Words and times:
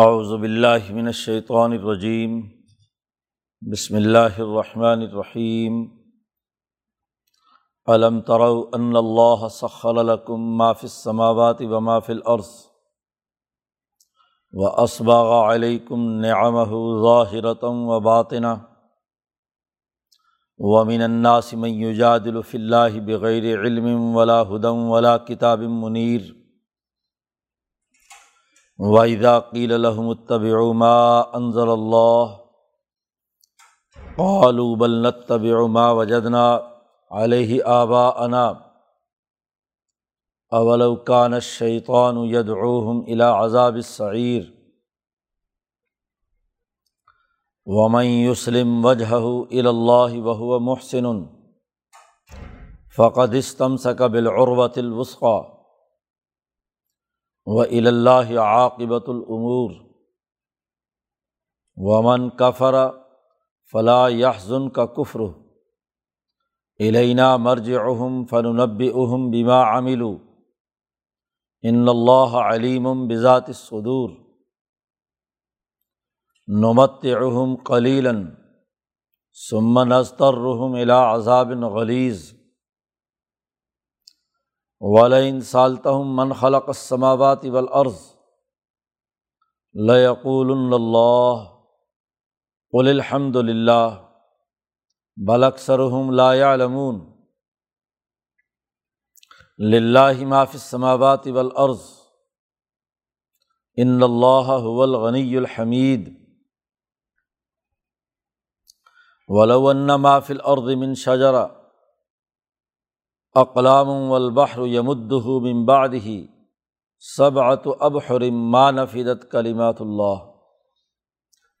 اعوذ 0.00 0.32
باللہ 0.40 0.92
من 0.92 1.06
الشیطان 1.06 1.72
الرجیم، 1.72 2.40
بسم 3.72 3.94
اللہ 3.94 4.38
الرحمن 4.38 5.00
الرحیم۔ 5.00 5.74
علم 7.86 8.20
تروا 8.20 8.62
ان 8.72 8.96
اللہ 8.96 9.48
سخر 9.48 10.02
لکم 10.04 10.56
ما 10.58 10.72
فی 10.72 10.86
السماوات 10.86 11.60
و 11.60 11.80
ما 11.80 11.98
فی 11.98 12.12
الارض 12.12 12.48
و 14.52 14.82
اسباغ 14.82 15.52
علیکم 15.52 16.08
نعمہ 16.20 16.64
ظاہرتا 17.02 17.66
و 17.66 18.00
باطنہ 18.00 18.56
ومن 20.58 21.02
الناس 21.02 21.54
من 21.54 21.68
یجادل 21.68 22.42
فی 22.42 22.58
اللہ 22.58 23.00
بغیر 23.06 23.60
علم 23.60 24.16
ولا 24.16 24.42
هدى 24.42 24.76
ولا 24.90 25.16
کتاب 25.16 25.60
منیر۔ 25.60 26.39
وحدہ 28.80 29.38
قیل 29.50 29.72
الحم 29.72 30.08
الطبع 30.08 30.60
ما 30.74 31.20
انضل 31.38 31.70
اللہ 31.70 32.36
قالوا 34.16 34.76
بل 34.76 34.94
نتبع 35.02 35.66
ما 35.66 35.90
وجدنا 35.90 36.44
علیہ 37.10 37.62
آبا 37.72 38.06
انا 38.24 38.46
اولو 40.52 40.94
کان 41.10 41.34
الشیطان 41.34 42.24
یدعوہم 42.24 43.02
الى 43.06 43.22
عذاب 43.24 43.74
السعیر 43.74 44.42
ومن 47.66 48.04
یسلم 48.06 48.84
وجہہ 48.84 49.22
الى 49.22 49.68
اللہ 49.68 50.18
وهو 50.24 50.58
محسن 50.64 51.14
فقد 52.96 53.34
استمسک 53.34 54.02
بالعروۃ 54.12 54.76
الوثقی 54.76 55.59
و 57.46 57.60
الا 57.60 58.18
عاقبۃ 58.20 59.08
العمور 59.08 59.70
ومن 61.76 62.28
کفر 62.30 62.74
فلاح 63.74 64.08
یحظن 64.08 64.68
کا 64.70 64.86
کفر 64.86 65.20
علینہ 66.80 67.36
مرج 67.36 67.70
اہم 67.74 68.24
فننب 68.24 68.82
اہم 68.94 69.30
بیما 69.30 69.62
عامل 69.62 70.02
ان 71.64 71.88
اللہ 71.88 72.36
علیم 72.42 73.08
بذات 73.08 73.50
صدور 73.54 74.10
نمت 76.48 77.04
اہم 77.04 77.56
کلیلاً 77.64 78.24
سمن 79.38 79.92
استر 79.92 80.34
رحم 80.34 80.74
الا 80.74 80.98
عذاب 81.14 81.50
غلیظ 81.72 82.32
ولئن 84.80 85.40
سالتہم 85.40 86.14
من 86.16 86.32
خلق 86.32 86.68
السماوات 86.68 87.44
والارض 87.44 87.96
ليقول 89.74 90.52
اللہ 90.74 91.42
قل 92.72 92.88
الحمد 92.88 93.36
للہ 93.36 93.88
بل 95.16 95.44
اکثرهم 95.44 96.10
لا 96.12 96.32
يعلمون 96.34 96.98
للہ 99.58 100.24
ما 100.24 100.44
فی 100.44 100.58
السماوات 100.58 101.26
والارض 101.26 101.86
ان 103.78 104.02
اللہ 104.02 104.50
هو 104.58 104.82
الغنی 104.82 105.36
الحمید 105.36 106.08
ولو 109.28 109.68
ان 109.68 109.86
ما 110.00 110.18
فی 110.20 110.32
الارض 110.32 110.70
من 110.76 110.94
شجرہ 110.94 111.46
اقلام 113.34 113.88
والبحر 113.88 114.66
یمدہ 114.66 115.24
من 115.24 115.64
بعدہ 115.64 116.08
سبعت 116.98 117.66
ابحر 117.80 118.30
ما 118.30 118.70
نفدت 118.70 119.30
کلمات 119.30 119.80
اللہ. 119.80 120.14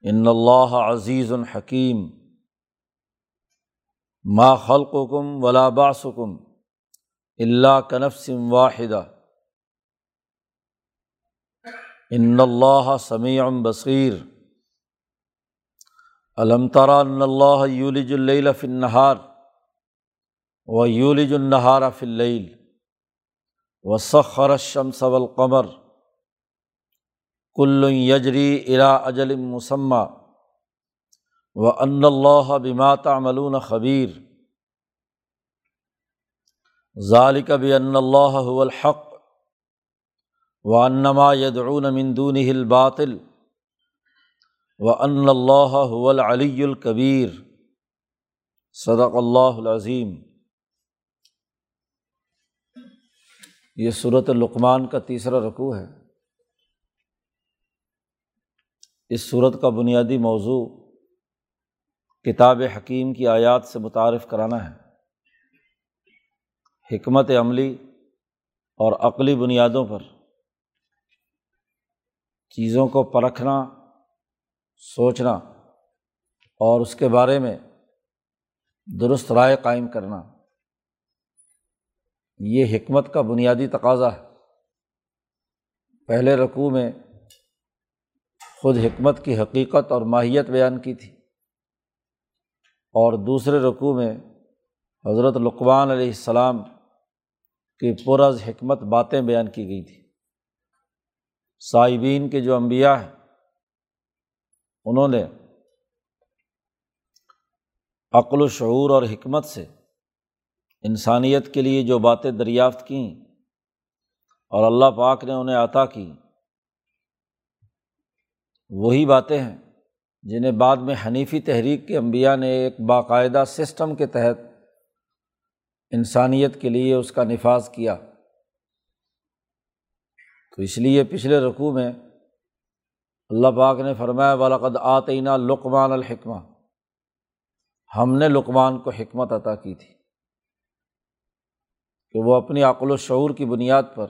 ان 0.02 0.28
اللہ 0.28 0.74
عزیز 0.74 1.32
الحکیم 1.32 2.08
ما 4.24 4.56
خلقکم 4.56 5.44
ولا 5.44 5.68
بعثکم 5.68 6.36
اللہ 7.38 7.80
کنفس 7.80 8.30
واحدہ. 8.50 9.02
ان 12.10 12.40
اللہ 12.40 12.96
سمیع 13.00 13.48
بصیر. 13.62 14.12
علم 16.36 16.68
ترى 16.68 17.00
ان 17.00 17.22
اللہ 17.22 17.66
یولج 17.66 18.12
اللیل 18.12 18.52
فی 18.52 18.66
النہار. 18.66 19.16
و 20.70 20.86
یولج 20.86 21.32
النہار 21.34 21.90
فلعل 21.90 22.46
و 23.84 23.98
سخر 23.98 24.56
شمس 24.56 25.02
القمر 25.02 25.66
کل 27.56 27.84
یجری 27.90 28.64
الا 28.66 28.94
اجل 28.96 29.34
مسمہ 29.36 30.04
و 31.56 31.70
ان 31.80 32.04
اللہ 32.04 32.52
بمات 32.62 33.06
ملون 33.22 33.58
خبیر 33.60 34.08
ذالک 36.96 37.50
بھی 37.60 37.72
ان 37.74 37.96
اللہ 37.96 38.40
الحق 38.60 39.04
و 40.64 40.76
انما 40.76 41.32
یدعون 41.34 41.94
من 41.94 42.16
دونه 42.16 42.50
الباطل 42.50 43.18
و 44.80 44.90
ان 44.92 45.28
اللہ 45.28 45.78
العلی 46.10 46.64
الکبیر 46.64 47.28
صدق 48.76 49.16
اللہ 49.16 49.58
العظیم 49.58 50.29
یہ 53.80 53.90
صورت 53.90 54.28
القمان 54.28 54.88
کا 54.88 54.98
تیسرا 54.98 55.40
رقوع 55.40 55.76
ہے۔ 55.76 55.84
اس 59.08 59.30
صورت 59.30 59.60
کا 59.60 59.68
بنیادی 59.68 60.18
موضوع 60.18 60.90
کتاب 62.22 62.62
حکیم 62.76 63.14
کی 63.14 63.26
آیات 63.26 63.64
سے 63.64 63.78
متعارف 63.78 64.26
کرانا 64.26 64.70
ہے۔ 64.70 64.76
حکمت 66.96 67.30
عملی 67.30 67.76
اور 68.76 68.92
عقلی 68.92 69.34
بنیادوں 69.34 69.86
پر 69.86 69.98
چیزوں 72.50 72.88
کو 72.88 73.02
پرکھنا، 73.02 73.64
سوچنا 74.76 75.32
اور 76.44 76.80
اس 76.80 76.94
کے 76.94 77.08
بارے 77.08 77.38
میں 77.38 77.58
درست 79.00 79.32
رائے 79.32 79.56
قائم 79.62 79.88
کرنا۔ 79.88 80.39
یہ 82.40 82.76
حکمت 82.76 83.14
کا 83.14 83.20
بنیادی 83.20 83.66
تقاضا 83.66 84.12
ہے۔ 84.12 84.22
پہلے 86.06 86.36
رقوع 86.36 86.70
میں 86.70 86.92
خود 88.62 88.76
حکمت 88.76 89.24
کی 89.24 89.38
حقیقت 89.38 89.92
اور 89.92 90.02
ماہیت 90.02 90.50
بیان 90.50 90.80
کی 90.80 90.94
تھی 90.94 91.10
اور 92.94 93.12
دوسرے 93.12 93.58
رقوع 93.58 93.94
میں 93.96 94.12
حضرت 95.04 95.36
لقمان 95.36 95.90
علیہ 95.90 96.06
السلام 96.06 96.62
کی 97.78 97.92
پرز 98.04 98.42
حکمت 98.48 98.78
باتیں 98.82 99.20
بیان 99.20 99.50
کی 99.50 99.66
گئی 99.68 99.84
تھیں 99.84 100.02
صائبین 101.60 102.30
کے 102.30 102.40
جو 102.40 102.56
انبیاء 102.56 102.94
ہیں، 102.94 103.12
انہوں 104.84 105.08
نے 105.08 105.24
عقل 108.12 108.42
و 108.42 108.48
شعور 108.48 108.90
اور 108.90 109.02
حکمت 109.02 109.44
سے 109.44 109.66
انسانیت 110.82 111.54
کے 111.54 111.62
لیے 111.62 111.82
جو 111.82 111.98
باتیں 111.98 112.30
دریافت 112.30 112.86
کیں 112.86 113.20
اور 114.52 114.66
اللہ 114.66 114.90
پاک 114.96 115.24
نے 115.24 115.32
انہیں 115.32 115.56
عطا 115.56 115.86
کی، 115.86 116.12
وہی 118.70 119.06
باتیں 119.06 119.38
ہیں 119.38 119.58
جنہیں 120.22 120.52
بعد 120.52 120.76
میں 120.76 120.94
حنیفی 121.06 121.40
تحریک 121.40 121.88
کے 121.88 121.96
انبیاء 121.96 122.36
نے 122.36 122.48
ایک 122.48 122.80
باقاعدہ 122.80 123.44
سسٹم 123.46 123.94
کے 123.94 124.06
تحت 124.06 124.38
انسانیت 125.90 126.60
کے 126.60 126.68
لیے 126.68 126.94
اس 126.94 127.12
کا 127.12 127.24
نفاذ 127.24 127.68
کیا۔ 127.68 127.94
تو 130.56 130.62
اس 130.62 130.78
لیے 130.78 131.04
پچھلے 131.04 131.38
رقوع 131.40 131.72
میں 131.72 131.92
اللہ 133.28 133.48
پاک 133.48 133.80
نے 133.80 133.94
فرمایا 133.94 134.34
والد 134.34 134.76
آتینہ 134.80 135.30
لقمان 135.30 135.92
الحکمہ 135.92 136.36
ہم 137.96 138.18
نے 138.18 138.28
لقمان 138.28 138.78
کو 138.78 138.90
حکمت 138.90 139.32
عطا 139.32 139.54
کی 139.54 139.74
تھی۔ 139.74 139.99
کہ 142.12 142.18
وہ 142.18 142.34
اپنی 142.34 142.62
عقل 142.62 142.90
و 142.90 142.96
شعور 142.96 143.30
کی 143.30 143.44
بنیاد 143.44 143.82
پر، 143.94 144.06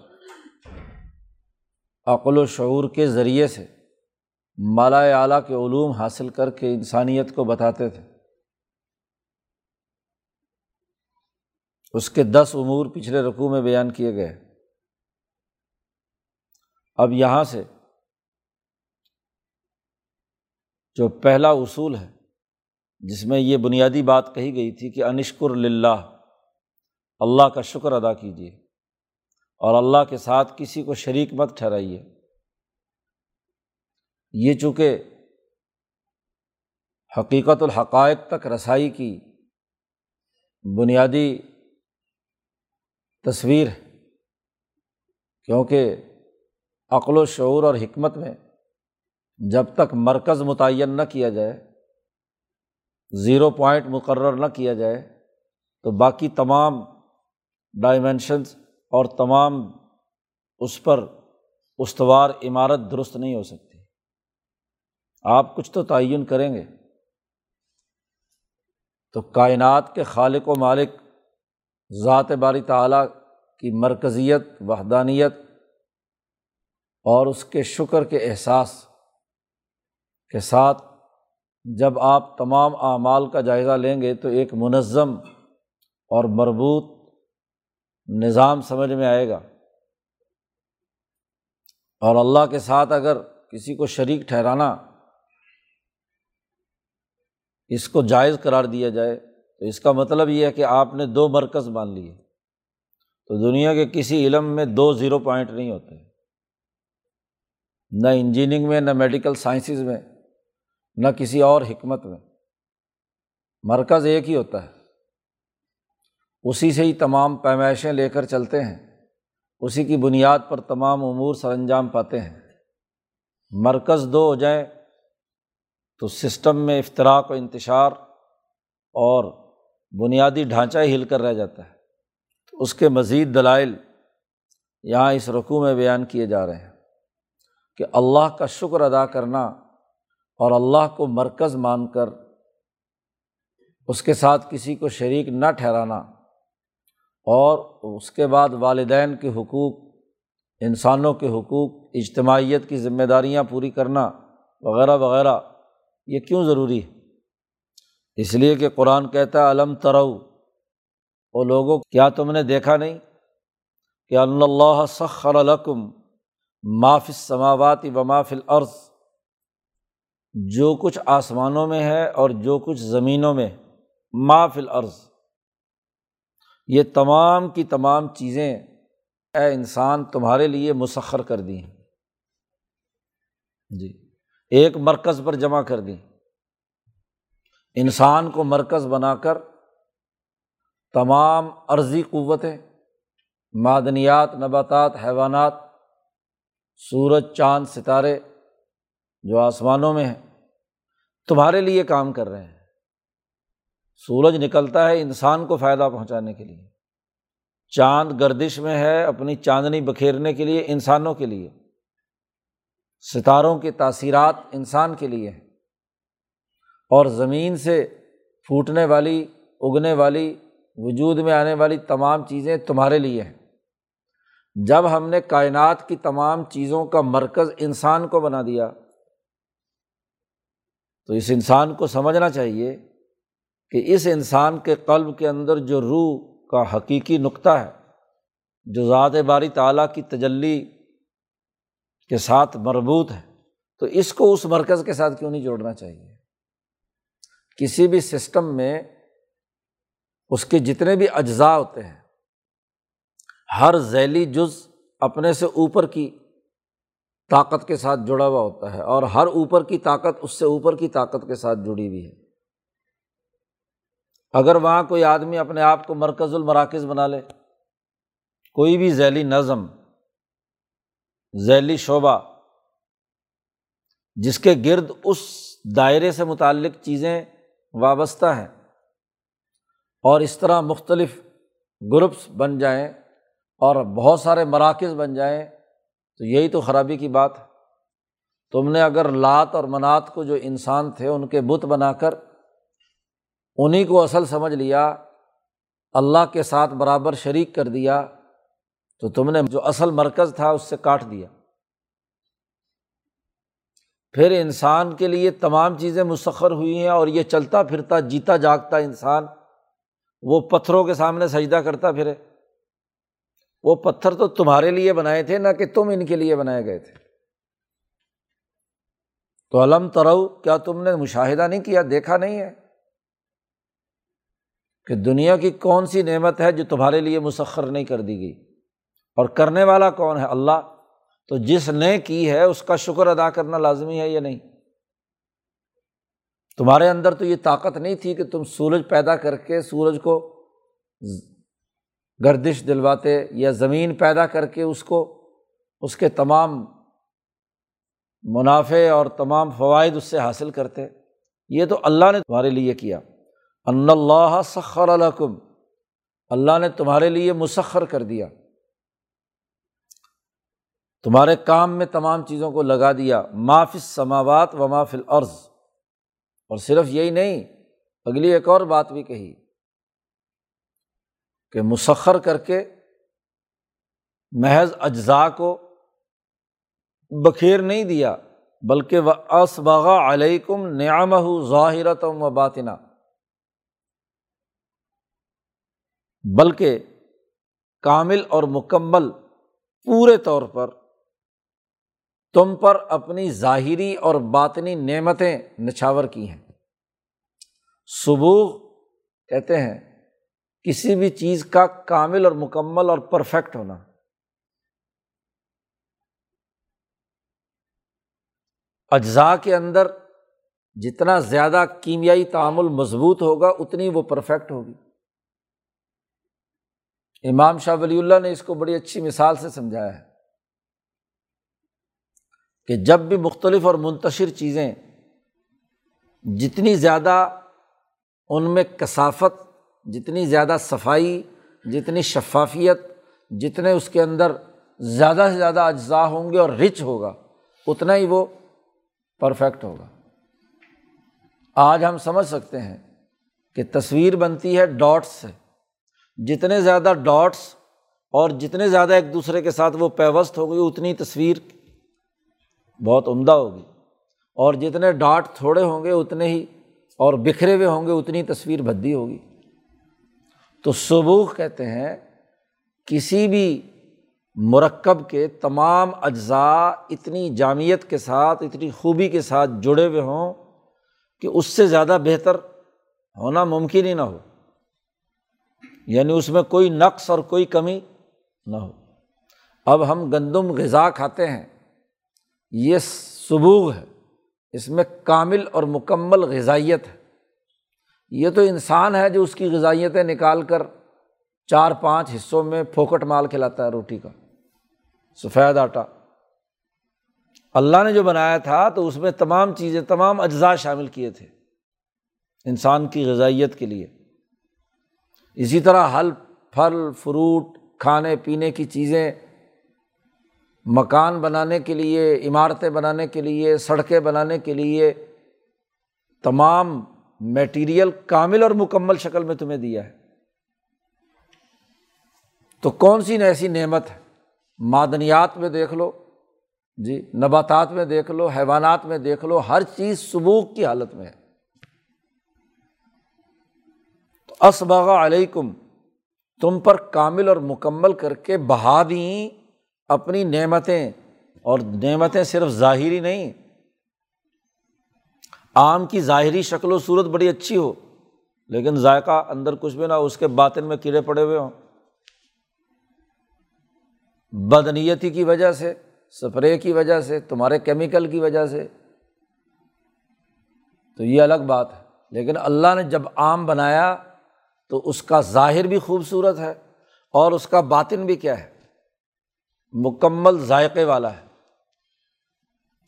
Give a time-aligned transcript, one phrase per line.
[2.06, 3.66] عقل و شعور کے ذریعے سے
[4.58, 8.02] مالا اعلیٰ کے علوم حاصل کر کے انسانیت کو بتاتے تھے۔
[11.92, 14.54] اس کے دس امور پچھلے رقوع میں بیان کیے گئے۔
[16.94, 17.62] اب یہاں سے
[20.94, 22.10] جو پہلا اصول ہے،
[22.98, 26.19] جس میں یہ بنیادی بات کہی گئی تھی کہ انشکر للہ
[27.20, 28.50] اللہ کا شکر ادا کیجیے
[29.60, 32.02] اور اللہ کے ساتھ کسی کو شریک مت ٹھہرائیے۔
[34.34, 34.98] یہ چونکہ
[37.18, 39.10] حقیقت الحقائق تک رسائی کی
[40.64, 41.38] بنیادی
[43.24, 43.80] تصویر ہے،
[45.44, 45.96] کیونکہ
[46.90, 48.34] عقل و شعور اور حکمت میں
[49.40, 51.52] جب تک مرکز متعین نہ کیا جائے،
[53.12, 54.96] زیرو پوائنٹ مقرر نہ کیا جائے،
[55.84, 56.80] تو باقی تمام
[57.72, 59.72] ڈائمینشنس اور تمام
[60.58, 61.06] اس پر
[61.78, 63.78] استوار عمارت درست نہیں ہو سکتی۔
[65.22, 66.64] آپ کچھ تو تعین کریں گے۔
[69.12, 70.90] تو کائنات کے خالق و مالک،
[72.04, 73.06] ذات باری تعلیٰ
[73.58, 75.34] کی مرکزیت، وحدانیت
[77.04, 78.86] اور اس کے شکر کے احساس
[80.30, 80.82] کے ساتھ
[81.64, 85.14] جب آپ تمام اعمال کا جائزہ لیں گے تو ایک منظم
[86.10, 86.99] اور مربوط
[88.18, 89.40] نظام سمجھ میں آئے گا۔
[92.00, 94.76] اور اللہ کے ساتھ اگر کسی کو شریک ٹھہرانا
[97.68, 99.16] اس کو جائز قرار دیا جائے،
[99.58, 102.14] تو اس کا مطلب یہ ہے کہ آپ نے دو مرکز مان لیے۔
[103.26, 106.04] تو دنیا کے کسی علم میں دو زیرو پوائنٹ نہیں ہوتے۔
[107.90, 110.00] نہ انجینئرنگ میں، نہ میڈیکل سائنسز میں،
[110.96, 112.18] نہ کسی اور حکمت میں۔
[113.62, 114.79] مرکز ایک ہی ہوتا ہے۔
[116.42, 119.06] اسی سے ہی تمام پیمائشیں لے کر چلتے ہیں۔
[119.60, 122.40] اسی کی بنیاد پر تمام امور سر انجام پاتے ہیں۔
[123.50, 124.64] مرکز دو ہو جائیں
[125.98, 127.92] تو سسٹم میں افطراک و انتشار
[128.92, 129.24] اور
[129.98, 131.70] بنیادی ڈھانچہ ہی ہل کر رہ جاتا ہے۔
[132.50, 133.74] تو اس کے مزید دلائل
[134.82, 136.70] یہاں اس رقوع میں بیان کیے جا رہے ہیں
[137.76, 139.42] کہ اللہ کا شکر ادا کرنا
[140.38, 142.08] اور اللہ کو مرکز مان کر
[143.88, 146.02] اس کے ساتھ کسی کو شریک نہ ٹھہرانا
[147.30, 147.58] اور
[147.96, 149.78] اس کے بعد والدین کے حقوق،
[150.60, 154.10] انسانوں کے حقوق، اجتماعیت کی ذمہ داریاں پوری کرنا
[154.62, 155.38] وغیرہ وغیرہ،
[156.06, 156.88] یہ کیوں ضروری ہے؟
[158.18, 160.08] اس لیے کہ قرآن کہتا ہے علم ترو
[161.34, 162.98] وہ لوگوں، کیا تم نے دیکھا نہیں
[164.10, 165.88] کہ اللہ سخر الکم
[166.64, 168.72] معاف سماوات و معاف العرض
[170.34, 173.48] جو کچھ آسمانوں میں ہے اور جو کچھ زمینوں میں
[174.14, 175.09] معاف العرض
[176.72, 178.58] یہ تمام کی تمام چیزیں
[179.34, 181.76] اے انسان تمہارے لیے مسخر کر دی ہیں۔
[183.70, 184.10] جی۔
[184.50, 185.96] ایک مرکز پر جمع کر دیں
[187.74, 189.38] انسان کو مرکز بنا کر
[190.92, 192.58] تمام عرضی قوتیں،
[193.52, 195.54] معدنیات، نباتات، حیوانات،
[196.76, 198.18] سورج، چاند، ستارے
[199.22, 200.40] جو آسمانوں میں ہیں،
[201.28, 202.59] تمہارے لیے کام کر رہے ہیں۔
[204.06, 206.68] سورج نکلتا ہے انسان کو فائدہ پہنچانے کے لیے۔
[207.68, 211.50] چاند گردش میں ہے اپنی چاندنی بکھیرنے کے لیے انسانوں کے لیے۔
[213.00, 215.40] ستاروں کی تاثیرات انسان کے لیے ہیں۔
[216.90, 217.84] اور زمین سے
[218.46, 219.26] پھوٹنے والی،
[219.60, 220.36] اگنے والی،
[220.76, 223.34] وجود میں آنے والی تمام چیزیں تمہارے لیے ہیں۔
[224.54, 228.72] جب ہم نے کائنات کی تمام چیزوں کا مرکز انسان کو بنا دیا،
[231.06, 232.89] تو اس انسان کو سمجھنا چاہیے
[233.70, 237.70] کہ اس انسان کے قلب کے اندر جو روح کا حقیقی نقطہ ہے،
[238.64, 240.64] جو ذات باری تعلیٰ کی تجلی
[242.08, 243.20] کے ساتھ مربوط ہے،
[243.78, 246.16] تو اس کو اس مرکز کے ساتھ کیوں نہیں جوڑنا چاہیے؟
[247.56, 248.82] کسی بھی سسٹم میں
[250.30, 252.00] اس کے جتنے بھی اجزاء ہوتے ہیں،
[253.60, 254.66] ہر ذیلی جز
[255.00, 256.10] اپنے سے اوپر کی
[257.30, 260.76] طاقت کے ساتھ جڑا ہوا ہوتا ہے اور ہر اوپر کی طاقت اس سے اوپر
[260.76, 262.19] کی طاقت کے ساتھ جڑی ہوئی ہے۔
[264.34, 267.20] اگر وہاں کوئی آدمی اپنے آپ کو مرکز المراکز بنا لے،
[268.54, 269.66] کوئی بھی ذیلی نظم،
[271.46, 272.18] ذیلی شعبہ،
[274.14, 275.18] جس کے گرد اس
[275.76, 277.24] دائرے سے متعلق چیزیں
[277.72, 278.48] وابستہ ہیں
[280.04, 281.20] اور اس طرح مختلف
[281.92, 282.88] گروپس بن جائیں
[283.58, 285.46] اور بہت سارے مراکز بن جائیں،
[286.18, 287.44] تو یہی تو خرابی کی بات ہے۔
[288.52, 292.14] تم نے اگر لات اور منات کو جو انسان تھے ان کے بت بنا کر
[293.64, 294.96] انہیں کو اصل سمجھ لیا،
[295.92, 298.06] اللہ کے ساتھ برابر شریک کر دیا،
[299.00, 301.26] تو تم نے جو اصل مرکز تھا اس سے کاٹ دیا۔
[304.12, 308.76] پھر انسان کے لیے تمام چیزیں مسخر ہوئی ہیں اور یہ چلتا پھرتا، جیتا جاگتا
[308.76, 309.26] انسان،
[310.22, 312.14] وہ پتھروں کے سامنے سجدہ کرتا پھرے۔
[313.62, 316.78] وہ پتھر تو تمہارے لیے بنائے تھے، نہ کہ تم ان کے لیے بنائے گئے
[316.78, 316.92] تھے۔
[319.50, 322.59] تو علم ترو، کیا تم نے مشاہدہ نہیں کیا؟ دیکھا نہیں ہے۔
[324.90, 328.44] کہ دنیا کی کون سی نعمت ہے جو تمہارے لیے مسخر نہیں کر دی گئی؟
[329.16, 330.74] اور کرنے والا کون ہے؟ اللہ۔
[331.28, 334.38] تو جس نے کی ہے، اس کا شکر ادا کرنا لازمی ہے یا نہیں؟
[336.58, 340.44] تمہارے اندر تو یہ طاقت نہیں تھی کہ تم سورج پیدا کر کے سورج کو
[342.24, 345.30] گردش دلواتے یا زمین پیدا کر کے اس کو،
[345.80, 346.66] اس کے تمام
[348.22, 350.86] منافع اور تمام فوائد اس سے حاصل کرتے۔
[351.48, 353.00] یہ تو اللہ نے تمہارے لیے کیا۔
[353.70, 355.38] ان اللہ سخر الکم
[356.28, 358.26] اللہ نے تمہارے لیے مسخر کر دیا۔
[361.02, 365.30] تمہارے کام میں تمام چیزوں کو لگا دیا۔ مافل سماوات و مافل عرض
[366.48, 367.44] اور صرف یہی نہیں،
[368.04, 369.34] اگلی ایک اور بات بھی کہی
[371.52, 372.74] کہ مسخر کر کے
[374.32, 375.58] محض اجزاء کو
[377.10, 378.16] بکھیر نہیں دیا،
[378.62, 381.14] بلکہ وہ اسباغا علیکم نعم
[381.46, 382.76] ظاہرتم و باطنا
[386.24, 386.78] بلکہ
[387.82, 389.10] کامل اور مکمل
[389.84, 390.70] پورے طور پر
[392.32, 396.48] تم پر اپنی ظاہری اور باطنی نعمتیں نچھاور کی ہیں۔
[397.86, 398.58] صبح
[399.28, 400.02] کہتے ہیں،
[400.62, 403.84] کسی بھی چیز کا کامل اور مکمل اور پرفیکٹ ہونا۔
[408.90, 409.86] اجزاء کے اندر
[410.74, 414.89] جتنا زیادہ کیمیائی تعامل مضبوط ہوگا، اتنی وہ پرفیکٹ ہوگی۔
[417.22, 420.04] امام شاہ ولی اللہ نے اس کو بڑی اچھی مثال سے سمجھایا ہے
[422.66, 424.74] کہ جب بھی مختلف اور منتشر چیزیں
[426.24, 427.38] جتنی زیادہ
[428.28, 429.42] ان میں کثافت،
[429.84, 431.22] جتنی زیادہ صفائی،
[431.64, 432.78] جتنی شفافیت،
[433.30, 434.32] جتنے اس کے اندر
[434.78, 437.14] زیادہ سے زیادہ اجزاء ہوں گے اور رچ ہوگا،
[437.66, 438.26] اتنا ہی وہ
[439.20, 439.86] پرفیکٹ ہوگا۔
[441.54, 442.76] آج ہم سمجھ سکتے ہیں
[443.54, 445.39] کہ تصویر بنتی ہے ڈاٹس سے۔
[446.26, 447.38] جتنے زیادہ ڈاٹس
[448.12, 451.36] اور جتنے زیادہ ایک دوسرے کے ساتھ وہ پیوست ہوگی اتنی تصویر
[452.82, 453.62] بہت عمدہ ہوگی۔
[454.34, 456.46] اور جتنے ڈاٹ تھوڑے ہوں گے، اتنے ہی،
[456.98, 459.18] اور بکھرے ہوئے ہوں گے، اتنی تصویر بھدی ہوگی۔
[460.64, 461.96] تو سبوخ کہتے ہیں،
[462.86, 463.62] کسی بھی
[464.34, 470.34] مرکب کے تمام اجزاء اتنی جامعت کے ساتھ، اتنی خوبی کے ساتھ جڑے ہوئے ہوں
[471.20, 472.34] کہ اس سے زیادہ بہتر
[473.16, 474.18] ہونا ممکن ہی نہ ہو۔
[475.92, 477.80] یعنی اس میں کوئی نقص اور کوئی کمی
[478.46, 478.72] نہ ہو۔
[479.66, 481.46] اب ہم گندم غذا کھاتے ہیں،
[482.50, 482.78] یہ
[483.28, 483.84] سبوغ ہے،
[484.52, 486.96] اس میں کامل اور مکمل غذائیت ہے۔
[488.10, 490.62] یہ تو انسان ہے جو اس کی غذائیتیں نکال کر
[491.46, 494.08] چار پانچ حصوں میں پھوکٹ مال کھلاتا ہے روٹی کا۔
[495.16, 495.82] سفید آٹا۔
[497.54, 501.26] اللہ نے جو بنایا تھا تو اس میں تمام چیزیں، تمام اجزاء شامل کیے تھے
[502.44, 503.99] انسان کی غذائیت کے لیے۔
[505.34, 506.10] اسی طرح حل
[506.50, 509.12] پھل، فروٹ، کھانے پینے کی چیزیں،
[510.64, 514.92] مکان بنانے کے لیے، عمارتیں بنانے کے لیے، سڑکیں بنانے کے لیے
[516.22, 516.84] تمام
[517.20, 519.92] میٹیریل کامل اور مکمل شکل میں تمہیں دیا ہے۔
[522.60, 523.98] تو کون سی ایسی نعمت ہے؟
[524.58, 525.92] معدنیات میں دیکھ لو
[526.76, 531.06] جی نباتات میں دیکھ لو، حیوانات میں دیکھ لو، ہر چیز سبوک کی حالت میں
[531.06, 531.19] ہے۔
[534.40, 535.50] تو اسباغ علیکم،
[536.42, 539.28] تم پر کامل اور مکمل کر کے بہا دیں
[539.90, 540.90] اپنی نعمتیں،
[541.44, 543.32] اور نعمتیں صرف ظاہری نہیں
[545.56, 547.72] آم کی ظاہری شکل و صورت بڑی اچھی ہو،
[548.50, 551.50] لیکن ذائقہ اندر کچھ بھی نہ اس کے باطن میں کیڑے پڑے ہوئے ہوں۔
[554.32, 558.66] بدنیتی کی وجہ سے اسپرے کی وجہ سے، تمہارے کیمیکل کی وجہ سے۔
[560.98, 561.82] تو یہ الگ بات ہے،
[562.12, 563.94] لیکن اللہ نے جب آم بنایا
[564.70, 566.50] تو اس کا ظاہر بھی خوبصورت ہے
[567.12, 568.50] اور اس کا باطن بھی کیا ہے؟
[569.72, 571.26] مکمل ذائقے والا ہے۔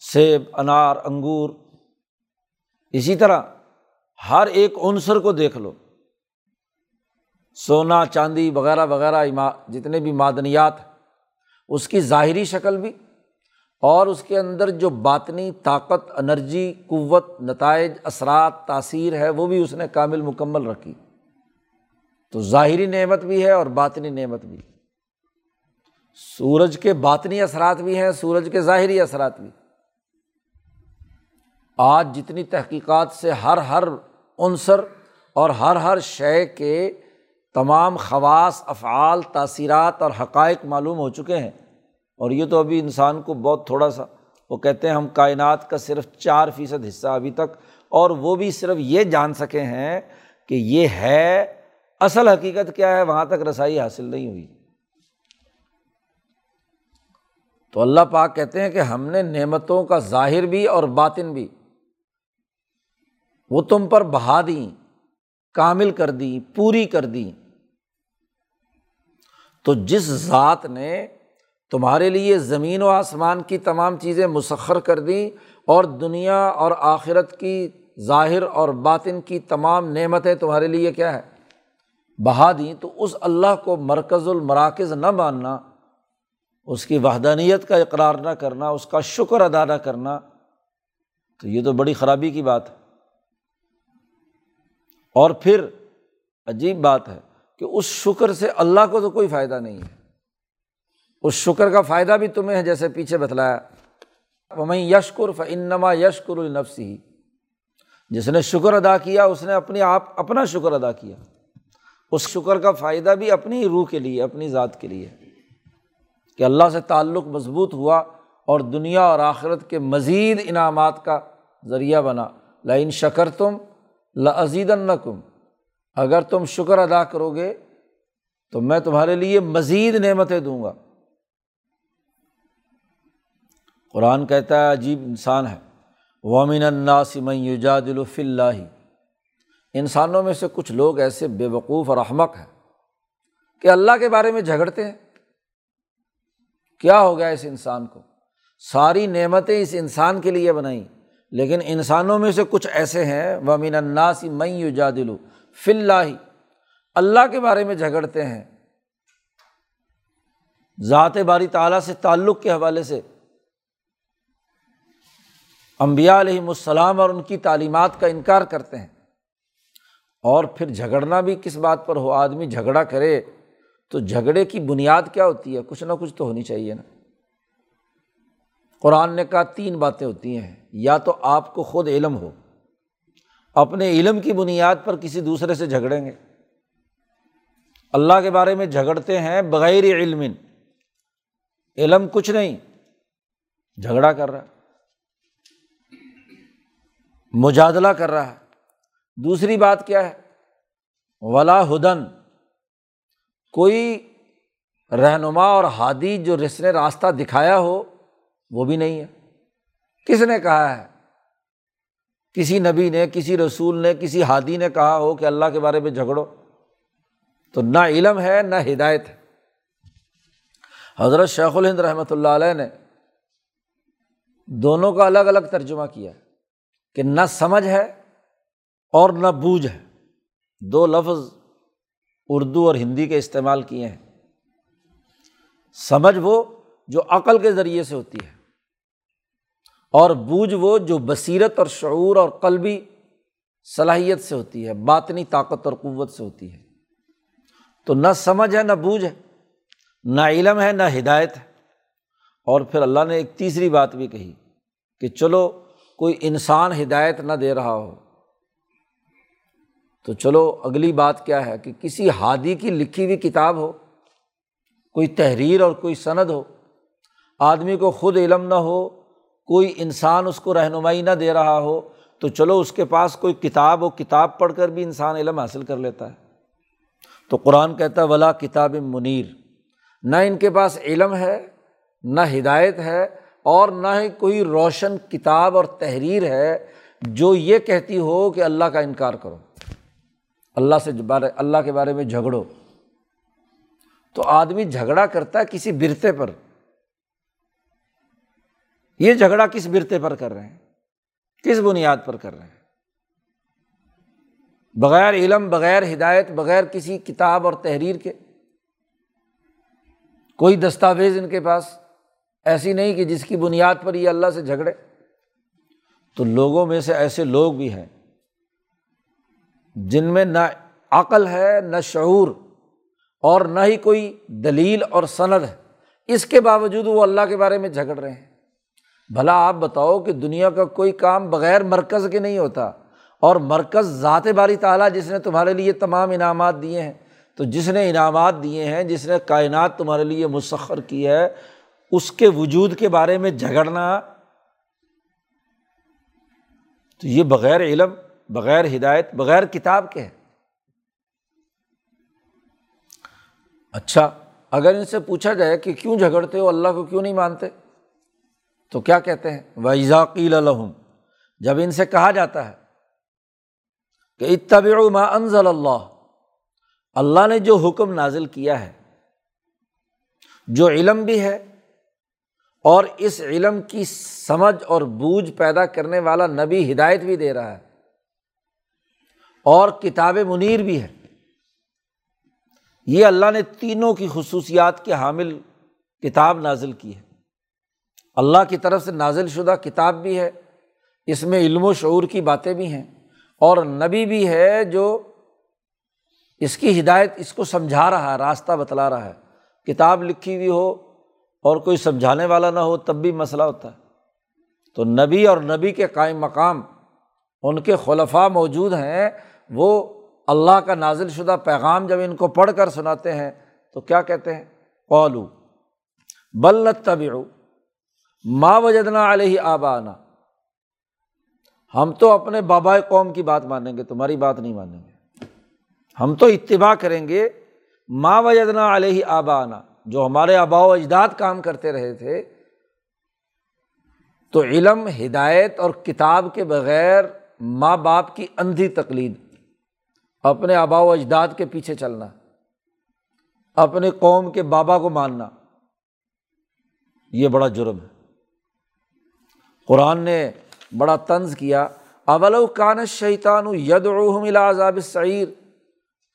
[0.01, 1.51] سیب، انار، انگور۔
[2.93, 3.43] اسی طرح
[4.31, 5.73] ہر ایک عنصر کو دیکھ لو۔
[7.55, 9.25] سونا، چاندی وغیرہ وغیرہ
[9.69, 10.75] جتنے بھی معدنیات
[11.69, 12.93] اس کی ظاہری شکل بھی
[13.83, 19.63] اور اس کے اندر جو باطنی طاقت، انرجی، قوت، نتائج، اثرات، تاثیر ہے، وہ بھی
[19.63, 20.95] اس نے کامل مکمل رکھی۔
[22.33, 24.61] تو ظاہری نعمت بھی ہے اور باطنی نعمت بھی
[26.15, 29.51] سورج کے باطنی اثرات بھی ہیں، سورج کے ظاہری اثرات بھی۔
[31.79, 33.85] آج جتنی تحقیقات سے ہر ہر
[34.39, 34.81] عنصر
[35.33, 36.93] اور ہر ہر شے کے
[37.55, 41.51] تمام خواص، افعال، تاثیرات اور حقائق معلوم ہو چکے ہیں۔
[42.17, 44.05] اور یہ تو ابھی انسان کو بہت تھوڑا سا،
[44.51, 47.57] وہ کہتے ہیں ہم کائنات کا صرف چار فیصد حصہ ابھی تک،
[47.89, 50.01] اور وہ بھی صرف یہ جان سکے ہیں
[50.49, 51.62] کہ یہ ہے
[52.05, 54.47] اصل حقیقت کیا ہے؟ وہاں تک رسائی حاصل نہیں ہوئی۔
[57.73, 61.49] تو اللہ پاک کہتے ہیں کہ ہم نے نعمتوں کا ظاہر بھی اور باطن بھی
[63.51, 64.71] وہ تم پر بہا دیں
[65.55, 67.31] کامل کر دیں پوری کر دیں
[69.65, 71.07] تو جس ذات نے
[71.71, 75.31] تمہارے لیے زمین و آسمان کی تمام چیزیں مسخر کر دیں
[75.67, 77.69] اور دنیا اور آخرت کی
[78.01, 81.32] ظاہر اور باطن کی تمام نعمتیں تمہارے لیے کیا ہے؟
[82.19, 85.59] بہا دیں تو اس اللہ کو مرکز المراکز نہ ماننا،
[86.67, 90.19] اس کی وحدانیت کا اقرار نہ کرنا، اس کا شکر ادا نہ کرنا،
[91.41, 92.75] تو یہ تو بڑی خرابی کی بات ہے۔
[95.15, 95.67] اور پھر
[96.47, 97.21] عجیب بات ہے
[97.59, 100.11] کہ اس شکر سے اللہ کو تو کوئی فائدہ نہیں ہے۔
[101.23, 103.59] اس شکر کا فائدہ بھی تمہیں ہے جیسے پیچھے بتلایا۔
[104.67, 106.99] میں یشکر انما یشکر النفسی
[108.11, 111.17] جس نے شکر ادا کیا، اس نے اپنے آپ، اپنا شکر ادا کیا۔
[112.13, 115.09] اس شکر کا فائدہ بھی اپنی روح کے لیے، اپنی ذات کے لیے۔
[116.39, 117.99] کہ اللہ سے تعلق مضبوط ہوا
[118.47, 121.21] اور دنیا اور آخرت کے مزید انعامات کا
[121.69, 122.29] ذریعہ بنا۔
[122.65, 123.59] لائن شکر تم
[124.17, 125.21] لزید النقم
[125.95, 127.55] اگر تم شکر ادا کرو گے
[128.53, 130.73] تو میں تمہارے لیے مزید نعمتیں دوں گا۔
[133.93, 135.59] قرآن کہتا ہے، عجیب انسان ہے۔
[136.23, 136.63] وامن
[137.17, 138.82] من یجادل فی اللہ
[139.75, 142.47] انسانوں میں سے کچھ لوگ ایسے بے وقوف اور احمق ہیں
[143.61, 144.93] کہ اللہ کے بارے میں جھگڑتے ہیں۔
[146.81, 148.01] کیا ہو گیا اس انسان کو؟
[148.59, 150.85] ساری نعمتیں اس انسان کے لیے بنائیں
[151.31, 155.17] لیکن انسانوں میں سے کچھ ایسے ہیں۔ وامین الناسی میں یجادل
[155.55, 156.15] فی اللہ
[156.95, 158.45] اللہ کے بارے میں جھگڑتے ہیں۔
[160.81, 163.01] ذات باری تعالیٰ سے تعلق کے حوالے سے
[165.79, 168.87] امبیا علیہم السلام اور ان کی تعلیمات کا انکار کرتے ہیں۔
[170.23, 173.21] اور پھر جھگڑنا بھی کس بات پر ہو؟ آدمی جھگڑا کرے
[173.91, 176.83] تو جھگڑے کی بنیاد کیا ہوتی ہے؟ کچھ نہ کچھ تو ہونی چاہیے نا۔
[178.81, 182.31] قرآن نے کہا تین باتیں ہوتی ہیں۔ یا تو آپ کو خود علم ہو،
[183.55, 186.13] اپنے علم کی بنیاد پر کسی دوسرے سے جھگڑیں گے۔
[187.93, 190.23] اللہ کے بارے میں جھگڑتے ہیں بغیر علم۔
[191.77, 192.57] علم کچھ نہیں،
[193.83, 194.45] جھگڑا کر رہا
[197.33, 198.42] مجادلہ کر رہا ہے۔
[199.17, 200.13] دوسری بات کیا ہے؟
[201.21, 202.05] ولا ہدن
[203.53, 204.13] کوئی
[204.91, 207.83] رہنما اور ہادی جو رس نے راستہ دکھایا ہو،
[208.51, 209.07] وہ بھی نہیں ہے۔
[210.07, 210.87] کس نے کہا ہے؟
[212.33, 215.81] کسی نبی نے، کسی رسول نے، کسی ہادی نے کہا ہو کہ اللہ کے بارے
[215.81, 216.25] میں جھگڑو۔
[217.53, 219.17] تو نہ علم ہے، نہ ہدایت ہے۔
[220.99, 222.69] حضرت شیخ الہند رحمۃ اللہ علیہ نے
[224.47, 226.13] دونوں کا الگ الگ ترجمہ کیا
[226.95, 228.02] کہ نہ سمجھ ہے
[228.93, 229.85] اور نہ بوجھ ہے۔
[230.61, 231.35] دو لفظ
[232.29, 234.21] اردو اور ہندی کے استعمال کیے ہیں۔
[235.75, 236.43] سمجھ وہ
[236.89, 238.31] جو عقل کے ذریعے سے ہوتی ہے
[239.93, 242.81] اور بوجھ وہ جو بصیرت اور شعور اور قلبی
[243.77, 246.63] صلاحیت سے ہوتی ہے، باطنی طاقت اور قوت سے ہوتی ہے۔
[247.87, 249.15] تو نہ سمجھ ہے، نہ بوجھ ہے،
[250.05, 251.43] نہ علم ہے، نہ ہدایت ہے۔
[252.45, 254.33] اور پھر اللہ نے ایک تیسری بات بھی کہی
[255.01, 255.65] کہ چلو،
[255.97, 258.12] کوئی انسان ہدایت نہ دے رہا ہو
[260.05, 263.73] تو چلو اگلی بات کیا ہے کہ کسی ہادی کی لکھی ہوئی کتاب ہو،
[264.93, 266.43] کوئی تحریر اور کوئی سند ہو،
[267.41, 268.89] آدمی کو خود علم نہ ہو،
[269.49, 271.81] کوئی انسان اس کو رہنمائی نہ دے رہا ہو،
[272.19, 275.63] تو چلو اس کے پاس کوئی کتاب ہو، کتاب پڑھ کر بھی انسان علم حاصل
[275.63, 276.15] کر لیتا ہے۔
[277.31, 279.27] تو قرآن کہتا ہے، ولا کتاب منیر
[280.03, 281.47] نہ ان کے پاس علم ہے،
[282.03, 283.03] نہ ہدایت ہے،
[283.43, 286.67] اور نہ ہی کوئی روشن کتاب اور تحریر ہے
[287.03, 289.37] جو یہ کہتی ہو کہ اللہ کا انکار کرو۔
[290.55, 292.45] اللہ سے بارے اللہ کے بارے میں جھگڑو۔
[294.15, 296.31] تو آدمی جھگڑا کرتا ہے کسی برتے پر۔
[298.99, 300.59] یہ جھگڑا کس برتے پر کر رہے ہیں؟
[301.45, 302.63] کس بنیاد پر کر رہے ہیں؟
[304.75, 308.13] بغیر علم، بغیر ہدایت، بغیر کسی کتاب اور تحریر کے۔
[310.39, 311.79] کوئی دستاویز ان کے پاس
[312.45, 314.73] ایسی نہیں کہ جس کی بنیاد پر یہ اللہ سے جھگڑے۔
[316.17, 317.87] تو لوگوں میں سے ایسے لوگ بھی ہیں۔
[319.75, 320.39] جن میں نہ
[320.91, 322.29] عقل ہے، نہ شعور
[323.23, 325.57] اور نہ ہی کوئی دلیل اور سند ہے۔
[326.07, 328.27] اس کے باوجود وہ اللہ کے بارے میں جھگڑ رہے ہیں۔
[329.11, 332.71] بھلا آپ بتاؤ کہ دنیا کا کوئی کام بغیر مرکز کے نہیں ہوتا
[333.21, 336.93] اور مرکز ذات باری تعالیٰ جس نے تمہارے لیے تمام انعامات دیے ہیں،
[337.37, 341.29] تو جس نے انعامات دیے ہیں، جس نے کائنات تمہارے لیے مسخر کی ہے،
[341.93, 344.01] اس کے وجود کے بارے میں جھگڑنا،
[347.01, 347.95] تو یہ بغیر علم
[348.31, 350.11] بغیر ہدایت، بغیر کتاب کے ہے
[353.75, 354.09] اچھا
[354.53, 357.49] اگر ان سے پوچھا جائے کہ کیوں جھگڑتے ہو، اللہ کو کیوں نہیں مانتے؟
[358.73, 360.71] تو کیا کہتے ہیں؟ ویزاقیل الحم
[361.41, 362.53] جب ان سے کہا جاتا ہے
[364.21, 365.89] کہ اتبع ما انزل اللہ
[366.97, 368.73] اللہ نے جو حکم نازل کیا ہے،
[370.49, 371.35] جو علم بھی ہے،
[372.65, 377.53] اور اس علم کی سمجھ اور بوجھ پیدا کرنے والا نبی ہدایت بھی دے رہا
[377.53, 377.72] ہے۔
[379.45, 380.89] اور کتاب منیر بھی ہے۔
[382.87, 385.39] یہ اللہ نے تینوں کی خصوصیات کے حامل
[386.03, 387.03] کتاب نازل کی ہے۔
[388.15, 390.31] اللہ کی طرف سے نازل شدہ کتاب بھی ہے۔
[391.07, 392.85] اس میں علم و شعور کی باتیں بھی ہیں۔
[393.39, 395.03] اور نبی بھی ہے جو
[396.41, 399.13] اس کی ہدایت اس کو سمجھا رہا ہے، راستہ بتلا رہا ہے۔
[399.67, 400.71] کتاب لکھی ہوئی ہو
[401.43, 403.77] اور کوئی سمجھانے والا نہ ہو، تب بھی مسئلہ ہوتا ہے۔
[404.75, 406.63] تو نبی اور نبی کے قائم مقام،
[407.43, 409.11] ان کے خلفاء موجود ہیں۔
[409.53, 413.31] وہ اللہ کا نازل شدہ پیغام جب ان کو پڑھ کر سناتے ہیں
[413.75, 414.45] تو کیا کہتے ہیں؟
[414.89, 415.29] قولو
[416.43, 417.09] بلت طبی
[418.25, 419.95] ماں وجدنا علیہ آبانا۔
[421.75, 424.91] ہم تو اپنے بابا قوم کی بات مانیں گے، تمہاری بات نہیں مانیں گے۔
[426.01, 427.29] ہم تو اتباع کریں گے
[427.89, 432.23] ماں وجدنا علیہ آبانا۔ جو ہمارے آبا و اجداد کام کرتے رہے تھے،
[434.33, 437.05] تو علم، ہدایت اور کتاب کے بغیر
[437.41, 439.32] ماں باپ کی اندھی تقلید۔
[440.25, 442.09] اپنے آبا و اجداد کے پیچھے چلنا
[443.57, 445.29] اپنے قوم کے بابا کو ماننا،
[447.13, 447.89] یہ بڑا جرم ہے۔
[449.69, 450.31] قرآن نے
[450.79, 451.67] بڑا طنز کیا
[452.09, 453.87] اول کان شیطان ید
[454.37, 455.29] عذاب سعیر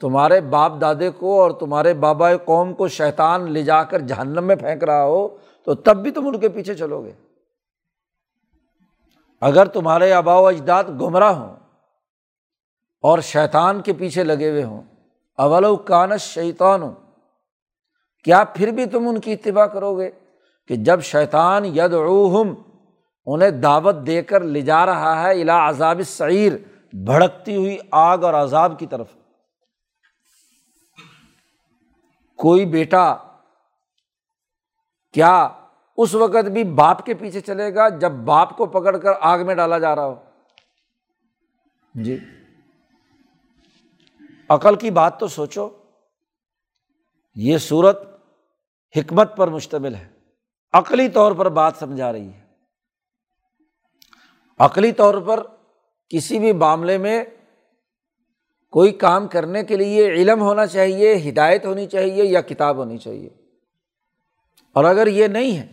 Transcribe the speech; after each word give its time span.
تمہارے 0.01 0.41
باپ 0.41 0.71
دادے 0.81 1.09
کو 1.11 1.41
اور 1.41 1.51
تمہارے 1.51 1.93
بابا 1.93 2.35
قوم 2.37 2.73
کو 2.73 2.87
شیطان 2.87 3.51
لے 3.51 3.63
جا 3.63 3.83
کر 3.83 3.99
جہنم 3.99 4.43
میں 4.43 4.55
پھینک 4.55 4.83
رہا 4.83 5.03
ہو، 5.03 5.27
تو 5.67 5.75
تب 5.75 5.97
بھی 5.97 6.11
تم 6.11 6.27
ان 6.27 6.39
کے 6.39 6.49
پیچھے 6.49 6.75
چلو 6.75 7.03
گے۔ 7.03 7.13
اگر 9.41 9.65
تمہارے 9.65 10.11
آبا 10.13 10.39
و 10.39 10.47
اجداد 10.47 10.83
گمراہ 11.01 11.33
ہوں 11.33 11.55
اور 13.01 13.19
شیطان 13.19 13.81
کے 13.81 13.93
پیچھے 13.93 14.23
لگے 14.23 14.49
ہوئے 14.49 14.63
ہوں۔ 14.63 14.81
اول 15.37 15.65
کانش 15.85 16.21
شیطان 16.21 16.81
ہو 16.81 16.93
کیا 18.23 18.43
پھر 18.43 18.71
بھی 18.71 18.85
تم 18.85 19.07
ان 19.07 19.19
کی 19.19 19.33
اتباع 19.33 19.65
کرو 19.65 19.97
گے 19.97 20.11
کہ 20.67 20.75
جب 20.75 21.01
شیطان 21.01 21.65
ید 21.65 21.93
انہیں 23.25 23.49
دعوت 23.49 23.95
دے 24.07 24.21
کر 24.21 24.41
لے 24.41 24.61
جا 24.61 24.85
رہا 24.85 25.21
ہے 25.21 25.41
الا 25.41 25.69
عذاب 25.69 26.01
سعیر 26.07 26.53
بھڑکتی 26.93 27.55
ہوئی 27.55 27.77
آگ 27.91 28.17
اور 28.17 28.33
عذاب 28.33 28.79
کی 28.79 28.87
طرف۔ 28.87 29.07
کوئی 32.35 32.65
بیٹا، 32.65 33.15
کیا 35.13 35.47
اس 35.97 36.15
وقت 36.15 36.49
بھی 36.49 36.63
باپ 36.63 37.05
کے 37.05 37.13
پیچھے 37.13 37.41
چلے 37.41 37.75
گا 37.75 37.89
جب 37.89 38.11
باپ 38.11 38.57
کو 38.57 38.65
پکڑ 38.65 38.97
کر 38.97 39.11
آگ 39.21 39.39
میں 39.39 39.55
ڈالا 39.55 39.79
جا 39.79 39.95
رہا 39.95 40.05
ہو؟ 40.05 40.15
جی۔ 41.95 42.19
عقل 44.49 44.75
کی 44.75 44.91
بات 44.91 45.19
تو 45.19 45.27
سوچو، 45.27 45.69
یہ 47.35 47.57
صورت 47.57 48.01
حکمت 48.97 49.37
پر 49.37 49.47
مشتمل 49.47 49.95
ہے۔ 49.95 50.09
عقلی 50.73 51.09
طور 51.09 51.31
پر 51.31 51.49
بات 51.49 51.73
سمجھا 51.79 52.13
رہی 52.13 52.27
ہے۔ 52.27 52.43
عقلی 54.59 54.91
طور 54.91 55.21
پر 55.21 55.43
کسی 56.09 56.39
بھی 56.39 56.53
معاملے 56.53 56.97
میں 56.97 57.23
کوئی 58.71 58.91
کام 58.91 59.27
کرنے 59.27 59.63
کے 59.63 59.77
لیے 59.77 60.07
علم 60.07 60.41
ہونا 60.41 60.65
چاہیے، 60.65 61.29
ہدایت 61.29 61.65
ہونی 61.65 61.87
چاہیے 61.87 62.25
یا 62.25 62.41
کتاب 62.41 62.77
ہونی 62.77 62.97
چاہیے۔ 62.97 63.29
اور 64.73 64.83
اگر 64.83 65.07
یہ 65.07 65.27
نہیں 65.27 65.57
ہے 65.57 65.67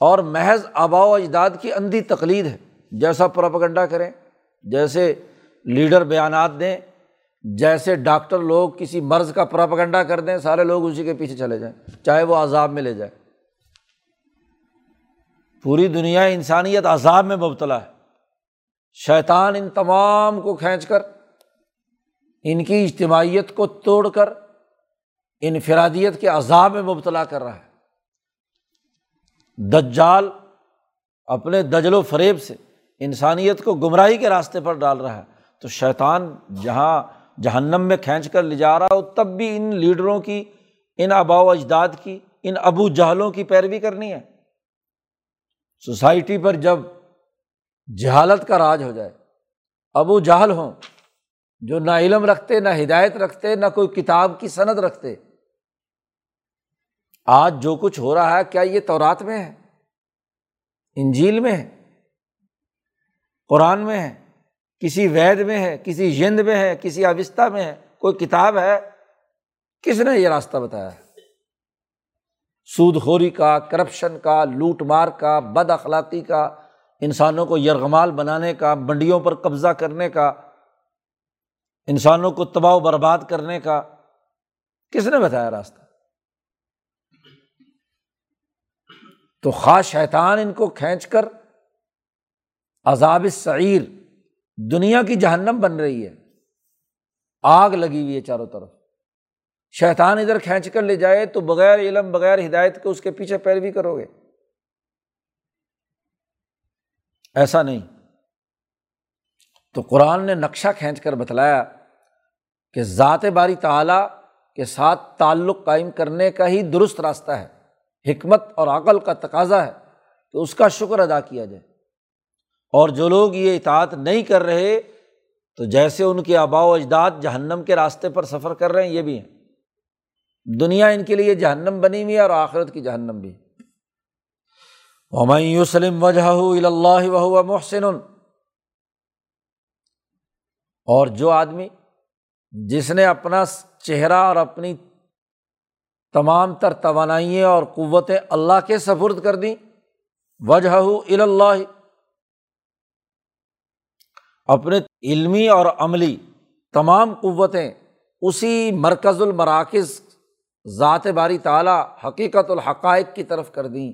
اور 0.00 0.18
محض 0.18 0.66
آبا 0.74 1.04
و 1.04 1.14
اجداد 1.14 1.50
کی 1.60 1.72
اندھی 1.72 2.00
تقلید 2.00 2.46
ہے، 2.46 2.56
جیسا 2.90 3.28
پراپگنڈا 3.28 3.86
کریں، 3.86 4.10
جیسے 4.62 5.14
لیڈر 5.64 6.04
بیانات 6.04 6.50
دیں 6.60 6.76
جیسے 7.54 7.94
ڈاکٹر 7.94 8.38
لوگ 8.38 8.70
کسی 8.70 9.00
مرض 9.00 9.32
کا 9.32 9.44
پراپگنڈا 9.44 10.02
کر 10.02 10.20
دیں، 10.20 10.38
سارے 10.38 10.64
لوگ 10.64 10.86
اسی 10.86 11.04
کے 11.04 11.14
پیچھے 11.14 11.36
چلے 11.36 11.58
جائیں، 11.58 12.04
چاہے 12.04 12.22
وہ 12.22 12.36
عذاب 12.36 12.72
میں 12.72 12.82
لے 12.82 12.94
جائے 12.94 13.10
پوری 15.62 15.88
دنیا 15.88 16.22
انسانیت 16.22 16.86
عذاب 16.86 17.24
میں 17.26 17.36
مبتلا 17.36 17.82
ہے۔ 17.82 17.86
شیطان 18.92 19.54
ان 19.54 19.68
تمام 19.68 20.40
کو 20.40 20.54
کھینچ 20.54 20.86
کر، 20.86 20.98
ان 22.42 22.64
کی 22.64 22.84
اجتماعیت 22.84 23.54
کو 23.54 23.66
توڑ 23.66 24.08
کر، 24.08 24.28
انفرادیت 25.40 26.20
کے 26.20 26.26
عذاب 26.26 26.72
میں 26.72 26.82
مبتلا 26.82 27.24
کر 27.24 27.42
رہا 27.42 27.56
ہے۔ 27.56 27.66
دجال 29.56 30.30
اپنے 31.24 31.62
دجل 31.62 31.94
و 31.94 32.02
فریب 32.02 32.42
سے 32.42 32.54
انسانیت 32.98 33.64
کو 33.64 33.74
گمراہی 33.74 34.16
کے 34.16 34.28
راستے 34.28 34.60
پر 34.60 34.72
ڈال 34.72 35.00
رہا 35.00 35.16
ہے۔ 35.16 35.36
تو 35.62 35.68
شیطان 35.68 36.34
جہاں 36.62 37.02
جہنم 37.42 37.80
میں 37.80 37.96
کھینچ 37.96 38.30
کر 38.30 38.42
لے 38.42 38.56
جا 38.56 38.78
رہا 38.78 38.86
ہو، 38.92 39.02
تب 39.02 39.26
بھی 39.26 39.56
ان 39.56 39.76
لیڈروں 39.76 40.20
کی، 40.20 40.44
ان 40.96 41.12
آبا 41.12 41.40
و 41.40 41.50
اجداد 41.50 41.88
کی، 42.02 42.18
ان 42.42 42.54
ابو 42.58 42.88
جہلوں 42.88 43.30
کی 43.30 43.44
پیروی 43.44 43.80
کرنی 43.80 44.12
ہے۔ 44.12 44.20
سوسائٹی 45.78 46.38
پر 46.38 46.54
جب 46.54 46.78
جہالت 47.98 48.48
کا 48.48 48.58
راج 48.58 48.82
ہو 48.82 48.92
جائے، 48.92 49.10
ابو 49.94 50.20
جہل 50.20 50.50
ہوں 50.50 50.72
جو 51.60 51.78
نہ 51.78 51.90
علم 51.90 52.24
رکھتے، 52.24 52.60
نہ 52.60 52.68
ہدایت 52.82 53.16
رکھتے، 53.16 53.54
نہ 53.54 53.66
کوئی 53.74 53.88
کتاب 53.88 54.40
کی 54.40 54.48
صنعت 54.48 54.76
رکھتے۔ 54.76 55.14
آج 57.26 57.62
جو 57.62 57.76
کچھ 57.76 58.00
ہو 58.00 58.14
رہا 58.14 58.38
ہے، 58.38 58.44
کیا 58.50 58.62
یہ 58.62 58.80
تورات 58.80 59.22
میں 59.22 59.44
ہے؟ 59.44 59.54
انجیل 60.96 61.40
میں 61.40 61.52
ہے؟ 61.52 61.92
قرآن 63.48 63.86
میں 63.86 64.00
ہے؟ 64.00 64.25
کسی 64.80 65.08
وید 65.08 65.40
میں 65.40 65.58
ہے، 65.58 65.78
کسی 65.78 66.24
یند 66.24 66.40
میں 66.40 66.56
ہے، 66.56 66.76
کسی 66.82 67.04
آبستہ 67.04 67.42
میں 67.42 67.62
ہے، 67.62 67.76
کوئی 67.98 68.14
کتاب 68.14 68.58
ہے، 68.58 68.90
کس 69.82 70.00
نے 70.00 70.18
یہ 70.18 70.28
راستہ 70.28 70.56
بتایا؟ 70.56 70.94
ہے 70.94 71.06
سود 72.76 73.02
خوری 73.02 73.30
کا، 73.30 73.58
کرپشن 73.58 74.18
کا، 74.18 74.44
لوٹ 74.44 74.82
مار 74.82 75.08
کا، 75.08 75.38
بد 75.38 75.70
اخلاقی 75.70 76.20
کا، 76.20 76.44
انسانوں 77.00 77.46
کو 77.46 77.58
یرغمال 77.58 78.10
بنانے 78.10 78.54
کا، 78.54 78.74
منڈیوں 78.74 79.20
پر 79.20 79.34
قبضہ 79.34 79.68
کرنے 79.68 80.10
کا، 80.10 80.32
انسانوں 81.86 82.30
کو 82.30 82.44
تباہ 82.44 82.74
و 82.74 82.80
برباد 82.80 83.18
کرنے 83.28 83.60
کا، 83.60 83.82
کس 84.92 85.06
نے 85.06 85.18
بتایا 85.18 85.50
راستہ؟ 85.50 85.80
تو 89.42 89.50
خاص 89.50 89.86
شیطان 89.86 90.38
ان 90.38 90.52
کو 90.52 90.66
کھینچ 90.66 91.06
کر، 91.06 91.24
عذاب 92.84 93.26
سعیر 93.32 93.82
دنیا 94.56 95.02
کی 95.02 95.14
جہنم 95.14 95.58
بن 95.60 95.80
رہی 95.80 96.06
ہے۔ 96.06 96.14
آگ 97.42 97.70
لگی 97.70 98.02
ہوئی 98.02 98.16
ہے 98.16 98.20
چاروں 98.20 98.46
طرف۔ 98.46 98.68
شیطان 99.70 100.18
ادھر 100.18 100.38
کھینچ 100.38 100.70
کر 100.70 100.82
لے 100.82 100.96
جائے 100.96 101.26
تو 101.26 101.40
بغیر 101.40 101.78
علم، 101.78 102.12
بغیر 102.12 102.46
ہدایت 102.46 102.82
کے 102.82 102.88
اس 102.88 103.00
کے 103.00 103.10
پیچھے 103.10 103.38
پیروی 103.38 103.72
کرو 103.72 103.98
گے۔ 103.98 104.06
ایسا 107.34 107.62
نہیں۔ 107.62 107.80
تو 109.74 109.80
قرآن 109.80 110.24
نے 110.24 110.34
نقشہ 110.34 110.68
کھینچ 110.78 111.00
کر 111.00 111.14
بتلایا 111.14 111.64
کہ 112.72 112.82
ذات 112.82 113.24
باری 113.24 113.54
تعلیٰ 113.54 114.08
کے 114.54 114.64
ساتھ 114.64 115.18
تعلق 115.18 115.64
قائم 115.64 115.90
کرنے 115.90 116.30
کا 116.30 116.48
ہی 116.48 116.62
درست 116.62 117.00
راستہ 117.00 117.30
ہے۔ 117.30 117.48
حکمت 118.10 118.42
اور 118.56 118.68
عقل 118.68 119.00
کا 119.00 119.12
تقاضا 119.12 119.66
ہے۔ 119.66 119.72
کہ 120.32 120.36
اس 120.36 120.54
کا 120.54 120.68
شکر 120.68 120.98
ادا 120.98 121.20
کیا 121.20 121.44
جائے۔ 121.44 121.75
اور 122.76 122.88
جو 122.88 123.08
لوگ 123.08 123.34
یہ 123.34 123.56
اطاعت 123.56 123.94
نہیں 123.94 124.22
کر 124.22 124.42
رہے، 124.42 124.80
تو 125.56 125.64
جیسے 125.64 126.04
ان 126.04 126.22
کے 126.22 126.36
آبا 126.36 126.62
و 126.62 126.72
اجداد 126.72 127.10
جہنم 127.20 127.62
کے 127.66 127.76
راستے 127.76 128.08
پر 128.08 128.22
سفر 128.22 128.54
کر 128.54 128.72
رہے 128.72 128.82
ہیں، 128.82 128.94
یہ 128.94 129.02
بھی 129.02 129.18
ہیں۔ 129.18 129.36
دنیا 130.60 130.86
ان 130.86 131.04
کے 131.04 131.14
لیے 131.14 131.34
جہنم 131.34 131.80
بنی 131.80 132.02
ہوئی 132.02 132.14
ہے 132.14 132.20
اور 132.20 132.30
آخرت 132.30 132.72
کی 132.72 132.80
جہنم 132.80 133.20
بھی۔ 133.20 133.34
وسلم 135.58 136.04
وجہ 136.04 136.66
اللہ 136.66 137.08
وہ 137.08 137.42
محسن۔ 137.42 137.84
اور 140.84 141.06
جو 141.06 141.30
آدمی 141.30 141.68
جس 142.50 142.90
نے 142.90 143.04
اپنا 143.04 143.44
چہرہ 143.78 144.12
اور 144.12 144.36
اپنی 144.36 144.76
تمام 146.12 146.54
تر 146.54 146.72
توانائییں 146.72 147.42
اور 147.42 147.62
قوتیں 147.64 148.18
اللہ 148.30 148.66
کے 148.66 148.78
سفرد 148.78 149.22
کر 149.22 149.36
دیں 149.36 149.54
وجہ 150.46 151.22
اللہ 151.22 151.75
اپنے 154.46 154.78
علمی 155.12 155.48
اور 155.48 155.66
عملی 155.78 156.16
تمام 156.72 157.14
قوتیں 157.14 157.70
اسی 158.22 158.70
مرکز 158.72 159.22
المراکز 159.22 160.00
ذات 160.78 161.06
باری 161.06 161.38
تعلیٰ 161.38 161.86
حقیقت 162.06 162.50
الحقائق 162.50 163.06
کی 163.14 163.24
طرف 163.24 163.52
کر 163.52 163.66
دیں۔ 163.66 163.92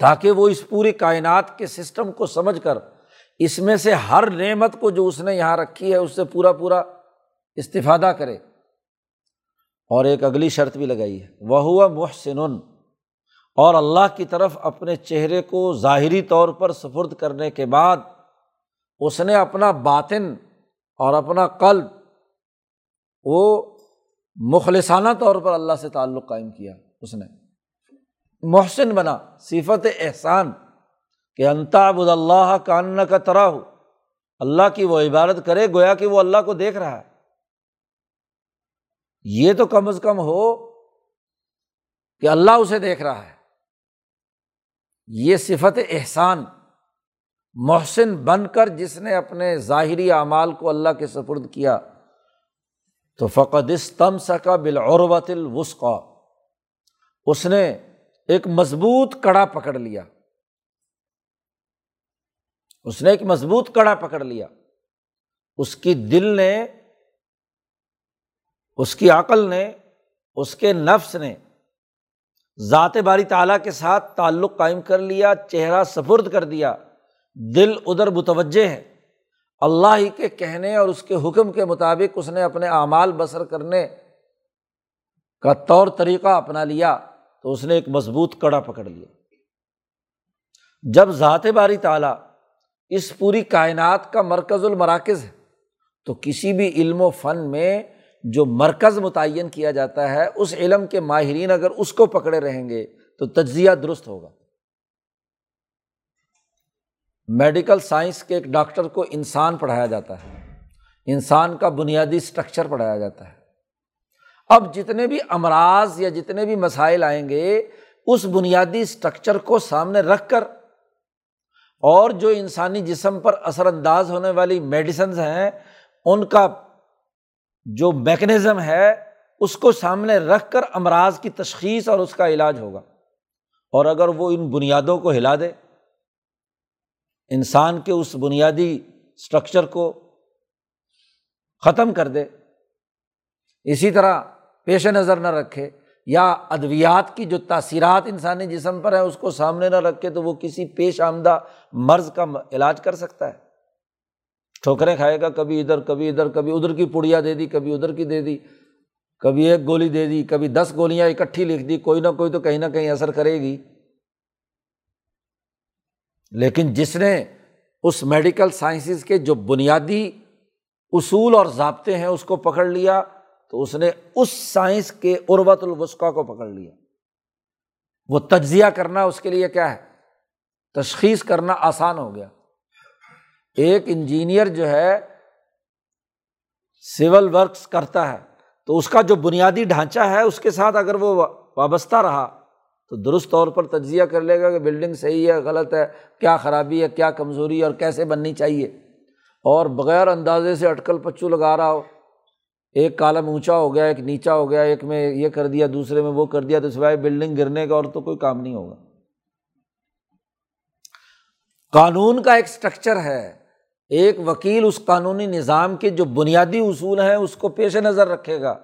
تاکہ 0.00 0.30
وہ 0.30 0.48
اس 0.48 0.68
پوری 0.68 0.92
کائنات 0.92 1.58
کے 1.58 1.66
سسٹم 1.66 2.12
کو 2.12 2.26
سمجھ 2.26 2.60
کر 2.60 2.78
اس 3.38 3.58
میں 3.58 3.76
سے 3.76 3.92
ہر 3.92 4.30
نعمت 4.30 4.80
کو 4.80 4.90
جو 4.90 5.06
اس 5.06 5.20
نے 5.20 5.36
یہاں 5.36 5.56
رکھی 5.56 5.90
ہے 5.90 5.96
اس 5.96 6.16
سے 6.16 6.24
پورا 6.24 6.52
پورا 6.52 6.82
استفادہ 7.56 8.12
کرے۔ 8.18 8.34
اور 9.90 10.04
ایک 10.04 10.24
اگلی 10.24 10.48
شرط 10.48 10.76
بھی 10.76 10.86
لگائی 10.86 11.22
ہے۔ 11.22 11.26
وہ 11.40 11.60
ہوا 11.60 11.86
محسن 11.86 12.73
اور 13.54 13.74
اللہ 13.74 14.16
کی 14.16 14.24
طرف 14.24 14.58
اپنے 14.62 14.96
چہرے 14.96 15.42
کو 15.42 15.72
ظاہری 15.72 16.22
طور 16.22 16.48
پر 16.48 16.72
سفرد 16.72 17.14
کرنے 17.14 17.50
کے 17.50 17.66
بعد 17.66 17.96
اس 19.00 19.20
نے 19.20 19.34
اپنا 19.34 19.70
باطن 19.70 20.34
اور 20.96 21.14
اپنا 21.14 21.46
قلب 21.46 21.84
وہ 23.24 23.62
مخلصانہ 24.36 25.08
طور 25.20 25.36
پر 25.36 25.52
اللہ 25.52 25.72
سے 25.72 25.88
تعلق 25.88 26.28
قائم 26.28 26.50
کیا 26.50 26.74
اس 27.02 27.14
نے۔ 27.14 27.26
محسن 28.42 28.94
بنا، 28.94 29.18
صفت 29.40 29.86
احسان 29.98 30.52
کہ 31.36 31.48
انتا 31.48 31.88
ابود 31.88 32.08
اللہ 32.08 32.56
کان 32.64 32.98
کا 33.10 33.18
ترا 33.18 33.48
ہو 33.48 33.60
اللہ 34.38 34.62
کی 34.74 34.84
وہ 34.84 35.00
عبادت 35.00 35.46
کرے 35.46 35.66
گویا 35.72 35.94
کہ 35.94 36.06
وہ 36.06 36.20
اللہ 36.20 36.36
کو 36.46 36.54
دیکھ 36.54 36.76
رہا 36.76 36.98
ہے۔ 36.98 37.02
یہ 39.24 39.52
تو 39.52 39.66
کم 39.66 39.88
از 39.88 40.00
کم 40.02 40.18
ہو 40.18 40.70
کہ 42.20 42.28
اللہ 42.28 42.50
اسے 42.50 42.78
دیکھ 42.78 43.02
رہا 43.02 43.26
ہے۔ 43.26 43.33
یہ 45.06 45.36
صفت 45.36 45.78
احسان، 45.88 46.44
محسن 47.54 48.16
بن 48.16 48.46
کر 48.46 48.68
جس 48.68 48.98
نے 48.98 49.14
اپنے 49.14 49.56
ظاہری 49.58 50.10
اعمال 50.10 50.54
کو 50.54 50.68
اللہ 50.68 50.88
کے 50.98 51.06
سپرد 51.06 51.52
کیا، 51.52 51.78
تو 53.18 53.26
فقد 53.26 53.70
استم 53.70 54.18
سکا 54.18 54.56
بالعروت 54.56 55.30
الوسقا 55.30 56.14
اس 57.26 57.46
نے 57.46 57.78
ایک 58.28 58.46
مضبوط 58.46 59.22
کڑا 59.22 59.44
پکڑ 59.44 59.78
لیا۔ 59.78 60.02
اس 62.84 63.02
نے 63.02 63.10
ایک 63.10 63.22
مضبوط 63.22 63.74
کڑا 63.74 63.94
پکڑ 63.94 64.24
لیا۔ 64.24 64.46
اس 65.58 65.76
کی 65.76 65.94
دل 65.94 66.36
نے، 66.36 66.66
اس 68.76 68.96
کی 68.96 69.10
عقل 69.10 69.50
نے، 69.50 69.72
اس 70.36 70.56
کے 70.56 70.72
نفس 70.72 71.14
نے 71.14 71.34
ذات 72.58 72.96
باری 72.96 73.24
تعالیٰ 73.24 73.56
کے 73.62 73.70
ساتھ 73.70 74.16
تعلق 74.16 74.56
قائم 74.56 74.80
کر 74.80 74.98
لیا، 74.98 75.34
چہرہ 75.34 75.84
سفرد 75.84 76.32
کر 76.32 76.44
دیا، 76.44 76.74
دل 77.34 77.72
ادھر 77.86 78.10
متوجہ 78.10 78.68
ہے۔ 78.68 78.94
اللہ 79.60 79.96
ہی 79.96 80.08
کے 80.08 80.28
کہنے 80.28 80.76
اور 80.76 80.88
اس 80.88 81.02
کے 81.02 81.14
حکم 81.14 81.52
کے 81.52 81.64
مطابق 81.64 82.12
اس 82.14 82.28
نے 82.28 82.42
اپنے 82.42 82.66
اعمال 82.66 83.12
بسر 83.12 83.44
کرنے 83.44 83.88
کا 85.40 85.52
طور 85.52 85.88
طریقہ 85.88 86.28
اپنا 86.28 86.64
لیا 86.64 86.98
تو 87.42 87.52
اس 87.52 87.64
نے 87.64 87.74
ایک 87.74 87.88
مضبوط 87.88 88.40
کڑا 88.40 88.60
پکڑ 88.60 88.84
لیا۔ 88.84 89.06
جب 90.82 91.10
ذات 91.10 91.46
باری 91.46 91.76
تعالیٰ 91.76 92.14
اس 92.88 93.18
پوری 93.18 93.40
کائنات 93.40 94.12
کا 94.12 94.22
مرکز 94.22 94.64
المراکز 94.64 95.24
ہے 95.24 95.30
تو 96.04 96.14
کسی 96.14 96.52
بھی 96.52 96.68
علم 96.68 97.00
و 97.00 97.10
فن 97.10 97.50
میں 97.50 97.82
جو 98.24 98.44
مرکز 98.44 98.98
متعین 98.98 99.48
کیا 99.48 99.70
جاتا 99.70 100.10
ہے، 100.10 100.28
اس 100.34 100.54
علم 100.54 100.86
کے 100.86 101.00
ماہرین 101.00 101.50
اگر 101.50 101.70
اس 101.70 101.92
کو 101.92 102.06
پکڑے 102.06 102.40
رہیں 102.40 102.68
گے 102.68 102.86
تو 103.18 103.26
تجزیہ 103.26 103.70
درست 103.70 104.08
ہوگا۔ 104.08 104.28
میڈیکل 107.28 107.78
سائنس 107.78 108.24
کے 108.24 108.34
ایک 108.34 108.44
ڈاکٹر 108.44 108.88
کو 108.88 109.04
انسان 109.10 109.56
پڑھایا 109.56 109.86
جاتا 109.86 110.14
ہے۔ 110.14 110.58
انسان 111.06 111.56
کا 111.56 111.68
بنیادی 111.68 112.16
اسٹرکچر 112.16 112.66
پڑھایا 112.66 112.98
جاتا 112.98 113.28
ہے۔ 113.28 113.34
اب 114.48 114.74
جتنے 114.74 115.06
بھی 115.06 115.18
امراض 115.28 116.00
یا 116.00 116.08
جتنے 116.08 116.44
بھی 116.44 116.56
مسائل 116.56 117.02
آئیں 117.02 117.28
گے، 117.28 117.68
اس 118.06 118.24
بنیادی 118.24 118.80
اسٹرکچر 118.80 119.38
کو 119.38 119.58
سامنے 119.58 120.00
رکھ 120.00 120.28
کر 120.28 120.42
اور 121.80 122.10
جو 122.10 122.28
انسانی 122.28 122.80
جسم 122.80 123.20
پر 123.20 123.34
اثر 123.42 123.66
انداز 123.66 124.10
ہونے 124.10 124.30
والی 124.30 124.60
میڈیسنز 124.60 125.18
ہیں، 125.18 125.50
ان 126.04 126.26
کا 126.26 126.63
جو 127.64 127.92
میکنزم 127.92 128.60
ہے، 128.60 128.94
اس 129.40 129.56
کو 129.56 129.72
سامنے 129.72 130.18
رکھ 130.18 130.50
کر 130.50 130.60
امراض 130.72 131.20
کی 131.20 131.30
تشخیص 131.30 131.88
اور 131.88 131.98
اس 131.98 132.14
کا 132.14 132.28
علاج 132.28 132.60
ہوگا۔ 132.60 132.80
اور 133.72 133.86
اگر 133.86 134.08
وہ 134.08 134.30
ان 134.30 134.50
بنیادوں 134.50 134.98
کو 134.98 135.10
ہلا 135.10 135.36
دے، 135.36 135.50
انسان 137.28 137.80
کے 137.80 137.92
اس 137.92 138.14
بنیادی 138.14 138.78
اسٹرکچر 139.16 139.66
کو 139.66 139.92
ختم 141.64 141.94
کر 141.94 142.08
دے، 142.08 142.24
اسی 143.64 143.90
طرح 143.90 144.22
پیش 144.64 144.86
نظر 144.86 145.16
نہ 145.16 145.28
رکھے 145.28 145.70
یا 146.06 146.32
ادویات 146.32 147.16
کی 147.16 147.24
جو 147.24 147.38
تاثیرات 147.38 148.02
انسانی 148.06 148.46
جسم 148.46 148.80
پر 148.80 148.92
ہے 148.92 148.98
اس 148.98 149.16
کو 149.16 149.30
سامنے 149.30 149.68
نہ 149.68 149.76
رکھے 149.76 150.10
تو 150.10 150.22
وہ 150.22 150.34
کسی 150.34 150.66
پیش 150.66 151.00
آمدہ 151.00 151.38
مرض 151.72 152.12
کا 152.12 152.24
علاج 152.52 152.80
کر 152.80 152.94
سکتا 152.94 153.28
ہے۔ 153.28 153.43
ٹھوکریں 154.64 154.96
کھائے 154.96 155.20
گا، 155.20 155.28
کبھی 155.28 155.60
ادھر 155.60 155.80
کبھی 155.80 156.08
ادھر 156.08 156.28
کبھی 156.28 156.52
ادھر 156.52 156.74
کی 156.74 156.86
پڑیا 156.86 157.20
دے 157.20 157.34
دی، 157.34 157.46
کبھی 157.46 157.74
ادھر 157.74 157.94
کی 157.94 158.04
دے 158.04 158.22
دی، 158.22 158.38
کبھی 159.18 159.50
ایک 159.50 159.66
گولی 159.66 159.88
دے 159.88 160.06
دی، 160.06 160.22
کبھی 160.22 160.48
دس 160.48 160.72
گولیاں 160.76 161.08
اکٹھی 161.08 161.44
لکھ 161.44 161.62
دی، 161.62 161.78
کوئی 161.78 162.00
نہ 162.00 162.08
کوئی 162.16 162.30
تو 162.30 162.40
کہیں 162.40 162.58
نہ 162.58 162.64
کہیں 162.72 162.90
اثر 162.90 163.10
کرے 163.10 163.40
گی۔ 163.40 163.56
لیکن 166.30 166.74
جس 166.74 166.96
نے 166.96 167.24
اس 167.82 168.02
میڈیکل 168.02 168.50
سائنسز 168.50 169.04
کے 169.04 169.18
جو 169.18 169.34
بنیادی 169.34 170.10
اصول 170.92 171.34
اور 171.34 171.46
ضابطے 171.46 171.96
ہیں 171.96 172.06
اس 172.06 172.24
کو 172.24 172.36
پکڑ 172.36 172.66
لیا، 172.66 173.02
تو 173.50 173.62
اس 173.62 173.74
نے 173.74 173.90
اس 174.16 174.30
سائنس 174.30 174.92
کے 174.92 175.16
عربت 175.28 175.62
الوسقہ 175.62 176.10
کو 176.10 176.34
پکڑ 176.34 176.46
لیا۔ 176.46 176.70
وہ 178.08 178.18
تجزیہ 178.18 178.64
کرنا 178.64 179.02
اس 179.02 179.20
کے 179.20 179.30
لیے 179.30 179.48
کیا 179.48 179.74
ہے؟ 179.74 179.76
تشخیص 180.74 181.22
کرنا 181.22 181.54
آسان 181.58 181.98
ہو 181.98 182.14
گیا۔ 182.14 182.28
ایک 183.54 183.82
انجینئر 183.86 184.46
جو 184.46 184.68
ہے، 184.68 185.00
سول 186.98 187.34
ورکس 187.34 187.66
کرتا 187.66 188.12
ہے۔ 188.12 188.18
تو 188.66 188.78
اس 188.78 188.88
کا 188.88 189.00
جو 189.00 189.14
بنیادی 189.14 189.64
ڈھانچہ 189.64 190.00
ہے، 190.00 190.22
اس 190.22 190.40
کے 190.40 190.50
ساتھ 190.50 190.76
اگر 190.76 190.94
وہ 190.94 191.26
وابستہ 191.56 191.96
رہا، 191.96 192.40
تو 192.88 192.96
درست 192.96 193.30
طور 193.30 193.48
پر 193.48 193.66
تجزیہ 193.66 194.02
کر 194.02 194.20
لے 194.20 194.40
گا 194.40 194.50
کہ 194.50 194.58
بلڈنگ 194.58 194.94
صحیح 194.94 195.32
ہے، 195.32 195.38
غلط 195.38 195.74
ہے، 195.74 195.86
کیا 196.18 196.36
خرابی 196.36 196.82
ہے، 196.82 196.88
کیا 196.88 197.10
کمزوری 197.10 197.58
ہے 197.58 197.64
اور 197.64 197.72
کیسے 197.72 198.04
بننی 198.04 198.34
چاہیے۔ 198.34 198.66
اور 199.42 199.66
بغیر 199.66 200.08
اندازے 200.08 200.54
سے 200.54 200.68
اٹکل 200.68 200.98
پچو 200.98 201.28
لگا 201.28 201.56
رہا 201.56 201.72
ہو۔ 201.72 201.82
ایک 202.72 202.98
کالم 202.98 203.28
اونچا 203.28 203.56
ہو 203.56 203.74
گیا، 203.74 203.84
ایک 203.84 204.00
نیچا 204.00 204.34
ہو 204.34 204.50
گیا، 204.50 204.62
ایک 204.62 204.84
میں 204.84 205.10
یہ 205.10 205.28
کر 205.28 205.46
دیا، 205.46 205.66
دوسرے 205.72 206.02
میں 206.02 206.10
وہ 206.10 206.26
کر 206.26 206.42
دیا، 206.42 206.60
تو 206.60 206.70
سوائے 206.70 206.96
بلڈنگ 206.96 207.36
گرنے 207.38 207.66
کا 207.66 207.74
اور 207.74 207.84
تو 207.84 208.00
کوئی 208.00 208.18
کام 208.18 208.40
نہیں 208.40 208.54
ہوگا۔ 208.54 208.76
قانون 211.72 212.22
کا 212.22 212.34
ایک 212.34 212.44
اسٹرکچر 212.44 212.96
ہے۔ 212.96 213.43
ایک 213.88 214.28
وکیل 214.28 214.64
اس 214.64 214.80
قانونی 214.84 215.26
نظام 215.26 215.76
کے 215.76 215.90
جو 215.90 216.04
بنیادی 216.04 216.58
اصول 216.58 217.00
ہیں 217.00 217.14
اس 217.14 217.36
کو 217.36 217.48
پیش 217.48 217.76
نظر 217.76 218.08
رکھے 218.08 218.40
گا، 218.40 218.58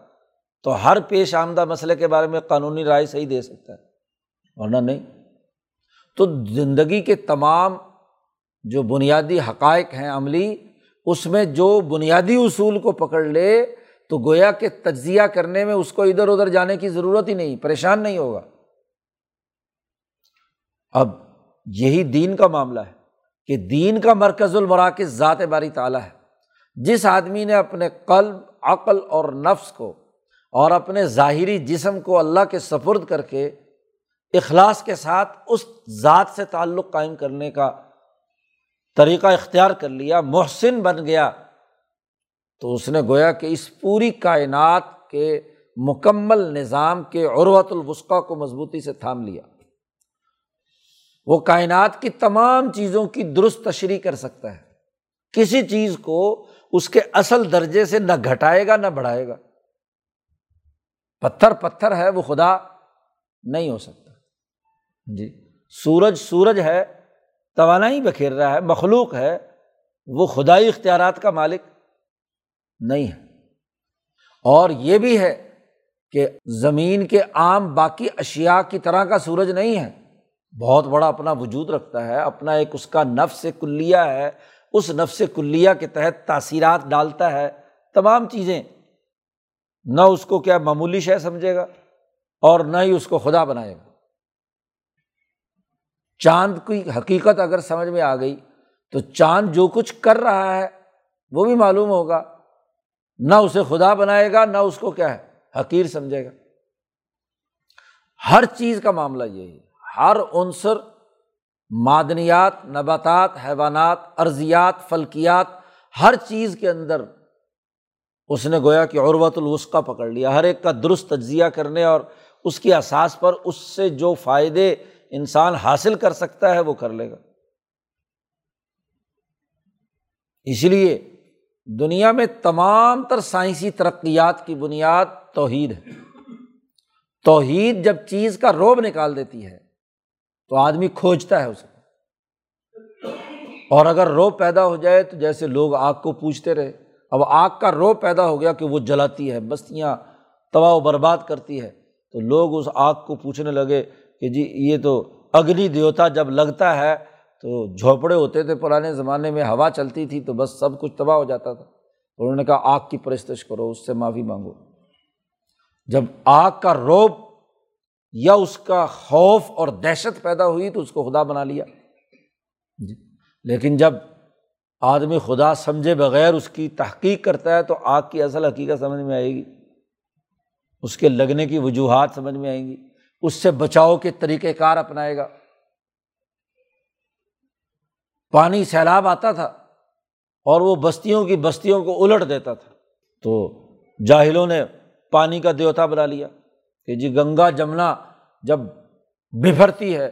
تو 0.63 0.85
ہر 0.85 1.01
پیش 1.01 1.35
آمدہ 1.35 1.65
مسئلے 1.65 1.97
کے 1.97 2.07
بارے 2.07 2.27
میں 2.27 2.41
قانونی 2.41 2.85
رائے 2.85 3.07
صحیح 3.07 3.27
دے 3.31 3.43
سکتا 3.43 3.73
ہے، 3.73 3.79
ورنہ 4.57 4.77
نہیں۔ 4.77 4.99
تو 6.17 6.45
زندگی 6.45 7.03
کے 7.03 7.15
تمام 7.15 7.77
جو 8.63 8.83
بنیادی 8.83 9.41
حقائق 9.41 9.95
ہیں 9.95 10.11
عملی، 10.11 10.57
اس 11.07 11.27
میں 11.27 11.45
جو 11.45 11.81
بنیادی 11.81 12.35
اصول 12.35 12.79
کو 12.79 12.93
پکڑ 12.93 13.25
لے، 13.25 13.67
تو 14.09 14.19
گویا 14.19 14.51
کہ 14.51 14.69
تجزیہ 14.83 15.23
کرنے 15.23 15.65
میں 15.65 15.75
اس 15.75 15.93
کو 15.93 16.03
ادھر 16.03 16.29
ادھر 16.29 16.49
جانے 16.49 16.77
کی 16.77 16.89
ضرورت 16.89 17.29
ہی 17.29 17.35
نہیں، 17.35 17.57
پریشان 17.57 18.01
نہیں 18.01 18.19
ہوگا۔ 18.19 18.41
اب 20.93 21.09
یہی 21.67 22.03
دین 22.03 22.37
کا 22.37 22.47
معاملہ 22.47 22.81
ہے۔ 22.81 23.00
کہ 23.47 23.57
دین 23.57 24.01
کا 24.01 24.15
مرکز 24.15 24.57
المراکز 24.57 25.09
ذات 25.09 25.43
باری 25.43 25.71
تعالیٰ 25.71 26.01
ہے۔ 26.01 26.11
جس 26.75 27.07
آدمی 27.07 27.45
نے 27.45 27.55
اپنے 27.55 27.89
قلب، 28.07 28.37
عقل 28.63 28.99
اور 29.09 29.33
نفس 29.33 29.73
کو 29.73 29.91
اور 30.53 30.71
اپنے 30.71 31.07
ظاہری 31.07 31.59
جسم 31.59 32.01
کو 32.01 32.19
اللہ 32.19 32.45
کے 32.51 32.59
سفرد 32.59 33.05
کر 33.05 33.23
کے 33.23 33.51
اخلاص 34.35 34.83
کے 34.83 34.95
ساتھ 34.95 35.39
اس 35.47 35.65
ذات 36.03 36.27
سے 36.37 36.45
تعلق 36.45 36.91
قائم 36.91 37.17
کرنے 37.17 37.51
کا 37.51 37.71
طریقہ 38.97 39.27
اختیار 39.27 39.71
کر 39.71 39.89
لیا، 39.89 40.21
محسن 40.21 40.81
بن 40.81 41.07
گیا، 41.07 41.31
تو 42.61 42.75
اس 42.75 42.89
نے 42.89 43.01
گویا 43.01 43.33
کہ 43.33 43.47
اس 43.47 43.81
پوری 43.81 44.11
کائنات 44.11 44.83
کے 45.11 45.41
مکمل 45.77 46.39
نظام 46.39 47.03
کے 47.03 47.25
عروت 47.25 47.73
الوسقہ 47.73 48.21
کو 48.21 48.37
مضبوطی 48.37 48.81
سے 48.81 48.93
تھام 48.93 49.23
لیا۔ 49.23 49.43
وہ 51.31 51.39
کائنات 51.39 52.03
کی 52.03 52.11
تمام 52.11 52.73
چیزوں 52.73 53.07
کی 53.07 53.23
درست 53.23 53.65
تشریح 53.65 53.99
کر 53.99 54.15
سکتا 54.15 54.55
ہے۔ 54.55 54.61
کسی 55.33 55.69
چیز 55.69 55.97
کو 56.03 56.47
اس 56.73 56.89
کے 56.89 57.01
اصل 57.13 57.53
درجے 57.53 57.85
سے 57.85 57.99
نہ 57.99 58.13
گھٹائے 58.25 58.67
گا، 58.67 58.77
نہ 58.77 58.87
بڑھائے 58.87 59.29
گا۔ 59.29 59.37
پتھر 61.21 61.53
پتھر 61.53 61.97
ہے، 61.97 62.09
وہ 62.09 62.23
خدا 62.23 62.59
نہیں 63.43 63.71
ہو 63.71 63.79
سکتا۔ 63.79 64.11
جی 65.07 65.49
سورج 65.69 66.19
سورج 66.19 66.61
ہے 66.61 66.85
توانائی 67.57 68.01
بکھیر 68.01 68.33
رہا 68.33 68.55
ہے، 68.55 68.61
مخلوق 68.61 69.15
ہے، 69.15 69.39
وہ 70.07 70.27
خدائی 70.27 70.69
اختیارات 70.69 71.23
کا 71.23 71.31
مالک 71.31 71.63
نہیں 72.81 73.07
ہے۔ 73.07 73.47
اور 74.45 74.71
یہ 74.71 74.99
بھی 74.99 75.19
ہے 75.19 75.51
کہ 76.11 76.29
زمین 76.47 77.07
کے 77.07 77.21
عام 77.35 77.75
باقی 77.75 78.07
اشیا 78.17 78.63
کی 78.63 78.79
طرح 78.79 79.05
کا 79.05 79.19
سورج 79.19 79.51
نہیں 79.51 79.81
ہے۔ 79.81 80.10
بہت 80.59 80.85
بڑا 80.85 81.09
اپنا 81.09 81.33
وجود 81.33 81.71
رکھتا 81.71 82.07
ہے، 82.07 82.21
اپنا 82.21 82.53
ایک 82.53 82.69
اس 82.73 82.87
کا 82.87 83.05
نفس 83.05 83.47
کلیا 83.61 84.13
ہے، 84.13 84.31
اس 84.73 84.91
نفس 84.91 85.23
کلیا 85.35 85.75
کے 85.75 85.87
تحت 85.87 86.27
تاثیرات 86.27 86.81
ڈالتا 86.85 87.33
ہے، 87.33 87.51
تمام 87.95 88.29
چیزیں۔ 88.29 88.63
نہ 89.85 90.01
اس 90.01 90.27
کو 90.27 90.41
کیا 90.41 90.59
معمولی 90.59 91.01
شے 91.01 91.19
سمجھے 91.19 91.55
گا 91.55 91.63
اور 92.41 92.61
نہ 92.61 92.77
ہی 92.77 92.91
اس 92.91 93.07
کو 93.07 93.19
خدا 93.19 93.45
بنائے 93.45 93.75
گا۔ 93.75 93.91
چاند 96.19 96.59
کی 96.67 96.91
حقیقت 96.97 97.41
اگر 97.41 97.61
سمجھ 97.61 97.89
میں 97.89 98.01
آ 98.01 98.17
گئی 98.17 98.37
تو 98.91 99.01
چاند 99.01 99.53
جو 99.53 99.69
کچھ 99.69 99.95
کر 100.01 100.17
رہا 100.17 100.57
ہے 100.57 100.69
وہ 101.31 101.45
بھی 101.45 101.55
معلوم 101.55 101.91
ہوگا۔ 101.91 102.39
نہ 103.19 103.35
اسے 103.35 103.61
خدا 103.69 103.95
بنائے 103.95 104.33
گا، 104.33 104.45
نہ 104.45 104.59
اس 104.59 104.79
کو 104.79 104.91
کیا 104.91 105.15
ہے، 105.15 105.29
حقیر 105.61 105.87
سمجھے 105.87 106.25
گا۔ 106.25 106.31
ہر 108.31 108.45
چیز 108.45 108.81
کا 108.83 108.91
معاملہ 108.91 109.25
یہی 109.25 109.59
ہے۔ 109.59 109.70
ہر 109.97 110.17
عنصر، 110.35 110.77
معدنیات، 111.71 112.65
نباتات، 112.65 113.31
حیوانات، 113.45 113.99
ارضیات، 114.19 114.89
فلکیات، 114.89 115.47
ہر 116.01 116.15
چیز 116.29 116.57
کے 116.61 116.71
اندر 116.71 117.05
اس 118.29 118.47
نے 118.47 118.59
گویا 118.59 118.87
کہ 118.87 118.99
عروت 118.99 119.39
الوسقہ 119.39 119.83
پکڑ 119.83 120.09
لیا۔ 120.09 120.35
ہر 120.35 120.45
ایک 120.45 120.63
کا 120.63 120.73
درست 120.83 121.09
تجزیہ 121.09 121.45
کرنے 121.45 121.85
اور 121.85 122.01
اس 122.45 122.61
کی 122.61 122.75
اساس 122.75 123.21
پر 123.21 123.33
اس 123.45 123.57
سے 123.57 123.89
جو 123.89 124.15
فائدے 124.15 124.75
انسان 125.11 125.55
حاصل 125.55 125.95
کر 125.95 126.13
سکتا 126.13 126.55
ہے 126.55 126.61
وہ 126.61 126.75
کر 126.75 126.91
لے 126.91 127.11
گا۔ 127.11 127.17
اس 130.45 130.65
لیے 130.65 131.17
دنیا 131.67 132.13
میں 132.13 132.27
تمام 132.43 133.03
تر 133.03 133.21
سائنسی 133.21 133.71
ترقیات 133.71 134.47
کی 134.47 134.55
بنیاد 134.55 135.07
توحید 135.35 135.73
ہے۔ 135.73 135.83
توحید 137.25 137.85
جب 137.85 137.97
چیز 138.09 138.39
کا 138.39 138.53
روب 138.53 138.81
نکال 138.81 139.17
دیتی 139.17 139.47
ہے 139.47 139.70
تو 140.51 140.57
آدمی 140.57 140.89
کھوجتا 140.89 141.43
ہے 141.43 141.49
اسے۔ 141.49 141.67
اور 143.71 143.87
اگر 143.87 144.07
روب 144.07 144.39
پیدا 144.39 144.67
ہو 144.67 144.77
جائے 144.77 145.03
تو 145.03 145.17
جیسے 145.17 145.47
لوگ 145.47 145.75
آگ 145.75 145.95
کو 145.95 146.13
پوچھتے 146.13 146.55
رہے، 146.55 146.73
اب 147.11 147.23
آگ 147.23 147.51
کا 147.61 147.73
روب 147.73 148.01
پیدا 148.01 148.29
ہو 148.29 148.41
گیا 148.41 148.53
کہ 148.53 148.65
وہ 148.65 148.79
جلاتی 148.79 149.33
ہے، 149.33 149.41
بستیاں 149.41 149.97
تباہ 150.53 150.75
و 150.75 150.81
برباد 150.81 151.19
کرتی 151.29 151.63
ہے۔ 151.63 151.71
تو 152.13 152.21
لوگ 152.21 152.59
اس 152.59 152.69
آگ 152.75 152.95
کو 153.07 153.17
پوچھنے 153.17 153.51
لگے 153.51 153.83
کہ 154.21 154.29
جی 154.29 154.73
یہ 154.73 154.79
تو 154.83 155.13
اگنی 155.33 155.69
دیوتا 155.69 156.09
جب 156.09 156.31
لگتا 156.31 156.77
ہے 156.77 156.97
تو 157.43 157.77
جھوپڑے 157.77 158.15
ہوتے 158.15 158.43
تھے 158.43 158.55
پرانے 158.55 158.95
زمانے 158.95 159.31
میں، 159.31 159.45
ہوا 159.45 159.71
چلتی 159.71 160.07
تھی 160.07 160.21
تو 160.21 160.33
بس 160.33 160.61
سب 160.61 160.81
کچھ 160.81 160.93
تباہ 160.97 161.17
ہو 161.17 161.25
جاتا 161.25 161.53
تھا۔ 161.53 161.65
انہوں 162.19 162.37
نے 162.37 162.45
کہا، 162.45 162.61
آگ 162.63 162.81
کی 162.91 162.99
پرستش 162.99 163.45
کرو، 163.45 163.71
اس 163.71 163.87
سے 163.87 163.93
معافی 163.93 164.23
مانگو۔ 164.23 164.53
جب 165.87 166.05
آگ 166.25 166.51
کا 166.63 166.75
روب 166.75 167.11
یا 168.13 168.35
اس 168.35 168.59
کا 168.59 168.87
خوف 168.87 169.51
اور 169.51 169.69
دہشت 169.69 170.23
پیدا 170.23 170.47
ہوئی 170.47 170.71
تو 170.71 170.81
اس 170.81 170.93
کو 170.93 171.11
خدا 171.11 171.23
بنا 171.23 171.45
لیا۔ 171.45 171.65
جی۔ 172.79 172.95
لیکن 173.45 173.77
جب 173.77 173.95
آدمی 174.81 175.19
خدا 175.27 175.55
سمجھے 175.55 175.95
بغیر 175.95 176.35
اس 176.35 176.49
کی 176.49 176.69
تحقیق 176.69 177.25
کرتا 177.25 177.57
ہے 177.57 177.63
تو 177.63 177.75
آگ 177.83 178.03
کی 178.11 178.23
اصل 178.23 178.45
حقیقت 178.45 178.81
سمجھ 178.81 179.01
میں 179.01 179.15
آئے 179.15 179.35
گی۔ 179.35 179.45
اس 180.83 180.97
کے 180.97 181.09
لگنے 181.09 181.47
کی 181.47 181.59
وجوہات 181.59 182.11
سمجھ 182.15 182.35
میں 182.35 182.51
آئیں 182.51 182.69
گی۔ 182.69 182.77
اس 183.23 183.35
سے 183.35 183.51
بچاؤ 183.51 183.97
کے 183.97 184.11
طریقۂ 184.11 184.49
کار 184.59 184.77
اپنائے 184.77 185.17
گا۔ 185.17 185.29
پانی 188.31 188.65
سیلاب 188.65 189.09
آتا 189.09 189.33
تھا 189.33 189.45
اور 190.45 190.61
وہ 190.61 190.77
بستیوں 190.77 191.25
کی 191.25 191.37
بستیوں 191.37 191.85
کو 191.85 192.05
الٹ 192.05 192.29
دیتا 192.29 192.55
تھا۔ 192.55 192.73
تو 193.23 193.53
جاہلوں 194.07 194.47
نے 194.47 194.65
پانی 195.11 195.41
کا 195.41 195.53
دیوتا 195.59 195.87
بنا 195.87 196.07
لیا۔ 196.07 196.29
کہ 196.91 196.95
جی 196.97 197.15
گنگا 197.17 197.49
جمنا 197.51 197.95
جب 198.45 198.61
بفرتی 199.33 199.97
ہے 199.97 200.09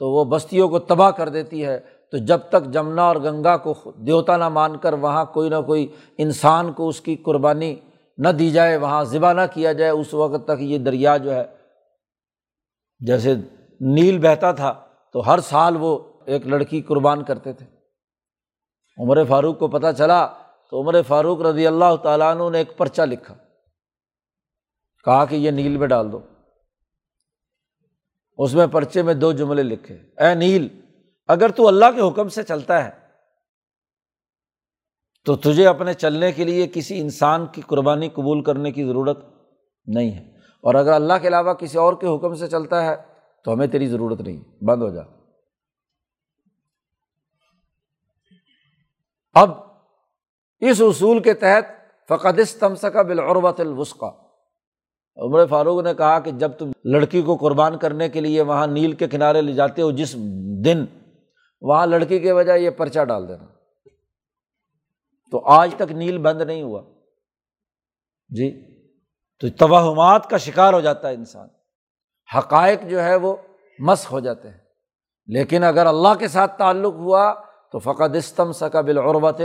تو 0.00 0.10
وہ 0.10 0.24
بستیوں 0.24 0.68
کو 0.68 0.78
تباہ 0.78 1.10
کر 1.10 1.28
دیتی 1.28 1.64
ہے، 1.64 1.78
تو 2.12 2.18
جب 2.18 2.38
تک 2.48 2.66
جمنا 2.72 3.02
اور 3.02 3.16
گنگا 3.16 3.56
کو 3.56 3.74
دیوتا 4.06 4.36
نہ 4.36 4.48
مان 4.48 4.76
کر 4.76 4.92
وہاں 4.92 5.24
کوئی 5.24 5.48
نہ 5.48 5.60
کوئی 5.66 5.86
انسان 6.18 6.72
کو 6.72 6.88
اس 6.88 7.00
کی 7.00 7.16
قربانی 7.16 7.74
نہ 8.18 8.28
دی 8.28 8.50
جائے، 8.50 8.76
وہاں 8.76 9.02
ذبح 9.04 9.32
نہ 9.32 9.40
کیا 9.52 9.72
جائے، 9.72 9.90
اس 9.90 10.14
وقت 10.14 10.46
تک 10.46 10.62
یہ 10.62 10.78
دریا 10.78 11.16
جو 11.16 11.34
ہے، 11.34 11.44
جیسے 13.00 13.34
نیل 13.80 14.18
بہتا 14.18 14.52
تھا، 14.52 14.72
تو 15.14 15.26
ہر 15.26 15.38
سال 15.40 15.76
وہ 15.80 15.98
ایک 16.26 16.46
لڑکی 16.46 16.80
قربان 16.82 17.24
کرتے 17.24 17.52
تھے۔ 17.52 17.66
عمر 18.98 19.24
فاروق 19.24 19.58
کو 19.58 19.68
پتہ 19.68 19.92
چلا 19.98 20.26
تو 20.70 20.80
عمر 20.80 21.02
فاروق 21.08 21.40
رضی 21.42 21.66
اللہ 21.66 21.96
تعالیٰ 22.02 22.34
عنہ 22.34 22.50
نے 22.50 22.58
ایک 22.58 22.76
پرچہ 22.76 23.02
لکھا۔ 23.02 23.34
کہا 25.04 25.24
کہ 25.24 25.34
یہ 25.34 25.50
نیل 25.50 25.76
میں 25.76 25.86
ڈال 25.86 26.12
دو۔ 26.12 26.20
اس 28.38 28.54
میں 28.54 28.66
پرچے 28.66 29.02
میں 29.02 29.14
دو 29.14 29.32
جملے 29.32 29.62
لکھے۔ 29.62 29.94
اے 29.94 30.34
نیل، 30.34 30.80
اگر 31.28 31.48
تو 31.48 31.68
اللہ 31.68 31.84
کے 31.94 32.08
حکم 32.08 32.28
سے 32.28 32.42
چلتا 32.42 32.84
ہے، 32.84 32.90
تو 35.24 35.36
تجھے 35.36 35.66
اپنے 35.66 35.94
چلنے 35.94 36.32
کے 36.32 36.44
لیے 36.44 36.66
کسی 36.74 37.00
انسان 37.00 37.46
کی 37.46 37.60
قربانی 37.60 38.08
قبول 38.08 38.42
کرنے 38.42 38.72
کی 38.72 38.84
ضرورت 38.84 39.18
نہیں 39.86 40.12
ہے۔ 40.12 40.36
اور 40.38 40.74
اگر 40.74 40.92
اللہ 40.92 41.12
کے 41.22 41.28
علاوہ 41.28 41.52
کسی 41.52 41.78
اور 41.78 41.94
کے 41.94 42.16
حکم 42.16 42.34
سے 42.34 42.48
چلتا 42.48 42.84
ہے، 42.84 42.96
تو 43.44 43.52
ہمیں 43.52 43.66
تیری 43.66 43.86
ضرورت 43.86 44.20
نہیں۔ 44.20 44.64
بند 44.64 44.82
ہو 44.82 44.90
جا۔ 44.90 45.02
اب 49.34 49.50
اس 50.60 50.80
اصول 50.80 51.22
کے 51.22 51.34
تحت 51.34 51.64
فقد 52.08 52.40
کا 52.92 53.02
بالعروت 53.02 53.60
الوسقہ 53.60 54.21
عمر 55.16 55.46
فاروق 55.46 55.82
نے 55.82 55.94
کہا 55.94 56.18
کہ 56.18 56.30
جب 56.30 56.52
تم 56.52 56.70
لڑکی 56.84 57.22
کو 57.22 57.36
قربان 57.36 57.78
کرنے 57.78 58.08
کے 58.08 58.20
لیے 58.20 58.42
وہاں 58.42 58.66
نیل 58.66 58.92
کے 58.92 59.08
کنارے 59.08 59.40
لے 59.40 59.52
جاتے 59.52 59.82
ہو 59.82 59.90
جس 59.90 60.14
دن، 60.64 60.84
وہاں 61.60 61.86
لڑکی 61.86 62.18
کے 62.18 62.32
وجہ 62.32 62.52
یہ 62.52 62.70
پرچہ 62.70 63.04
ڈال 63.04 63.28
دینا۔ 63.28 63.44
تو 65.30 65.46
آج 65.46 65.74
تک 65.76 65.92
نیل 65.92 66.18
بند 66.18 66.42
نہیں 66.42 66.62
ہوا۔ 66.62 66.82
جی؟ 68.28 68.66
تو 69.40 69.48
توہمات 69.58 70.30
کا 70.30 70.36
شکار 70.36 70.72
ہو 70.72 70.80
جاتا 70.80 71.08
ہے 71.08 71.14
انسان۔ 71.14 71.48
حقائق 72.38 72.80
جو 72.90 73.02
ہے 73.02 73.16
وہ 73.16 73.36
مس 73.78 74.12
ہو 74.12 74.20
جاتے 74.20 74.48
ہیں۔ 74.48 74.58
لیکن 75.26 75.64
اگر 75.64 75.86
اللہ 75.86 76.14
کے 76.18 76.28
ساتھ 76.28 76.58
تعلق 76.58 76.94
ہوا 76.94 77.34
تو 77.72 77.78
فقط 77.78 78.16
استم 78.16 78.52
سکا 78.52 78.80
بالعروت 78.80 79.40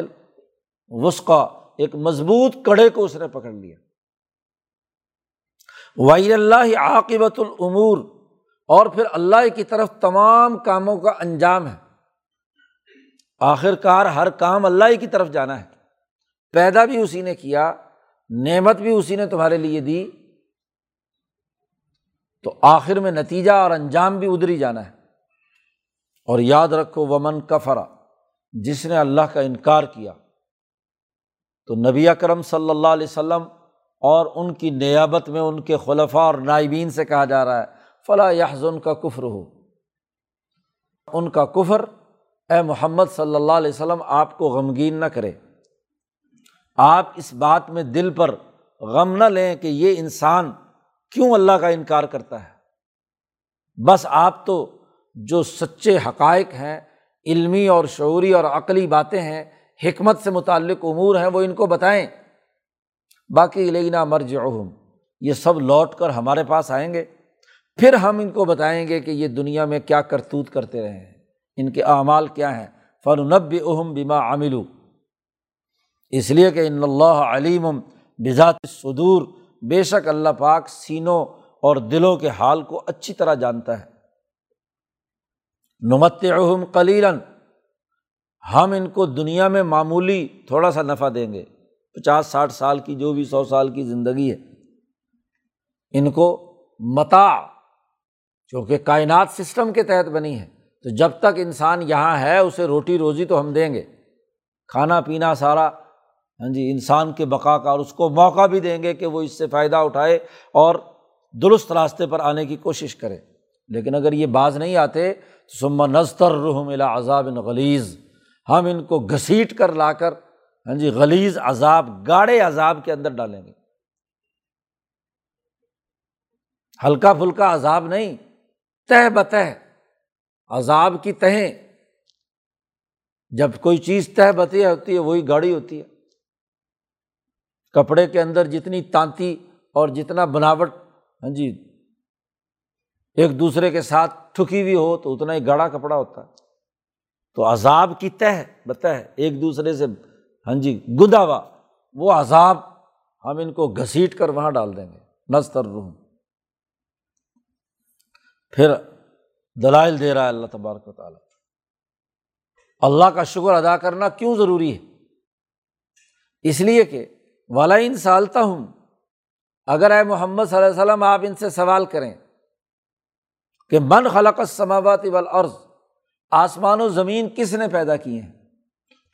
وسقا 0.89 1.43
ایک 1.77 1.95
مضبوط 1.95 2.55
کڑے 2.65 2.89
کو 2.89 3.03
اس 3.03 3.15
نے 3.15 3.27
پکڑ 3.27 3.51
لیا۔ 3.51 3.75
وحی 5.97 6.33
اللہ 6.33 6.77
عاقبۃ 6.77 7.35
العمور 7.37 7.97
اور 8.67 8.85
پھر 8.85 9.03
اللہ 9.11 9.55
کی 9.55 9.63
طرف 9.63 9.89
تمام 10.01 10.57
کاموں 10.57 10.97
کا 10.97 11.09
انجام 11.09 11.67
ہے۔ 11.67 11.75
آخر 13.39 13.75
کار 13.75 14.05
ہر 14.05 14.29
کام 14.29 14.65
اللہ 14.65 14.95
کی 14.99 15.07
طرف 15.07 15.31
جانا 15.31 15.59
ہے۔ 15.59 15.65
پیدا 16.51 16.85
بھی 16.85 17.01
اسی 17.01 17.21
نے 17.21 17.35
کیا، 17.35 17.73
نعمت 18.29 18.75
بھی 18.77 18.93
اسی 18.93 19.15
نے 19.15 19.27
تمہارے 19.27 19.57
لیے 19.57 19.81
دی۔ 19.81 20.11
تو 22.43 22.59
آخر 22.61 22.99
میں 22.99 23.11
نتیجہ 23.11 23.51
اور 23.51 23.71
انجام 23.71 24.19
بھی 24.19 24.27
ادھر 24.27 24.49
ہی 24.49 24.57
جانا 24.57 24.85
ہے۔ 24.85 24.91
اور 26.25 26.39
یاد 26.39 26.67
رکھو، 26.67 27.07
ومن 27.07 27.41
کفرا 27.41 27.85
جس 28.51 28.85
نے 28.85 28.97
اللہ 28.97 29.21
کا 29.21 29.41
انکار 29.41 29.83
کیا۔ 29.83 30.13
تو 31.65 31.75
نبی 31.75 32.07
اکرم 32.07 32.41
صلی 32.41 32.69
اللہ 32.69 32.87
علیہ 32.87 33.07
وسلم 33.09 33.43
اور 33.99 34.25
ان 34.35 34.53
کی 34.53 34.69
نیابت 34.69 35.29
میں 35.29 35.41
ان 35.41 35.61
کے 35.61 35.77
خلفاء 35.77 36.21
اور 36.21 36.35
نائبین 36.35 36.89
سے 36.89 37.05
کہا 37.05 37.25
جا 37.25 37.45
رہا 37.45 37.59
ہے 37.59 37.65
فلاں 38.07 38.33
یحزن 38.33 38.79
کا 38.79 38.93
کفر 38.93 39.23
ہو 39.23 39.57
ان 41.13 41.29
کا 41.29 41.45
کفر، 41.45 41.85
اے 42.49 42.61
محمد 42.61 43.03
صلی 43.15 43.35
اللہ 43.35 43.51
علیہ 43.51 43.69
وسلم، 43.69 44.01
آپ 44.05 44.37
کو 44.37 44.49
غمگین 44.49 44.93
نہ 44.93 45.05
کرے۔ 45.05 45.31
آپ 46.77 47.11
اس 47.15 47.33
بات 47.33 47.69
میں 47.69 47.83
دل 47.83 48.09
پر 48.09 48.35
غم 48.81 49.15
نہ 49.17 49.23
لیں 49.23 49.55
کہ 49.55 49.67
یہ 49.67 49.95
انسان 49.97 50.51
کیوں 51.11 51.33
اللہ 51.33 51.51
کا 51.51 51.67
انکار 51.67 52.03
کرتا 52.03 52.43
ہے۔ 52.43 52.57
بس 53.87 54.05
آپ 54.09 54.45
تو 54.45 54.71
جو 55.15 55.43
سچے 55.43 55.97
حقائق 55.97 56.53
ہیں، 56.53 56.81
علمی 57.25 57.67
اور 57.67 57.85
شعوری 57.85 58.33
اور 58.33 58.43
عقلی 58.43 58.87
باتیں 58.87 59.21
ہیں، 59.21 59.43
حکمت 59.83 60.19
سے 60.19 60.29
متعلق 60.29 60.77
امور 60.83 61.15
ہیں، 61.15 61.27
وہ 61.27 61.41
ان 61.41 61.55
کو 61.55 61.65
بتائیں۔ 61.65 62.07
باقی 63.29 63.71
لینا 63.71 64.03
مرج 64.03 64.35
اہم 64.35 64.69
یہ 65.21 65.33
سب 65.33 65.59
لوٹ 65.59 65.95
کر 65.95 66.09
ہمارے 66.09 66.43
پاس 66.43 66.71
آئیں 66.71 66.93
گے۔ 66.93 67.05
پھر 67.75 67.93
ہم 67.93 68.19
ان 68.19 68.29
کو 68.29 68.45
بتائیں 68.45 68.87
گے 68.87 68.99
کہ 68.99 69.11
یہ 69.11 69.27
دنیا 69.27 69.65
میں 69.65 69.79
کیا 69.79 70.01
کرتوت 70.01 70.49
کرتے 70.49 70.81
رہے 70.81 70.99
ہیں۔ 70.99 71.13
ان 71.57 71.71
کے 71.71 71.83
اعمال 71.83 72.27
کیا 72.27 72.59
ہیں؟ 72.59 72.67
فن 73.03 73.29
نب 73.29 73.51
اہم 73.51 73.93
بیما 73.93 74.17
عاملو 74.17 74.63
اس 76.09 76.31
لیے 76.31 76.51
کہ 76.51 76.67
ان 76.67 76.83
اللہ 76.83 77.03
علیم 77.03 77.79
بذات 78.17 78.55
صدور 78.67 79.21
بے 79.61 79.83
شک 79.83 80.07
اللہ 80.07 80.29
پاک 80.29 80.69
سینوں 80.69 81.25
اور 81.61 81.75
دلوں 81.75 82.17
کے 82.17 82.29
حال 82.29 82.63
کو 82.63 82.83
اچھی 82.87 83.13
طرح 83.13 83.33
جانتا 83.33 83.79
ہے۔ 83.79 83.85
نمت 85.79 86.23
اہم 86.23 86.65
کلیلاً 86.65 87.19
ہم 88.53 88.71
ان 88.71 88.89
کو 88.89 89.05
دنیا 89.05 89.47
میں 89.47 89.63
معمولی 89.63 90.27
تھوڑا 90.47 90.71
سا 90.71 90.81
نفع 90.81 91.09
دیں 91.15 91.33
گے۔ 91.33 91.43
پچاس 91.97 92.27
ساٹھ 92.27 92.53
سال 92.53 92.79
کی 92.79 92.95
جو 92.95 93.13
بھی 93.13 93.23
سو 93.23 93.43
سال 93.43 93.69
کی 93.69 93.83
زندگی 93.83 94.31
ہے، 94.31 94.37
ان 95.99 96.11
کو 96.11 96.53
متا 96.79 97.47
چونکہ 98.47 98.77
کائنات 98.77 99.27
سسٹم 99.29 99.73
کے 99.73 99.83
تحت 99.83 100.09
بنی 100.09 100.39
ہے۔ 100.39 100.45
تو 100.83 100.95
جب 100.95 101.11
تک 101.19 101.35
انسان 101.35 101.81
یہاں 101.81 102.19
ہے، 102.19 102.37
اسے 102.37 102.65
روٹی 102.65 102.97
روزی 102.97 103.25
تو 103.25 103.39
ہم 103.39 103.53
دیں 103.53 103.73
گے۔ 103.73 103.83
کھانا 104.67 105.01
پینا 105.01 105.35
سارا 105.35 105.69
ہاں 106.39 106.53
جی 106.53 106.71
انسان 106.71 107.13
کے 107.13 107.25
بقا 107.25 107.57
کا 107.57 107.71
اور 107.71 107.79
اس 107.79 107.93
کو 107.93 108.09
موقع 108.09 108.45
بھی 108.45 108.59
دیں 108.59 108.83
گے 108.83 108.93
کہ 108.93 109.05
وہ 109.05 109.21
اس 109.21 109.37
سے 109.37 109.47
فائدہ 109.47 109.75
اٹھائے 109.75 110.15
اور 110.53 110.75
درست 111.41 111.71
راستے 111.71 112.05
پر 112.05 112.19
آنے 112.19 112.45
کی 112.45 112.55
کوشش 112.55 112.95
کرے۔ 112.95 113.17
لیکن 113.69 113.95
اگر 113.95 114.11
یہ 114.11 114.25
باز 114.25 114.57
نہیں 114.57 114.75
آتے، 114.75 115.13
تو 115.13 115.57
سما 115.59 115.87
نظر 115.87 116.31
رحم 116.31 116.81
عذاب 116.81 117.27
غلیز 117.27 117.99
ہم 118.49 118.65
ان 118.65 118.83
کو 118.83 118.99
گھسیٹ 118.99 119.57
کر 119.57 119.73
لا 119.73 119.93
کر 119.93 120.13
ہاں 120.67 120.75
جی 120.75 120.89
غلیز 120.89 121.37
عذاب، 121.37 122.07
گاڑے 122.07 122.39
عذاب 122.39 122.85
کے 122.85 122.91
اندر 122.91 123.09
ڈالیں 123.09 123.45
گے۔ 123.45 123.51
ہلکا 126.83 127.13
پھلکا 127.13 127.53
عذاب 127.53 127.87
نہیں، 127.87 128.17
تہ 128.87 129.09
بتہ 129.09 129.35
عذاب 130.49 131.03
کی 131.03 131.13
تہیں۔ 131.13 131.53
جب 133.29 133.51
کوئی 133.61 133.77
چیز 133.77 134.09
تہ 134.15 134.31
بتیا 134.31 134.71
ہوتی 134.71 134.93
ہے، 134.93 134.99
وہی 134.99 135.27
گاڑی 135.27 135.53
ہوتی 135.53 135.81
ہے۔ 135.81 135.83
کپڑے 137.73 138.07
کے 138.07 138.21
اندر 138.21 138.47
جتنی 138.47 138.81
تانتی 138.81 139.45
اور 139.73 139.89
جتنا 139.89 140.25
بناوٹ 140.25 140.69
ہاں 141.23 141.29
جی 141.29 141.63
ایک 143.15 143.39
دوسرے 143.39 143.71
کے 143.71 143.81
ساتھ 143.81 144.15
ٹھکی 144.31 144.61
ہوئی 144.61 144.75
ہو 144.75 144.97
تو 144.97 145.13
اتنا 145.13 145.33
ہی 145.33 145.45
گاڑا 145.45 145.67
کپڑا 145.67 145.95
ہوتا 145.95 146.21
ہے۔ 146.21 146.31
تو 147.35 147.53
عذاب 147.53 147.99
کی 147.99 148.09
تہ 148.09 148.43
بتہ 148.67 148.87
ایک 149.15 149.41
دوسرے 149.41 149.73
سے 149.73 149.85
ہاں 150.47 150.55
جی 150.61 150.73
گدا 151.01 151.21
ہوا 151.23 151.39
وہ 151.95 152.11
عذاب 152.11 152.57
ہم 153.25 153.37
ان 153.37 153.53
کو 153.53 153.67
گھسیٹ 153.67 154.17
کر 154.17 154.29
وہاں 154.29 154.51
ڈال 154.51 154.75
دیں 154.77 154.85
گے، 154.91 154.99
نستر 155.29 155.65
روح 155.65 155.89
پھر 158.53 158.73
دلائل 159.57 159.99
دے 159.99 160.13
رہا 160.13 160.23
ہے 160.23 160.27
اللہ 160.27 160.47
تبارک 160.47 160.87
و 160.87 160.91
تعالیٰ۔ 160.91 161.19
اللہ 162.81 163.05
کا 163.05 163.23
شکر 163.23 163.53
ادا 163.53 163.75
کرنا 163.77 164.09
کیوں 164.09 164.35
ضروری 164.35 164.71
ہے؟ 164.73 164.85
اس 166.45 166.61
لیے 166.61 166.83
کہ 166.83 167.05
والا 167.49 167.75
ان 167.75 167.97
سالتا 167.97 168.41
ہوں 168.41 168.65
اگر 169.67 169.91
اے 169.91 170.03
محمد 170.03 170.45
صلی 170.49 170.57
اللہ 170.57 170.67
علیہ 170.67 170.81
وسلم 170.81 171.03
آپ 171.03 171.21
ان 171.23 171.35
سے 171.35 171.49
سوال 171.49 171.85
کریں 171.85 172.13
کہ 173.71 173.79
من 173.79 174.07
خلق 174.09 174.43
سماوات 174.47 175.05
والارض، 175.05 175.53
آسمان 176.31 176.81
و 176.81 176.87
زمین 176.89 177.29
کس 177.35 177.53
نے 177.53 177.67
پیدا 177.67 177.95
کیے 177.95 178.21
ہیں؟ 178.21 178.31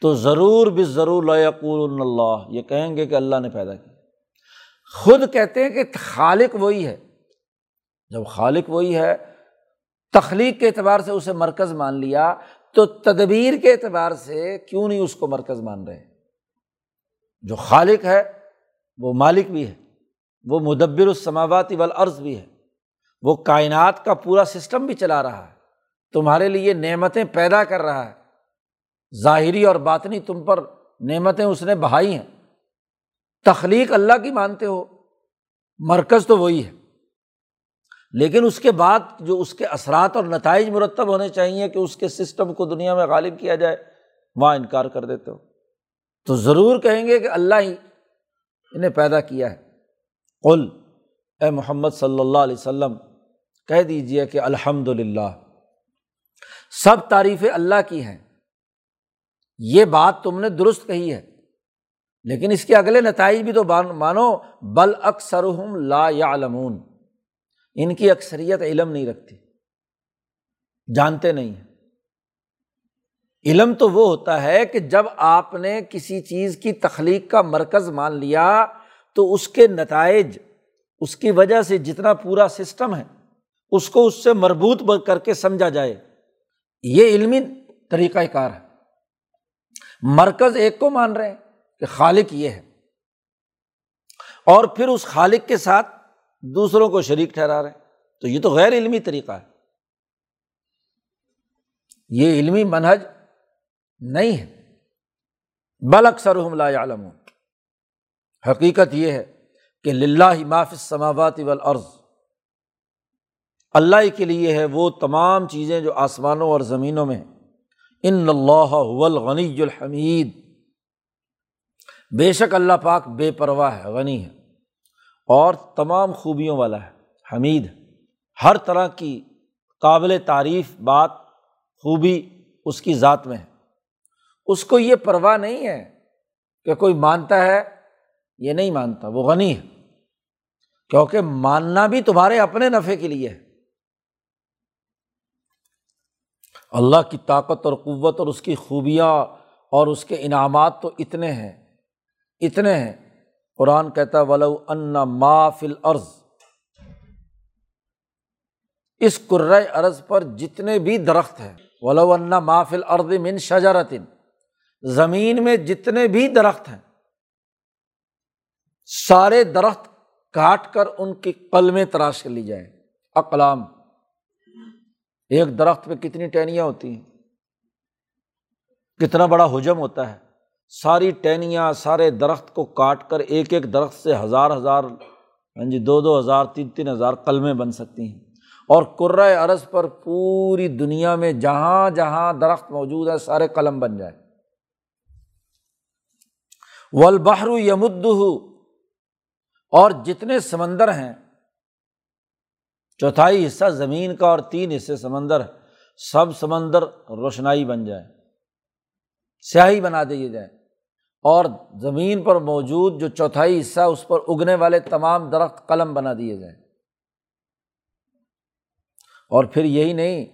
تو 0.03 0.13
ضرور 0.13 0.67
بھی 0.67 0.83
ضرور 0.83 1.23
اللہ، 1.99 2.57
یہ 2.57 2.61
کہیں 2.61 2.97
گے 2.97 3.05
کہ 3.05 3.15
اللہ 3.15 3.35
نے 3.35 3.49
پیدا 3.49 3.75
کیا۔ 3.75 3.93
خود 4.95 5.33
کہتے 5.33 5.63
ہیں 5.63 5.69
کہ 5.69 5.83
خالق 5.95 6.55
وہی 6.55 6.87
ہے۔ 6.87 6.97
جب 8.09 8.25
خالق 8.25 8.69
وہی 8.69 8.95
ہے، 8.95 9.17
تخلیق 10.13 10.59
کے 10.59 10.67
اعتبار 10.67 10.99
سے 10.99 11.11
اسے 11.11 11.33
مرکز 11.33 11.73
مان 11.73 11.99
لیا، 11.99 12.35
تو 12.73 12.85
تدبیر 12.85 13.53
کے 13.61 13.71
اعتبار 13.71 14.11
سے 14.11 14.57
کیوں 14.57 14.87
نہیں 14.87 14.99
اس 14.99 15.15
کو 15.15 15.27
مرکز 15.27 15.61
مان 15.61 15.87
رہے؟ 15.87 16.03
جو 17.41 17.55
خالق 17.55 18.05
ہے، 18.05 18.23
وہ 18.97 19.13
مالک 19.13 19.51
بھی 19.51 19.67
ہے، 19.67 19.73
وہ 20.43 20.59
مدبر 20.59 21.07
السماواتی 21.07 21.75
والارض 21.75 22.19
بھی 22.19 22.37
ہے، 22.37 22.45
وہ 23.21 23.35
کائنات 23.35 24.05
کا 24.05 24.13
پورا 24.13 24.43
سسٹم 24.45 24.85
بھی 24.85 24.93
چلا 24.93 25.23
رہا 25.23 25.47
ہے، 25.49 25.53
تمہارے 26.13 26.49
لیے 26.49 26.73
نعمتیں 26.73 27.23
پیدا 27.23 27.63
کر 27.63 27.81
رہا 27.81 28.09
ہے۔ 28.09 28.22
ظاہری 29.21 29.65
اور 29.65 29.75
باطنی 29.75 30.19
تم 30.19 30.43
پر 30.43 30.59
نعمتیں 30.99 31.45
اس 31.45 31.63
نے 31.63 31.75
بہائی 31.75 32.15
ہیں۔ 32.15 32.25
تخلیق 33.45 33.91
اللہ 33.91 34.13
کی 34.23 34.31
مانتے 34.31 34.65
ہو، 34.65 34.85
مرکز 35.79 36.27
تو 36.27 36.37
وہی 36.37 36.65
ہے۔ 36.65 36.71
لیکن 38.11 38.45
اس 38.45 38.59
کے 38.59 38.71
بعد 38.71 38.99
جو 39.19 39.41
اس 39.41 39.53
کے 39.53 39.65
اثرات 39.65 40.15
اور 40.15 40.23
نتائج 40.23 40.69
مرتب 40.69 41.07
ہونے 41.07 41.29
چاہیے 41.29 41.69
کہ 41.69 41.77
اس 41.77 41.97
کے 41.97 42.07
سسٹم 42.07 42.53
کو 42.53 42.65
دنیا 42.65 42.95
میں 42.95 43.05
غالب 43.05 43.39
کیا 43.39 43.55
جائے، 43.55 43.77
وہاں 44.35 44.55
انکار 44.55 44.85
کر 44.85 45.05
دیتے 45.05 45.31
ہو۔ 45.31 45.37
تو 46.25 46.35
ضرور 46.35 46.79
کہیں 46.79 47.07
گے 47.07 47.19
کہ 47.19 47.27
اللہ 47.27 47.55
ہی 47.59 47.75
انہیں 48.73 48.89
پیدا 48.89 49.19
کیا 49.19 49.51
ہے۔ 49.51 49.55
قل، 50.43 50.67
اے 51.39 51.49
محمد 51.49 51.89
صلی 51.89 52.19
اللہ 52.19 52.37
علیہ 52.37 52.55
وسلم، 52.55 52.97
کہہ 53.67 53.81
دیجیے 53.81 54.25
کہ 54.25 54.41
الحمد 54.41 54.87
للہ 54.87 55.41
سب 56.83 56.95
تعریفیں 57.09 57.49
اللہ 57.49 57.75
کی 57.89 58.03
ہیں۔ 58.03 58.32
یہ 59.57 59.85
بات 59.85 60.23
تم 60.23 60.39
نے 60.39 60.49
درست 60.49 60.87
کہی 60.87 61.13
ہے۔ 61.13 61.21
لیکن 62.23 62.51
اس 62.51 62.65
کے 62.65 62.75
اگلے 62.75 63.01
نتائج 63.01 63.41
بھی 63.41 63.51
تو 63.51 63.63
مانو، 63.93 64.37
بل 64.61 64.91
اکثر 65.01 65.43
لا 65.77 66.09
یا 66.09 66.31
ان 67.75 67.95
کی 67.95 68.11
اکثریت 68.11 68.61
علم 68.61 68.91
نہیں 68.91 69.07
رکھتی 69.07 69.35
جانتے 70.95 71.31
نہیں 71.31 71.49
ہیں۔ 71.49 71.63
علم 73.45 73.73
تو 73.73 73.89
وہ 73.89 74.07
ہوتا 74.07 74.43
ہے 74.43 74.65
کہ 74.65 74.79
جب 74.79 75.05
آپ 75.17 75.53
نے 75.53 75.81
کسی 75.89 76.21
چیز 76.21 76.57
کی 76.57 76.73
تخلیق 76.73 77.31
کا 77.31 77.41
مرکز 77.41 77.89
مان 77.89 78.17
لیا، 78.17 78.65
تو 79.15 79.33
اس 79.33 79.47
کے 79.47 79.67
نتائج، 79.67 80.37
اس 80.99 81.15
کی 81.15 81.31
وجہ 81.31 81.61
سے 81.61 81.77
جتنا 81.77 82.13
پورا 82.13 82.47
سسٹم 82.49 82.95
ہے، 82.95 83.03
اس 83.71 83.89
کو 83.89 84.07
اس 84.07 84.23
سے 84.23 84.33
مربوط 84.33 85.05
کر 85.05 85.19
کے 85.19 85.33
سمجھا 85.33 85.69
جائے۔ 85.69 85.95
یہ 86.83 87.07
علمی 87.07 87.39
طریقۂ 87.91 88.19
کار 88.31 88.49
ہے۔ 88.49 88.62
مرکز 90.03 90.55
ایک 90.55 90.79
کو 90.79 90.89
مان 90.89 91.13
رہے 91.13 91.29
ہیں 91.29 91.37
کہ 91.79 91.85
خالق 91.85 92.33
یہ 92.33 92.49
ہے۔ 92.49 92.59
اور 94.45 94.65
پھر 94.65 94.87
اس 94.87 95.05
خالق 95.05 95.47
کے 95.47 95.57
ساتھ 95.57 95.87
دوسروں 96.41 96.89
کو 96.89 97.01
شریک 97.01 97.33
ٹھہرا 97.33 97.63
رہے 97.63 97.69
ہیں۔ 97.69 97.77
تو 98.21 98.27
یہ 98.27 98.41
تو 98.41 98.51
غیر 98.51 98.67
علمی 98.67 98.99
طریقہ 98.99 99.31
ہے۔ 99.31 99.45
یہ 102.09 102.39
علمی 102.39 102.63
منہج 102.63 103.03
نہیں 103.99 104.37
ہے۔ 104.37 104.77
بل 105.79 106.05
اکثر 106.05 106.55
لا 106.55 106.75
عالم 106.75 107.07
حقیقت 108.49 108.93
یہ 108.93 109.11
ہے 109.11 109.45
کہ 109.83 109.93
للہ 109.93 110.45
معاف 110.45 110.73
سماوات 110.73 111.39
والارض۔ 111.39 111.85
اللہ 113.71 114.17
کے 114.17 114.25
لیے 114.25 114.57
ہے 114.57 114.65
وہ 114.65 114.89
تمام 114.89 115.47
چیزیں 115.47 115.81
جو 115.81 115.93
آسمانوں 115.93 116.49
اور 116.49 116.61
زمینوں 116.61 117.05
میں 117.05 117.23
ان 118.03 118.29
اللہ 118.29 118.75
الغنی 119.05 119.61
الحمید۔ 119.61 120.57
بے 122.17 122.33
شک 122.33 122.55
اللہ 122.55 122.73
پاک 122.73 123.07
بے 123.07 123.31
پرواہ 123.31 123.83
ہے، 123.83 123.89
غنی 123.91 124.25
ہے۔ 124.25 124.29
اور 125.27 125.53
تمام 125.53 126.11
خوبیوں 126.11 126.57
والا 126.57 126.85
ہے، 126.85 126.91
حمید 127.33 127.71
ہر 128.43 128.57
طرح 128.57 128.87
کی 128.87 129.21
قابل 129.81 130.17
تعریف 130.25 130.81
بات 130.81 131.11
خوبی 131.83 132.29
اس 132.65 132.81
کی 132.81 132.93
ذات 132.93 133.27
میں 133.27 133.37
ہے۔ 133.37 133.45
اس 134.45 134.65
کو 134.65 134.79
یہ 134.79 134.95
پرواہ 134.95 135.37
نہیں 135.37 135.67
ہے 135.67 135.99
کہ 136.63 136.75
کوئی 136.75 136.93
مانتا 136.93 137.45
ہے، 137.45 137.63
یہ 138.37 138.53
نہیں 138.53 138.71
مانتا، 138.71 139.07
وہ 139.07 139.31
غنی 139.31 139.57
ہے۔ 139.57 139.61
کیونکہ 140.89 141.21
ماننا 141.21 141.87
بھی 141.87 142.01
تمہارے 142.01 142.39
اپنے 142.39 142.69
نفے 142.69 142.97
کے 142.97 143.07
لیے 143.07 143.29
ہے۔ 143.29 143.42
اللہ 146.73 147.01
کی 147.09 147.17
طاقت 147.25 147.65
اور 147.65 147.73
قوت 147.73 148.19
اور 148.19 148.27
اس 148.27 148.41
کی 148.41 148.55
خوبیاں 148.55 149.07
اور 149.71 149.87
اس 149.87 150.05
کے 150.05 150.15
انعامات 150.19 150.81
تو 150.81 150.91
اتنے 150.99 151.31
ہیں 151.31 151.51
اتنے 152.41 152.73
ہیں۔ 152.73 152.93
قرآن 153.59 153.89
کہتا 153.91 154.21
ولو 154.21 154.57
ان 154.67 154.93
ما 154.93 155.49
فل 155.49 155.73
عرض 155.83 156.07
اس 158.99 159.19
ارض 159.73 160.01
پر 160.07 160.23
جتنے 160.23 160.79
بھی 160.79 160.97
درخت 160.97 161.39
ہیں، 161.39 161.53
ولو 161.81 162.11
ان 162.13 162.29
ما 162.29 162.63
فل 162.63 162.83
ارض 162.87 163.13
من 163.19 163.37
شجرتن 163.37 164.03
زمین 164.83 165.43
میں 165.43 165.55
جتنے 165.57 166.07
بھی 166.07 166.27
درخت 166.27 166.69
ہیں، 166.69 166.77
سارے 168.85 169.43
درخت 169.43 169.87
کاٹ 170.33 170.73
کر 170.73 170.87
ان 170.97 171.13
کی 171.13 171.31
قلمیں 171.31 171.85
تراش 171.85 172.23
کر 172.23 172.29
لی 172.29 172.43
جائیں۔ 172.43 172.65
اقلام 173.15 173.63
ایک 175.33 175.59
درخت 175.59 175.85
پہ 175.85 175.95
کتنی 175.95 176.27
ٹہنیاں 176.27 176.65
ہوتی 176.65 176.95
ہیں؟ 176.95 177.01
کتنا 178.99 179.25
بڑا 179.25 179.45
حجم 179.45 179.77
ہوتا 179.77 180.13
ہے؟ 180.13 180.17
ساری 180.67 181.11
ٹہنیاں، 181.11 181.73
سارے 181.73 182.09
درخت 182.09 182.53
کو 182.53 182.65
کاٹ 182.65 183.09
کر 183.09 183.19
ایک 183.19 183.53
ایک 183.53 183.73
درخت 183.73 183.93
سے 183.93 184.15
ہزار 184.15 184.57
ہزار 184.57 184.83
ہاں 184.83 185.69
جی 185.71 185.79
دو 185.79 186.01
دو 186.01 186.19
ہزار، 186.19 186.45
تین 186.45 186.69
تین 186.69 186.87
ہزار 186.87 187.13
قلمیں 187.13 187.53
بن 187.53 187.71
سکتی 187.71 188.13
ہیں۔ 188.13 188.19
اور 188.67 188.83
قرۂۂ 188.83 189.35
عرض 189.37 189.69
پر 189.69 189.87
پوری 189.87 190.67
دنیا 190.67 191.15
میں 191.15 191.31
جہاں 191.33 191.89
جہاں 191.89 192.33
درخت 192.33 192.71
موجود 192.71 193.07
ہے 193.07 193.17
سارے 193.17 193.47
قلم 193.47 193.79
بن 193.79 193.97
جائے 193.97 194.23
ولبہر 196.93 197.47
یمد 197.47 198.05
اور 199.71 199.91
جتنے 200.05 200.39
سمندر 200.39 200.93
ہیں 200.93 201.13
چوتھائی 202.97 203.47
حصہ 203.47 203.69
زمین 203.69 204.15
کا 204.15 204.27
اور 204.27 204.39
تین 204.39 204.71
حصے 204.71 204.97
سمندر، 204.97 205.41
سب 205.97 206.37
سمندر 206.37 206.83
روشنائی 207.09 207.65
بن 207.65 207.85
جائے، 207.85 208.03
سیاہی 209.41 209.81
بنا 209.81 210.03
دیے 210.03 210.29
جائے۔ 210.29 210.47
اور 211.25 211.45
زمین 211.81 212.23
پر 212.23 212.35
موجود 212.35 212.99
جو 212.99 213.07
چوتھائی 213.07 213.59
حصہ، 213.59 213.79
اس 213.79 214.07
پر 214.07 214.19
اگنے 214.27 214.55
والے 214.55 214.79
تمام 214.79 215.29
درخت 215.29 215.67
قلم 215.67 215.93
بنا 215.93 216.13
دیے 216.13 216.37
جائیں 216.37 216.55
اور 219.29 219.43
پھر 219.43 219.63
یہی 219.63 219.93
نہیں، 219.93 220.25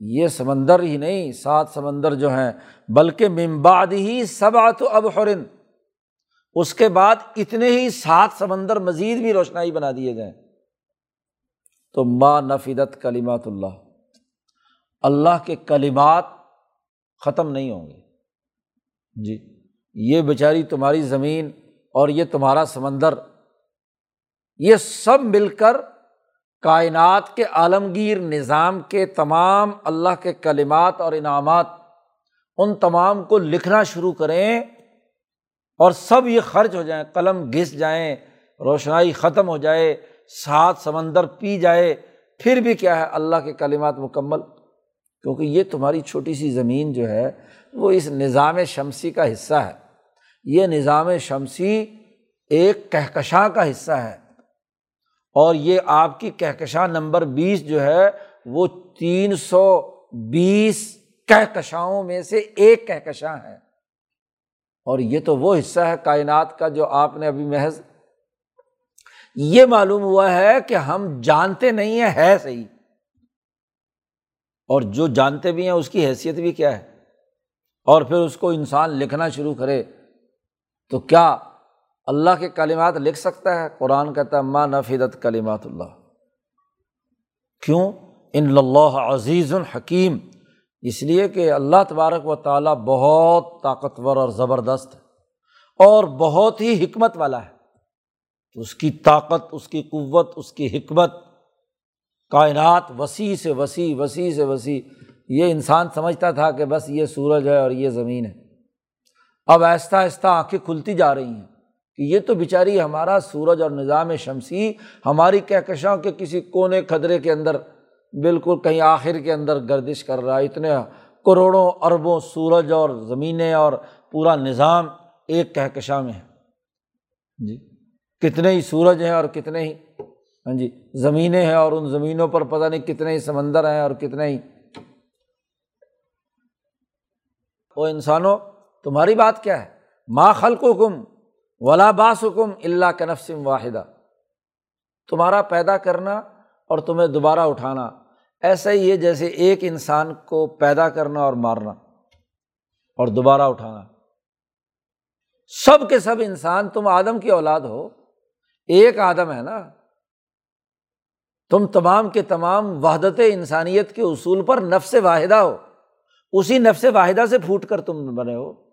یہ 0.00 0.26
سمندر 0.26 0.80
ہی 0.80 0.96
نہیں، 0.96 1.32
سات 1.32 1.68
سمندر 1.74 2.14
جو 2.14 2.30
ہیں، 2.30 2.52
بلکہ 2.88 3.28
ممباد 3.28 3.86
ہی 3.92 4.24
سب 4.24 4.56
آت 4.56 4.82
اب 4.90 5.06
حرن 5.06 5.44
اس 6.54 6.74
کے 6.74 6.88
بعد 6.88 7.16
اتنے 7.36 7.66
ہی 7.66 7.90
سات 7.90 8.30
سمندر 8.38 8.78
مزید 8.78 9.18
بھی 9.18 9.32
روشنائی 9.32 9.72
بنا 9.72 9.92
دیے 9.92 10.14
جائیں۔ 10.14 10.49
تو 11.92 12.04
ماں 12.04 12.42
نفیدت 12.42 12.98
کلیمات 13.02 13.46
اللہ۔ 13.46 13.66
اللہ 15.02 15.44
کے 15.44 15.56
کلیمات 15.56 16.24
ختم 17.24 17.52
نہیں 17.52 17.70
ہوں 17.70 17.86
گے۔ 17.86 18.00
جی 19.24 19.62
یہ 19.94 20.22
بیچاری 20.22 20.62
تمہاری 20.62 21.02
زمین 21.02 21.50
اور 21.94 22.08
یہ 22.08 22.24
تمہارا 22.30 22.64
سمندر، 22.64 23.14
یہ 24.58 24.76
سب 24.76 25.18
مل 25.22 25.48
کر 25.48 25.76
کائنات 26.62 27.36
کے 27.36 27.44
عالمگیر 27.44 28.18
نظام 28.18 28.80
کے 28.80 29.06
تمام 29.06 29.70
اللہ 29.84 30.08
کے 30.22 30.32
کلمات 30.32 31.00
اور 31.00 31.12
انعامات، 31.12 31.66
ان 32.58 32.74
تمام 32.74 33.24
کو 33.24 33.38
لکھنا 33.38 33.82
شروع 33.82 34.12
کریں 34.12 34.60
اور 35.78 35.92
سب 35.92 36.26
یہ 36.26 36.40
خرچ 36.40 36.74
ہو 36.74 36.82
جائیں، 36.82 37.04
قلم 37.04 37.50
گھس 37.50 37.72
جائیں، 37.78 38.16
روشنائی 38.60 39.12
ختم 39.12 39.48
ہو 39.48 39.56
جائے 39.56 39.96
سات 40.44 40.76
سمندر 40.78 41.26
پی 41.26 41.60
جائے، 41.60 41.94
پھر 42.38 42.56
بھی 42.56 42.74
کیا 42.74 42.96
ہے؟ 42.96 43.02
اللہ 43.02 43.36
کے 43.36 43.52
کلمات 43.52 43.98
مکمل۔ 43.98 44.40
کیونکہ 45.22 45.42
یہ 45.42 45.62
تمہاری 45.70 46.00
چھوٹی 46.00 46.34
سی 46.34 46.50
زمین 46.50 46.92
جو 46.92 47.08
ہے، 47.08 47.30
وہ 47.72 47.90
اس 47.90 48.08
نظام 48.08 48.64
شمسی 48.64 49.10
کا 49.10 49.32
حصہ 49.32 49.54
ہے۔ 49.54 49.72
یہ 50.44 50.66
نظام 50.66 51.16
شمسی 51.16 51.86
ایک 52.50 52.92
کہکشاں 52.92 53.48
کا 53.48 53.70
حصہ 53.70 53.92
ہے۔ 53.92 54.16
اور 55.32 55.54
یہ 55.54 55.80
آپ 55.86 56.20
کی 56.20 56.30
کہکشاں 56.30 56.88
نمبر 56.88 57.24
بیس 57.24 57.66
جو 57.66 57.82
ہے، 57.82 58.10
وہ 58.46 58.66
تین 58.98 59.36
سو 59.36 59.80
بیس 60.12 60.98
کہکشاؤں 61.26 62.02
میں 62.02 62.22
سے 62.22 62.38
ایک 62.38 62.86
کہکشاں 62.86 63.36
ہے۔ 63.44 63.54
اور 64.84 64.98
یہ 64.98 65.20
تو 65.20 65.36
وہ 65.36 65.58
حصہ 65.58 65.80
ہے 65.80 65.94
کائنات 66.04 66.58
کا 66.58 66.68
جو 66.68 66.86
آپ 66.86 67.16
نے 67.16 67.26
ابھی 67.26 67.44
محض 67.44 67.80
یہ 69.34 69.64
معلوم 69.64 70.02
ہوا 70.02 70.32
ہے 70.32 70.60
کہ 70.68 70.74
ہم 70.74 71.20
جانتے 71.20 71.70
نہیں 71.70 72.00
ہیں 72.00 72.10
ہے 72.10 72.38
صحیح۔ 72.38 72.64
اور 74.68 74.82
جو 74.82 75.06
جانتے 75.06 75.52
بھی 75.52 75.62
ہیں 75.62 75.70
اس 75.70 75.90
کی 75.90 76.06
حیثیت 76.06 76.34
بھی 76.34 76.52
کیا 76.52 76.78
ہے؟ 76.78 76.90
اور 77.84 78.02
پھر 78.02 78.16
اس 78.16 78.36
کو 78.36 78.50
انسان 78.50 78.90
لکھنا 78.90 79.28
شروع 79.28 79.54
کرے 79.54 79.82
تو 80.90 81.00
کیا 81.00 81.36
اللہ 82.06 82.30
کے 82.40 82.48
کلمات 82.48 82.94
لکھ 82.96 83.18
سکتا 83.18 83.62
ہے؟ 83.62 83.68
قرآن 83.78 84.14
کہتا 84.14 84.36
ہے 84.36 84.42
ماں 84.42 84.66
نفیدت 84.66 85.22
کلیمات 85.22 85.66
اللہ۔ 85.66 85.84
کیوں؟ 87.62 87.92
ان 88.32 88.58
اللہ 88.58 89.14
عزیز 89.14 89.54
الحکیم 89.54 90.18
اس 90.82 91.02
لیے 91.02 91.28
کہ 91.28 91.52
اللہ 91.52 91.76
تبارک 91.88 92.26
و 92.26 92.36
تعالیٰ 92.36 92.74
بہت 92.74 93.62
طاقتور 93.62 94.16
اور 94.16 94.28
زبردست 94.28 94.94
ہے 94.94 95.00
اور 95.78 96.04
بہت 96.04 96.60
ہی 96.60 96.84
حکمت 96.84 97.16
والا 97.16 97.44
ہے۔ 97.44 97.59
اس 98.54 98.74
کی 98.74 98.90
طاقت، 98.90 99.48
اس 99.52 99.68
کی 99.68 99.82
قوت، 99.82 100.32
اس 100.36 100.52
کی 100.52 100.78
حکمت، 100.78 101.14
کائنات 102.30 102.82
وسیع 102.98 103.34
سے 103.34 103.52
وسیع 103.52 103.94
وسیع 103.98 104.30
سے 104.30 104.44
وسیع، 104.44 104.80
یہ 105.28 105.50
انسان 105.50 105.86
سمجھتا 105.94 106.30
تھا 106.30 106.50
کہ 106.50 106.64
بس 106.64 106.88
یہ 106.88 107.06
سورج 107.06 107.48
ہے 107.48 107.58
اور 107.58 107.70
یہ 107.70 107.88
زمین 107.88 108.26
ہے۔ 108.26 108.34
اب 109.46 109.64
آہستہ 109.64 109.96
آہستہ 109.96 110.26
آنکھیں 110.26 110.64
کھلتی 110.64 110.94
جا 110.94 111.14
رہی 111.14 111.24
ہیں 111.24 111.46
کہ 111.96 112.02
یہ 112.02 112.18
تو 112.26 112.34
بیچاری 112.34 112.80
ہمارا 112.80 113.18
سورج 113.20 113.62
اور 113.62 113.70
نظام 113.70 114.16
شمسی 114.16 114.72
ہماری 115.06 115.40
کہکشاں 115.40 115.96
کے 115.96 116.12
کسی 116.18 116.40
کونے 116.40 116.82
خدرے 116.82 117.18
کے 117.18 117.32
اندر 117.32 117.56
بالکل 118.12 118.60
کہیں 118.64 118.80
آخر 118.80 119.18
کے 119.18 119.32
اندر 119.32 119.62
گردش 119.62 120.04
کر 120.04 120.20
رہا 120.20 120.38
ہے۔ 120.38 120.44
اتنے 120.44 120.68
کروڑوں 121.24 121.70
اربوں 121.80 122.20
سورج 122.20 122.72
اور 122.72 122.90
زمینیں 122.90 123.52
اور 123.52 123.72
پورا 124.12 124.36
نظام 124.36 124.86
ایک 125.28 125.54
کہکشاں 125.54 126.02
میں 126.02 126.12
ہے۔ 126.12 126.20
جی۔ 127.38 127.69
کتنے 128.22 128.50
ہی 128.50 128.60
سورج 128.60 129.02
ہیں 129.02 129.10
اور 129.10 129.24
کتنے 129.24 129.60
ہی 129.60 129.72
ہاں 130.46 130.58
جی 130.58 130.70
زمینیں 130.94 131.46
ہیں 131.46 131.54
اور 131.54 131.72
ان 131.72 131.88
زمینوں 131.88 132.28
پر 132.28 132.44
پتہ 132.44 132.64
نہیں 132.64 132.80
کتنے 132.80 133.12
ہی 133.12 133.18
سمندر 133.18 133.72
ہیں 133.72 133.80
اور 133.80 133.90
کتنے 133.90 134.26
ہی 134.26 134.38
وہ 137.76 137.86
انسانوں، 137.86 138.38
تمہاری 138.84 139.14
بات 139.14 139.42
کیا 139.42 139.64
ہے؟ 139.64 139.78
ماں 140.08 140.32
خلق 140.32 140.64
حکم 140.64 141.04
ولا 141.60 141.90
باس 141.90 142.24
حکم 142.24 142.50
اللہ 142.64 142.86
کا 142.86 143.04
نفسم 143.04 143.46
واحدہ۔ 143.46 143.84
تمہارا 145.08 145.42
پیدا 145.42 145.76
کرنا 145.76 146.18
اور 146.70 146.78
تمہیں 146.78 147.08
دوبارہ 147.08 147.40
اٹھانا 147.40 147.90
ایسا 148.42 148.70
ہی 148.70 148.90
ہے 148.90 148.96
جیسے 148.96 149.26
ایک 149.26 149.58
انسان 149.62 150.14
کو 150.14 150.46
پیدا 150.46 150.88
کرنا 150.88 151.20
اور 151.20 151.32
مارنا 151.32 151.70
اور 152.98 153.06
دوبارہ 153.06 153.42
اٹھانا۔ 153.42 153.84
سب 155.46 155.88
کے 155.88 155.98
سب 155.98 156.16
انسان، 156.20 156.68
تم 156.68 156.86
آدم 156.88 157.20
کی 157.20 157.30
اولاد 157.30 157.60
ہو 157.60 157.88
ایک 158.66 158.98
آدم 158.98 159.32
ہے 159.32 159.42
نا، 159.42 159.70
تم 161.50 161.66
تمام 161.66 162.10
کے 162.10 162.22
تمام 162.22 162.84
وحدت 162.84 163.20
انسانیت 163.26 163.92
کے 163.92 164.02
اصول 164.02 164.44
پر 164.44 164.60
نفس 164.60 164.94
واحدہ 165.02 165.34
ہو، 165.34 165.56
اسی 166.32 166.58
نفس 166.58 166.84
واحدہ 166.94 167.24
سے 167.30 167.38
پھوٹ 167.38 167.66
کر 167.66 167.80
تم 167.80 168.14
بنے 168.14 168.34
ہو۔ 168.34 168.70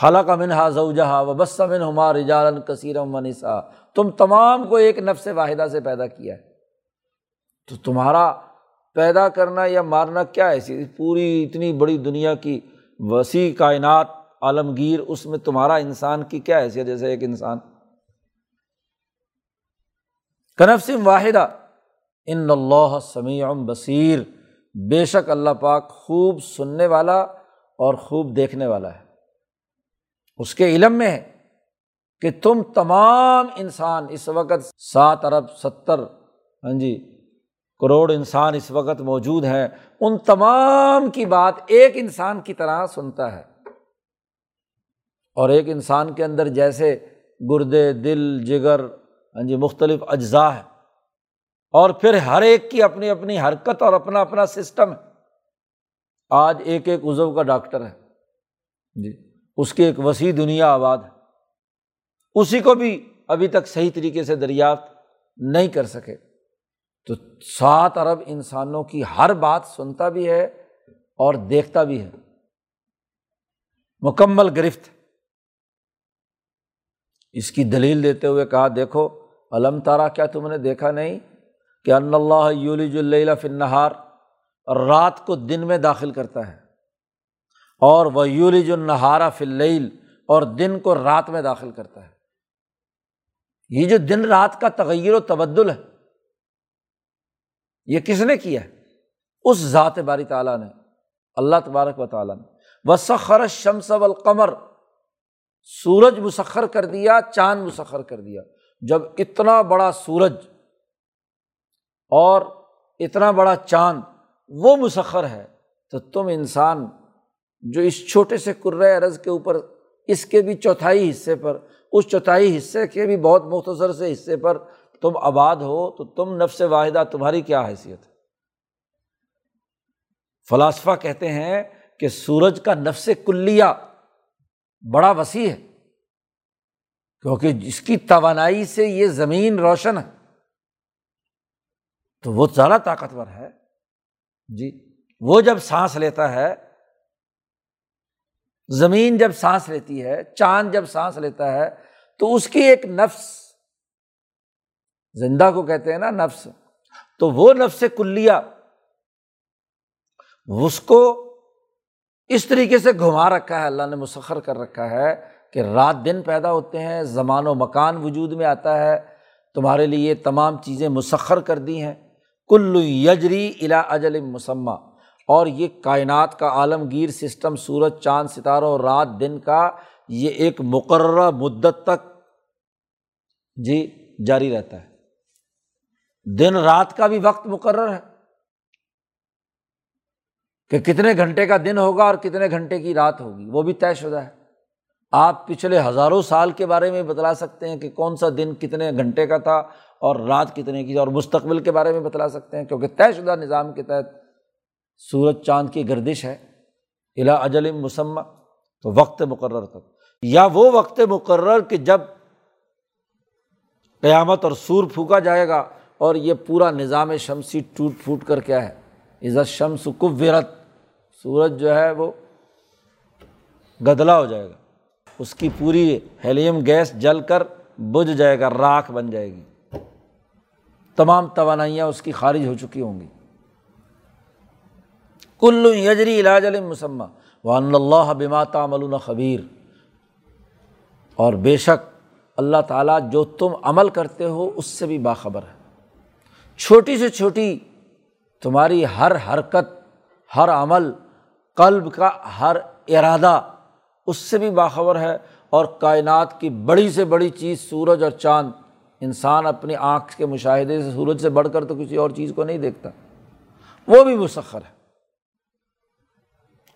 خلا 0.00 0.22
کا 0.22 0.36
منہا 0.36 0.68
زوجہا 0.68 1.20
و 1.20 1.34
بس 1.34 1.60
من 1.60 1.82
ہما 1.82 2.12
رجالن 2.12 2.60
کثیر 2.60 3.04
منسا 3.04 3.60
تم 3.94 4.10
تمام 4.10 4.68
کو 4.68 4.76
ایک 4.76 4.98
نفس 4.98 5.26
واحدہ 5.26 5.66
سے 5.72 5.80
پیدا 5.80 6.06
کیا 6.06 6.34
ہے۔ 6.34 6.40
تو 7.68 7.76
تمہارا 7.76 8.32
پیدا 8.94 9.28
کرنا 9.28 9.66
یا 9.66 9.82
مارنا 9.82 10.24
کیا 10.24 10.48
ایسی 10.48 10.84
پوری 10.84 11.44
اتنی 11.44 11.72
بڑی 11.72 11.98
دنیا 11.98 12.34
کی 12.34 12.60
وسیع 12.98 13.54
کائنات 13.54 14.06
عالمگیر، 14.40 15.00
اس 15.00 15.26
میں 15.26 15.38
تمہارا 15.38 15.74
انسان 15.74 16.22
کی 16.22 16.38
کیا 16.38 16.58
حیثیت 16.58 16.86
جیسے 16.86 17.06
ایک 17.06 17.22
انسان۔ 17.22 17.58
کنفسم 20.56 21.06
واحدہ۔ 21.06 21.48
ان 22.26 22.50
اللہ 22.50 22.98
سمیع 23.02 23.52
بصیر۔ 23.52 24.20
بے 24.74 25.04
شک 25.04 25.30
اللہ 25.30 25.50
پاک 25.50 25.90
خوب 25.90 26.42
سننے 26.42 26.86
والا 26.86 27.20
اور 27.78 27.94
خوب 27.94 28.36
دیکھنے 28.36 28.66
والا 28.66 28.94
ہے۔ 28.94 29.00
اس 30.38 30.54
کے 30.54 30.66
علم 30.66 30.92
میں 30.92 31.10
ہے 31.10 31.32
کہ 32.20 32.30
تم 32.42 32.62
تمام 32.74 33.46
انسان 33.56 34.06
اس 34.10 34.28
وقت 34.28 34.82
سات 34.92 35.24
ارب 35.24 35.44
ستر 35.50 35.98
ہاں 36.64 36.78
جی 36.80 37.20
کروڑ 37.80 38.10
انسان 38.10 38.54
اس 38.54 38.70
وقت 38.70 39.00
موجود 39.00 39.44
ہیں۔ 39.44 39.68
ان 40.00 40.18
تمام 40.18 41.10
کی 41.10 41.26
بات 41.26 41.54
ایک 41.66 41.92
انسان 41.94 42.40
کی 42.40 42.54
طرح 42.54 42.86
سنتا 42.86 43.38
ہے۔ 43.38 43.49
اور 45.34 45.48
ایک 45.48 45.68
انسان 45.68 46.14
کے 46.14 46.24
اندر 46.24 46.48
جیسے 46.48 47.06
گردے، 47.50 47.92
دل، 47.92 48.44
جگر 48.44 48.80
ہاں 49.34 49.48
جی 49.48 49.56
مختلف 49.56 50.00
اجزاء 50.08 50.48
ہے 50.48 50.62
اور 51.72 51.90
پھر 51.90 52.14
ہر 52.14 52.42
ایک 52.42 52.70
کی 52.70 52.82
اپنی 52.82 53.10
اپنی 53.10 53.40
حرکت 53.40 53.82
اور 53.82 53.92
اپنا 53.92 54.20
اپنا 54.20 54.46
سسٹم 54.46 54.92
ہے۔ 54.92 55.10
آج 56.30 56.62
ایک 56.64 56.88
ایک 56.88 57.04
عزو 57.04 57.34
کا 57.34 57.42
ڈاکٹر 57.42 57.86
ہے۔ 57.86 57.90
جی 58.94 59.30
اس 59.56 59.74
کی 59.74 59.82
ایک 59.82 59.98
وسیع 59.98 60.32
دنیا 60.36 60.72
آباد 60.72 60.98
ہے۔ 60.98 61.08
اسی 62.34 62.60
کو 62.60 62.74
بھی 62.74 63.12
ابھی 63.28 63.48
تک 63.48 63.66
صحیح 63.66 63.90
طریقے 63.94 64.24
سے 64.24 64.36
دریافت 64.36 64.94
نہیں 65.36 65.68
کر 65.68 65.86
سکے۔ 65.86 66.16
تو 67.06 67.14
سات 67.58 67.98
ارب 67.98 68.18
انسانوں 68.26 68.84
کی 68.84 69.02
ہر 69.18 69.34
بات 69.34 69.62
سنتا 69.66 70.08
بھی 70.08 70.30
ہے 70.30 70.44
اور 70.94 71.34
دیکھتا 71.34 71.82
بھی 71.82 72.02
ہے۔ 72.02 72.10
مکمل 74.00 74.48
گرفت۔ 74.56 74.99
اس 77.32 77.50
کی 77.52 77.64
دلیل 77.64 78.02
دیتے 78.02 78.26
ہوئے 78.26 78.46
کہا، 78.46 78.68
دیکھو 78.68 79.08
علم 79.52 79.80
تارا 79.80 80.08
کیا 80.08 80.26
تم 80.26 80.46
نے 80.46 80.58
دیکھا 80.58 80.90
نہیں 80.90 81.18
کہ 81.84 81.92
ان 81.92 82.14
اللہ 82.14 82.52
یولج 82.52 82.96
اللہ 82.98 83.34
فنہار 83.40 83.90
رات 84.88 85.26
کو 85.26 85.36
دن 85.36 85.66
میں 85.66 85.78
داخل 85.78 86.10
کرتا 86.10 86.46
ہے 86.48 86.56
اور 87.82 88.06
وہ 88.06 88.28
یولج 88.28 88.70
النہارا 88.70 89.28
فل 89.28 89.62
اور 90.28 90.42
دن 90.42 90.78
کو 90.78 90.94
رات 90.94 91.30
میں 91.30 91.42
داخل 91.42 91.70
کرتا 91.70 92.02
ہے؟ 92.02 92.08
یہ 93.68 93.88
جو 93.88 93.96
دن 93.96 94.24
رات 94.24 94.60
کا 94.60 94.68
تغیر 94.68 95.14
و 95.14 95.20
تبدل 95.20 95.70
ہے، 95.70 95.76
یہ 97.88 98.00
کس 98.00 98.20
نے 98.20 98.36
کیا 98.36 98.64
ہے؟ 98.64 98.68
اس 99.44 99.58
ذات 99.58 99.98
باری 99.98 100.24
تعالیٰ 100.24 100.58
نے، 100.58 100.66
اللہ 101.36 101.56
تبارک 101.64 101.98
و 101.98 102.06
تعالیٰ 102.06 102.36
نے۔ 102.36 102.42
وسخر 102.84 103.46
شمس 103.46 103.90
القمر 103.90 104.54
سورج 105.82 106.18
مسخر 106.18 106.66
کر 106.66 106.84
دیا، 106.84 107.18
چاند 107.34 107.66
مسخر 107.66 108.02
کر 108.02 108.20
دیا۔ 108.20 108.42
جب 108.80 109.02
اتنا 109.18 109.62
بڑا 109.62 109.92
سورج 109.92 110.34
اور 112.12 112.42
اتنا 112.98 113.30
بڑا 113.30 113.56
چاند 113.56 114.00
وہ 114.48 114.76
مسخر 114.76 115.26
ہے، 115.28 115.44
تو 115.90 115.98
تم 115.98 116.26
انسان 116.26 116.86
جو 117.62 117.80
اس 117.80 118.08
چھوٹے 118.08 118.36
سے 118.36 118.52
ارض 118.96 119.18
کے 119.18 119.30
اوپر، 119.30 119.56
اس 120.06 120.24
کے 120.26 120.42
بھی 120.42 120.54
چوتھائی 120.54 121.10
حصے 121.10 121.34
پر، 121.34 121.58
اس 121.92 122.08
چوتھائی 122.08 122.56
حصے 122.56 122.86
کے 122.86 123.06
بھی 123.06 123.16
بہت 123.16 123.42
مختصر 123.44 123.92
سے 123.92 124.12
حصے 124.12 124.36
پر 124.36 124.58
تم 125.02 125.16
آباد 125.16 125.56
ہو، 125.56 125.90
تو 125.90 126.04
تم 126.04 126.36
نفس 126.42 126.60
واحدہ 126.60 127.02
تمہاری 127.10 127.40
کیا 127.40 127.66
حیثیت 127.68 128.06
ہے؟ 128.06 128.10
فلاسفہ 130.48 130.90
کہتے 131.00 131.28
ہیں 131.28 131.62
کہ 131.98 132.08
سورج 132.08 132.60
کا 132.60 132.74
نفس 132.74 133.08
کلیہ 133.26 133.64
بڑا 134.84 135.10
وسیع 135.10 135.48
ہے، 135.50 135.56
کیونکہ 137.24 137.52
جس 137.52 137.80
کی 137.80 137.96
توانائی 137.96 138.64
سے 138.64 138.86
یہ 138.86 139.06
زمین 139.06 139.58
روشن 139.58 139.98
ہے، 139.98 140.04
تو 142.24 142.32
وہ 142.32 142.46
زیادہ 142.54 142.78
طاقتور 142.84 143.26
ہے۔ 143.26 143.48
جی 144.48 144.70
وہ 145.22 145.40
جب 145.40 145.58
سانس 145.58 145.96
لیتا 145.96 146.32
ہے، 146.32 146.54
زمین 148.68 149.18
جب 149.18 149.32
سانس 149.32 149.68
لیتی 149.68 150.04
ہے، 150.04 150.22
چاند 150.34 150.72
جب 150.72 150.86
سانس 150.86 151.16
لیتا 151.18 151.52
ہے، 151.52 151.68
تو 152.20 152.34
اس 152.34 152.48
کی 152.48 152.60
ایک 152.60 152.84
نفس، 152.84 153.28
زندہ 155.16 155.50
کو 155.54 155.62
کہتے 155.66 155.92
ہیں 155.92 155.98
نا 155.98 156.10
نفس، 156.10 156.46
تو 157.20 157.30
وہ 157.30 157.52
نفس 157.54 157.84
کلیا 157.96 158.40
اس 160.48 160.80
کو 160.80 161.29
اس 162.30 162.46
طریقے 162.46 162.78
سے 162.78 162.90
گھما 162.98 163.30
رکھا 163.30 163.60
ہے، 163.60 163.66
اللہ 163.66 163.82
نے 163.90 163.96
مسخر 163.96 164.40
کر 164.40 164.58
رکھا 164.58 164.90
ہے 164.90 165.16
کہ 165.52 165.58
رات 165.58 165.96
دن 166.04 166.22
پیدا 166.22 166.52
ہوتے 166.52 166.78
ہیں، 166.78 167.02
زمان 167.02 167.46
و 167.46 167.54
مکان 167.54 167.96
وجود 167.96 168.32
میں 168.32 168.46
آتا 168.46 168.78
ہے۔ 168.78 169.00
تمہارے 169.54 169.86
لیے 169.86 170.14
تمام 170.14 170.56
چیزیں 170.62 170.88
مسخر 170.88 171.40
کر 171.40 171.58
دی 171.58 171.82
ہیں۔ 171.82 171.94
کل 172.48 172.76
یجری 172.82 173.52
الا 173.62 173.80
اجل 173.80 174.20
مسمہ 174.20 174.70
اور 175.28 175.46
یہ 175.46 175.68
کائنات 175.82 176.38
کا 176.38 176.48
عالمگیر 176.48 177.10
سسٹم، 177.10 177.56
سورج، 177.56 177.92
چاند 178.00 178.28
ستاروں 178.28 178.78
رات 178.78 179.08
دن 179.20 179.38
کا 179.38 179.70
یہ 180.08 180.30
ایک 180.30 180.60
مقررہ 180.60 181.30
مدت 181.30 181.84
تک 181.84 182.06
جی 183.56 184.06
جاری 184.26 184.56
رہتا 184.56 184.76
ہے۔ 184.80 184.86
دن 186.38 186.56
رات 186.56 186.96
کا 186.96 187.06
بھی 187.06 187.18
وقت 187.18 187.46
مقرر 187.46 187.92
ہے۔ 187.92 188.09
کہ 190.70 190.78
کتنے 190.78 191.12
گھنٹے 191.16 191.46
کا 191.46 191.56
دن 191.56 191.78
ہوگا 191.78 192.04
اور 192.04 192.14
کتنے 192.14 192.50
گھنٹے 192.50 192.78
کی 192.78 192.94
رات 192.94 193.20
ہوگی، 193.20 193.46
وہ 193.50 193.62
بھی 193.62 193.72
طے 193.72 193.94
شدہ 193.94 194.16
ہے۔ 194.16 194.28
آپ 195.12 195.46
پچھلے 195.46 195.80
ہزاروں 195.80 196.22
سال 196.22 196.50
کے 196.50 196.66
بارے 196.66 196.90
میں 196.90 197.02
بتلا 197.02 197.34
سکتے 197.34 197.68
ہیں 197.68 197.76
کہ 197.76 197.90
کون 197.90 198.16
سا 198.16 198.28
دن 198.36 198.54
کتنے 198.54 198.90
گھنٹے 198.90 199.26
کا 199.26 199.38
تھا 199.38 199.56
اور 200.00 200.16
رات 200.16 200.56
کتنے 200.56 200.84
کی 200.84 200.98
اور 200.98 201.08
مستقبل 201.08 201.58
کے 201.58 201.72
بارے 201.72 201.92
میں 201.92 202.00
بتلا 202.00 202.28
سکتے 202.28 202.56
ہیں، 202.56 202.64
کیونکہ 202.64 202.86
طے 202.86 203.12
شدہ 203.12 203.36
نظام 203.36 203.72
کے 203.72 203.82
تحت 203.82 204.06
سورج 204.96 205.42
چاند 205.42 205.70
کی 205.70 205.88
گردش 205.88 206.24
ہے۔ 206.24 206.36
الا 207.16 207.34
اجل 207.34 207.72
مسمہ، 207.72 208.20
تو 208.82 209.00
وقت 209.00 209.22
مقرر 209.22 209.66
تک 209.66 209.84
یا 210.22 210.48
وہ 210.52 210.70
وقت 210.72 211.00
مقرر 211.00 211.60
کہ 211.60 211.76
جب 211.76 212.00
قیامت 214.00 214.44
اور 214.44 214.52
سور 214.52 214.84
پھونکا 214.94 215.18
جائے 215.18 215.48
گا 215.48 215.68
اور 215.98 216.14
یہ 216.14 216.34
پورا 216.46 216.70
نظام 216.70 217.16
شمسی 217.16 217.60
ٹوٹ 217.76 217.92
پھوٹ 218.04 218.24
کر 218.24 218.40
کیا 218.40 218.68
ہے۔ 218.68 218.80
عزت 219.28 219.48
شمس 219.48 219.88
کبرت 219.98 220.59
سورج 221.22 221.60
جو 221.60 221.74
ہے 221.74 221.90
وہ 221.90 222.12
گدلا 223.86 224.18
ہو 224.18 224.26
جائے 224.26 224.46
گا۔ 224.46 224.54
اس 225.18 225.34
کی 225.34 225.48
پوری 225.58 225.98
ہیلیم 226.24 226.66
گیس 226.66 226.92
جل 226.92 227.20
کر 227.20 227.42
بجھ 227.78 228.10
جائے 228.10 228.40
گا، 228.40 228.50
راکھ 228.50 228.90
بن 228.90 229.10
جائے 229.10 229.32
گی۔ 229.32 229.42
تمام 230.96 231.26
توانائیاں 231.26 231.86
اس 231.86 232.02
کی 232.02 232.12
خارج 232.12 232.46
ہو 232.46 232.54
چکی 232.60 232.80
ہوں 232.80 233.00
گی۔ 233.00 233.06
کل 235.40 235.72
یجری 235.74 236.20
علاج 236.20 236.46
المسمہ 236.46 237.04
وان 237.44 237.74
اللہ 237.74 238.12
بماتا 238.12 238.66
ملون 238.66 238.98
خبیر۔ 238.98 239.40
اور 241.14 241.32
بے 241.32 241.56
شک 241.56 241.90
اللہ 242.36 242.60
تعالیٰ 242.68 243.10
جو 243.10 243.24
تم 243.24 243.48
عمل 243.62 243.88
کرتے 243.88 244.24
ہو، 244.24 244.50
اس 244.56 244.66
سے 244.66 244.86
بھی 244.86 244.98
باخبر 244.98 245.42
ہے۔ 245.42 245.78
چھوٹی 246.56 246.98
سے 246.98 247.08
چھوٹی 247.08 247.58
تمہاری 248.42 248.84
ہر 248.84 249.12
حرکت، 249.28 249.88
ہر 250.36 250.48
عمل 250.48 250.92
قلب 251.56 251.92
کا 251.92 252.10
ہر 252.40 252.56
ارادہ 252.88 253.40
اس 254.06 254.16
سے 254.16 254.38
بھی 254.38 254.50
باخبر 254.50 255.00
ہے 255.00 255.16
اور 255.50 255.64
کائنات 255.64 256.40
کی 256.40 256.50
بڑی 256.50 256.90
سے 256.90 257.04
بڑی 257.04 257.30
چیز 257.30 257.60
سورج 257.60 258.02
اور 258.02 258.10
چاند۔ 258.10 258.50
انسان 259.00 259.46
اپنی 259.46 259.74
آنکھ 259.74 260.16
کے 260.16 260.26
مشاہدے 260.26 260.82
سے 260.82 260.90
سورج 260.90 261.20
سے 261.20 261.30
بڑھ 261.30 261.48
کر 261.52 261.64
تو 261.64 261.74
کسی 261.74 261.96
اور 261.96 262.10
چیز 262.10 262.32
کو 262.36 262.44
نہیں 262.44 262.58
دیکھتا۔ 262.58 262.88
وہ 263.88 264.04
بھی 264.04 264.16
مسخر 264.16 264.58
ہے۔ 264.58 264.74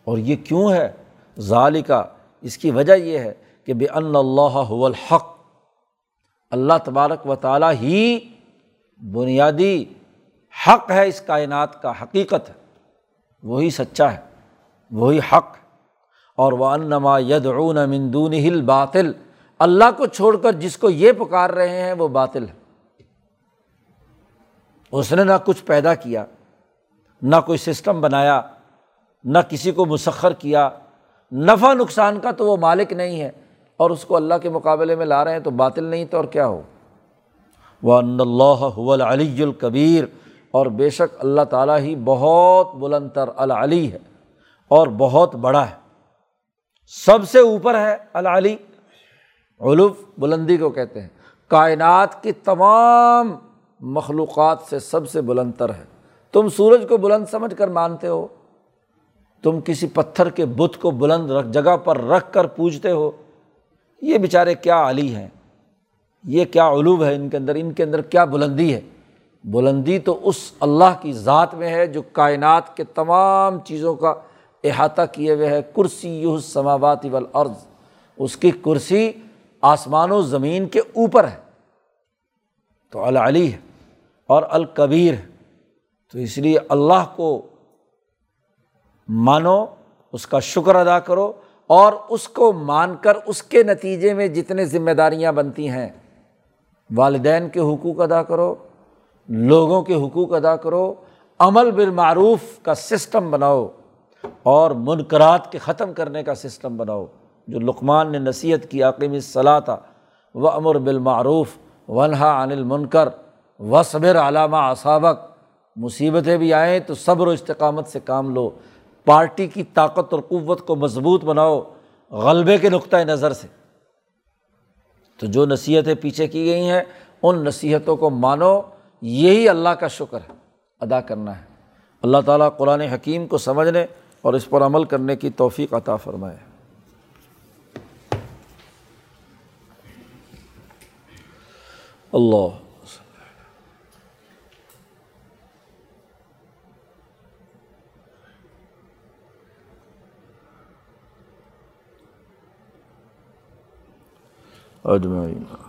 اور 0.05 0.19
یہ 0.19 0.37
کیوں 0.37 0.73
ہے؟ 0.73 0.93
ظالی 1.41 1.83
کا 1.83 2.05
اس 2.41 2.59
کی 2.59 2.71
وجہ 2.71 2.93
یہ 2.93 3.19
ہے 3.19 3.35
کہ 3.65 3.75
بے 3.75 3.87
ان 3.87 4.17
اللہ 4.17 4.85
الحق۔ 4.85 5.37
اللہ 6.51 6.73
تبارک 6.85 7.27
و 7.27 7.35
تعالیٰ 7.35 7.73
ہی 7.73 8.21
بنیادی 9.13 9.85
حق 10.67 10.91
ہے، 10.91 11.09
اس 11.09 11.21
کائنات 11.21 11.83
کا 11.83 12.03
حقیقت 12.03 12.49
ہے۔ 12.49 12.55
وہی 13.43 13.71
سچا 13.71 14.13
ہے۔ 14.13 14.34
وہی 14.95 15.19
حق۔ 15.19 15.57
اور 16.37 16.53
وہ 16.53 16.67
انما 16.67 17.19
یدعون 17.19 17.75
مندون 17.75 18.33
ہل 18.33 18.63
باطل 18.63 19.13
اللہ 19.59 19.85
کو 19.97 20.07
چھوڑ 20.07 20.37
کر 20.37 20.53
جس 20.53 20.77
کو 20.77 20.91
یہ 20.91 21.13
پکار 21.13 21.51
رہے 21.51 21.81
ہیں 21.81 21.93
وہ 21.93 22.09
باطل 22.09 22.49
ہے۔ 22.49 22.55
اس 24.93 25.13
نے 25.13 25.25
نہ 25.25 25.33
کچھ 25.45 25.65
پیدا 25.65 25.95
کیا، 25.95 26.25
نہ 27.23 27.37
کوئی 27.47 27.59
سسٹم 27.59 28.01
بنایا، 28.01 28.41
نہ 29.25 29.39
کسی 29.49 29.73
کو 29.73 29.87
مسخر 29.87 30.33
کیا۔ 30.33 30.69
نفع 31.33 31.73
نقصان 31.73 32.21
کا 32.21 32.31
تو 32.31 32.47
وہ 32.47 32.57
مالک 32.57 32.93
نہیں 32.93 33.21
ہے۔ 33.21 33.31
اور 33.77 33.91
اس 33.91 34.05
کو 34.05 34.17
اللہ 34.17 34.35
کے 34.43 34.49
مقابلے 34.49 34.95
میں 34.95 35.07
لا 35.07 35.25
رہے 35.25 35.33
ہیں 35.33 35.41
تو 35.41 35.51
باطل 35.51 35.85
نہیں 35.85 36.05
تو 36.05 36.17
اور 36.17 36.25
کیا 36.25 36.47
ہو؟ 36.47 36.63
وہ 37.83 37.95
اللہ 37.97 38.79
العلی 38.91 39.43
الکبیر 39.43 40.05
اور 40.51 40.67
بے 40.67 40.91
شک 40.91 41.25
اللہ 41.25 41.43
تعالیٰ 41.43 41.79
ہی 41.79 41.97
بہت 42.05 42.75
بلند 42.75 43.09
تر 43.11 43.29
العلی 43.37 43.93
ہے۔ 43.93 43.99
اور 44.69 44.87
بہت 44.87 45.35
بڑا 45.35 45.71
ہے۔ 45.71 45.75
سب 46.87 47.29
سے 47.29 47.39
اوپر 47.39 47.79
ہے 47.79 47.97
العلی۔ 48.13 48.57
علوف 49.61 49.97
بلندی 50.19 50.57
کو 50.57 50.71
کہتے 50.71 51.01
ہیں۔ 51.01 51.09
کائنات 51.49 52.23
کی 52.23 52.33
تمام 52.33 53.35
مخلوقات 53.81 54.59
سے 54.71 54.79
سب 54.79 55.09
سے 55.09 55.21
بلند 55.21 55.53
تر 55.59 55.75
ہے۔ 55.75 55.85
تم 56.33 56.49
سورج 56.49 56.87
کو 56.89 56.97
بلند 56.97 57.25
سمجھ 57.31 57.55
کر 57.55 57.69
مانتے 57.69 58.07
ہو۔ 58.07 58.27
تم 59.43 59.61
کسی 59.61 59.87
پتھر 59.87 60.31
کے 60.31 60.45
بت 60.47 60.81
کو 60.81 60.91
بلند 60.91 61.31
رکھ 61.31 61.49
جگہ 61.49 61.77
پر 61.77 62.01
رکھ 62.01 62.33
کر 62.33 62.47
پوجتے 62.47 62.91
ہو۔ 62.91 63.11
یہ 64.03 64.19
بیچارے 64.19 64.55
کیا 64.55 64.91
علی 64.91 65.15
ہیں؟ 65.15 65.29
یہ 66.25 66.45
کیا 66.45 66.69
علوب 66.69 67.05
ہے 67.05 67.15
ان 67.15 67.29
کے 67.29 67.37
اندر؟ 67.37 67.55
ان 67.55 67.73
کے 67.73 67.83
اندر 67.83 68.01
کیا 68.01 68.25
بلندی 68.25 68.75
ہے؟ 68.75 68.81
بلندی 69.45 69.99
تو 69.99 70.29
اس 70.29 70.53
اللہ 70.61 70.99
کی 71.01 71.13
ذات 71.13 71.55
میں 71.55 71.69
ہے 71.69 71.87
جو 71.87 72.03
کائنات 72.03 72.77
کے 72.77 72.85
تمام 72.85 73.61
چیزوں 73.61 73.95
کا 73.95 74.15
احاطہ 74.65 75.03
کیے 75.13 75.35
ہوئے 75.35 75.49
ہے 75.49 75.63
کرسی 75.77 76.09
یو 76.09 76.41
سماوات 76.41 77.07
والارض۔ 77.11 77.67
اس 78.17 78.37
کی 78.37 78.51
کرسی 78.51 79.13
آسمان 79.61 80.11
و 80.11 80.23
زمین 80.23 80.69
کے 80.69 80.79
اوپر 80.79 81.29
ہے۔ 81.29 81.37
تو 82.91 83.05
العلی 83.05 83.53
ہے 83.53 83.59
اور 84.27 84.43
الکبیر 84.51 85.15
ہے۔ 85.15 85.27
تو 86.13 86.19
اس 86.19 86.39
لیے 86.39 86.59
اللہ 86.69 87.05
کو 87.17 87.43
مانو، 89.09 89.65
اس 90.13 90.27
کا 90.27 90.41
شکر 90.41 90.75
ادا 90.75 90.99
کرو 90.99 91.33
اور 91.67 91.93
اس 92.09 92.29
کو 92.29 92.53
مان 92.53 92.97
کر 93.01 93.17
اس 93.27 93.43
کے 93.43 93.63
نتیجے 93.63 94.15
میں 94.15 94.29
جتنے 94.29 94.65
ذمہ 94.65 94.91
داریاں 94.91 95.33
بنتی 95.33 95.69
ہیں، 95.69 95.89
والدین 96.97 97.49
کے 97.49 97.61
حقوق 97.61 98.01
ادا 98.01 98.23
کرو، 98.23 98.55
لوگوں 99.29 99.83
کے 99.83 99.95
حقوق 99.95 100.33
ادا 100.33 100.57
کرو، 100.57 100.95
عمل 101.39 101.71
بالمعروف 101.71 102.41
کا 102.63 102.75
سسٹم 102.75 103.31
بناؤ۔ 103.31 103.69
اور 104.45 104.71
منقرات 104.71 105.53
کے 105.53 105.59
ختم 105.59 105.93
کرنے 105.93 106.23
کا 106.23 106.35
سسٹم 106.35 106.77
بناؤ، 106.77 107.07
جو 107.49 107.61
لقمان 107.61 108.13
نے 108.13 108.19
نصیحت 108.19 108.71
کی 108.71 108.83
عقیم 108.83 109.19
صلاح 109.21 109.59
تھا 109.59 109.77
و 110.35 110.49
امر 110.49 110.79
بالمعروف 110.79 111.57
ونہا 111.89 112.43
عن 112.43 112.53
المنکر 112.53 113.09
و 113.61 113.83
صبر 113.83 114.17
علامہ 114.17 114.57
اصابق 114.57 115.27
مصیبتیں 115.77 116.37
بھی 116.37 116.55
آئیں 116.55 116.81
تو 116.81 116.95
صبر 116.95 117.27
و 117.27 117.31
استقامت 117.31 117.89
سے 117.89 118.01
کام 118.01 118.35
لو، 118.35 118.51
پارٹی 119.05 119.47
کی 119.47 119.63
طاقت 119.63 120.13
اور 120.15 120.23
قوت 120.29 120.67
کو 120.67 120.77
مضبوط 120.77 121.25
بناؤ، 121.25 121.63
غلبے 122.11 122.59
کے 122.59 122.69
نقطۂ 122.69 122.97
نظر 122.97 123.33
سے۔ 123.33 123.47
تو 125.19 125.27
جو 125.27 125.47
نصیحتیں 125.47 125.95
پیچھے 125.95 126.29
کی 126.29 126.45
گئی 126.45 126.71
ہیں، 126.71 126.83
ان 127.23 127.45
نصیحتوں 127.45 127.97
کو 127.97 128.11
مانو، 128.11 128.61
یہی 129.03 129.49
اللہ 129.49 129.69
کا 129.69 129.89
شکر 129.89 130.19
ہے، 130.19 130.35
ادا 130.81 131.01
کرنا 131.01 131.39
ہے۔ 131.39 131.45
اللہ 132.03 132.19
تعالیٰ 132.27 132.49
قرآن 132.57 132.81
حکیم 132.81 133.27
کو 133.27 133.39
سمجھنے 133.39 133.87
اور 134.25 134.35
اس 134.35 134.51
پر 134.51 134.61
عمل 134.61 134.85
کرنے 134.85 135.17
کی 135.17 135.31
توفیق 135.31 135.75
عطا 135.75 135.97
فرمائے۔ 135.97 136.37
اللہ۔ 142.13 142.59
اجمعین۔ 154.85 155.65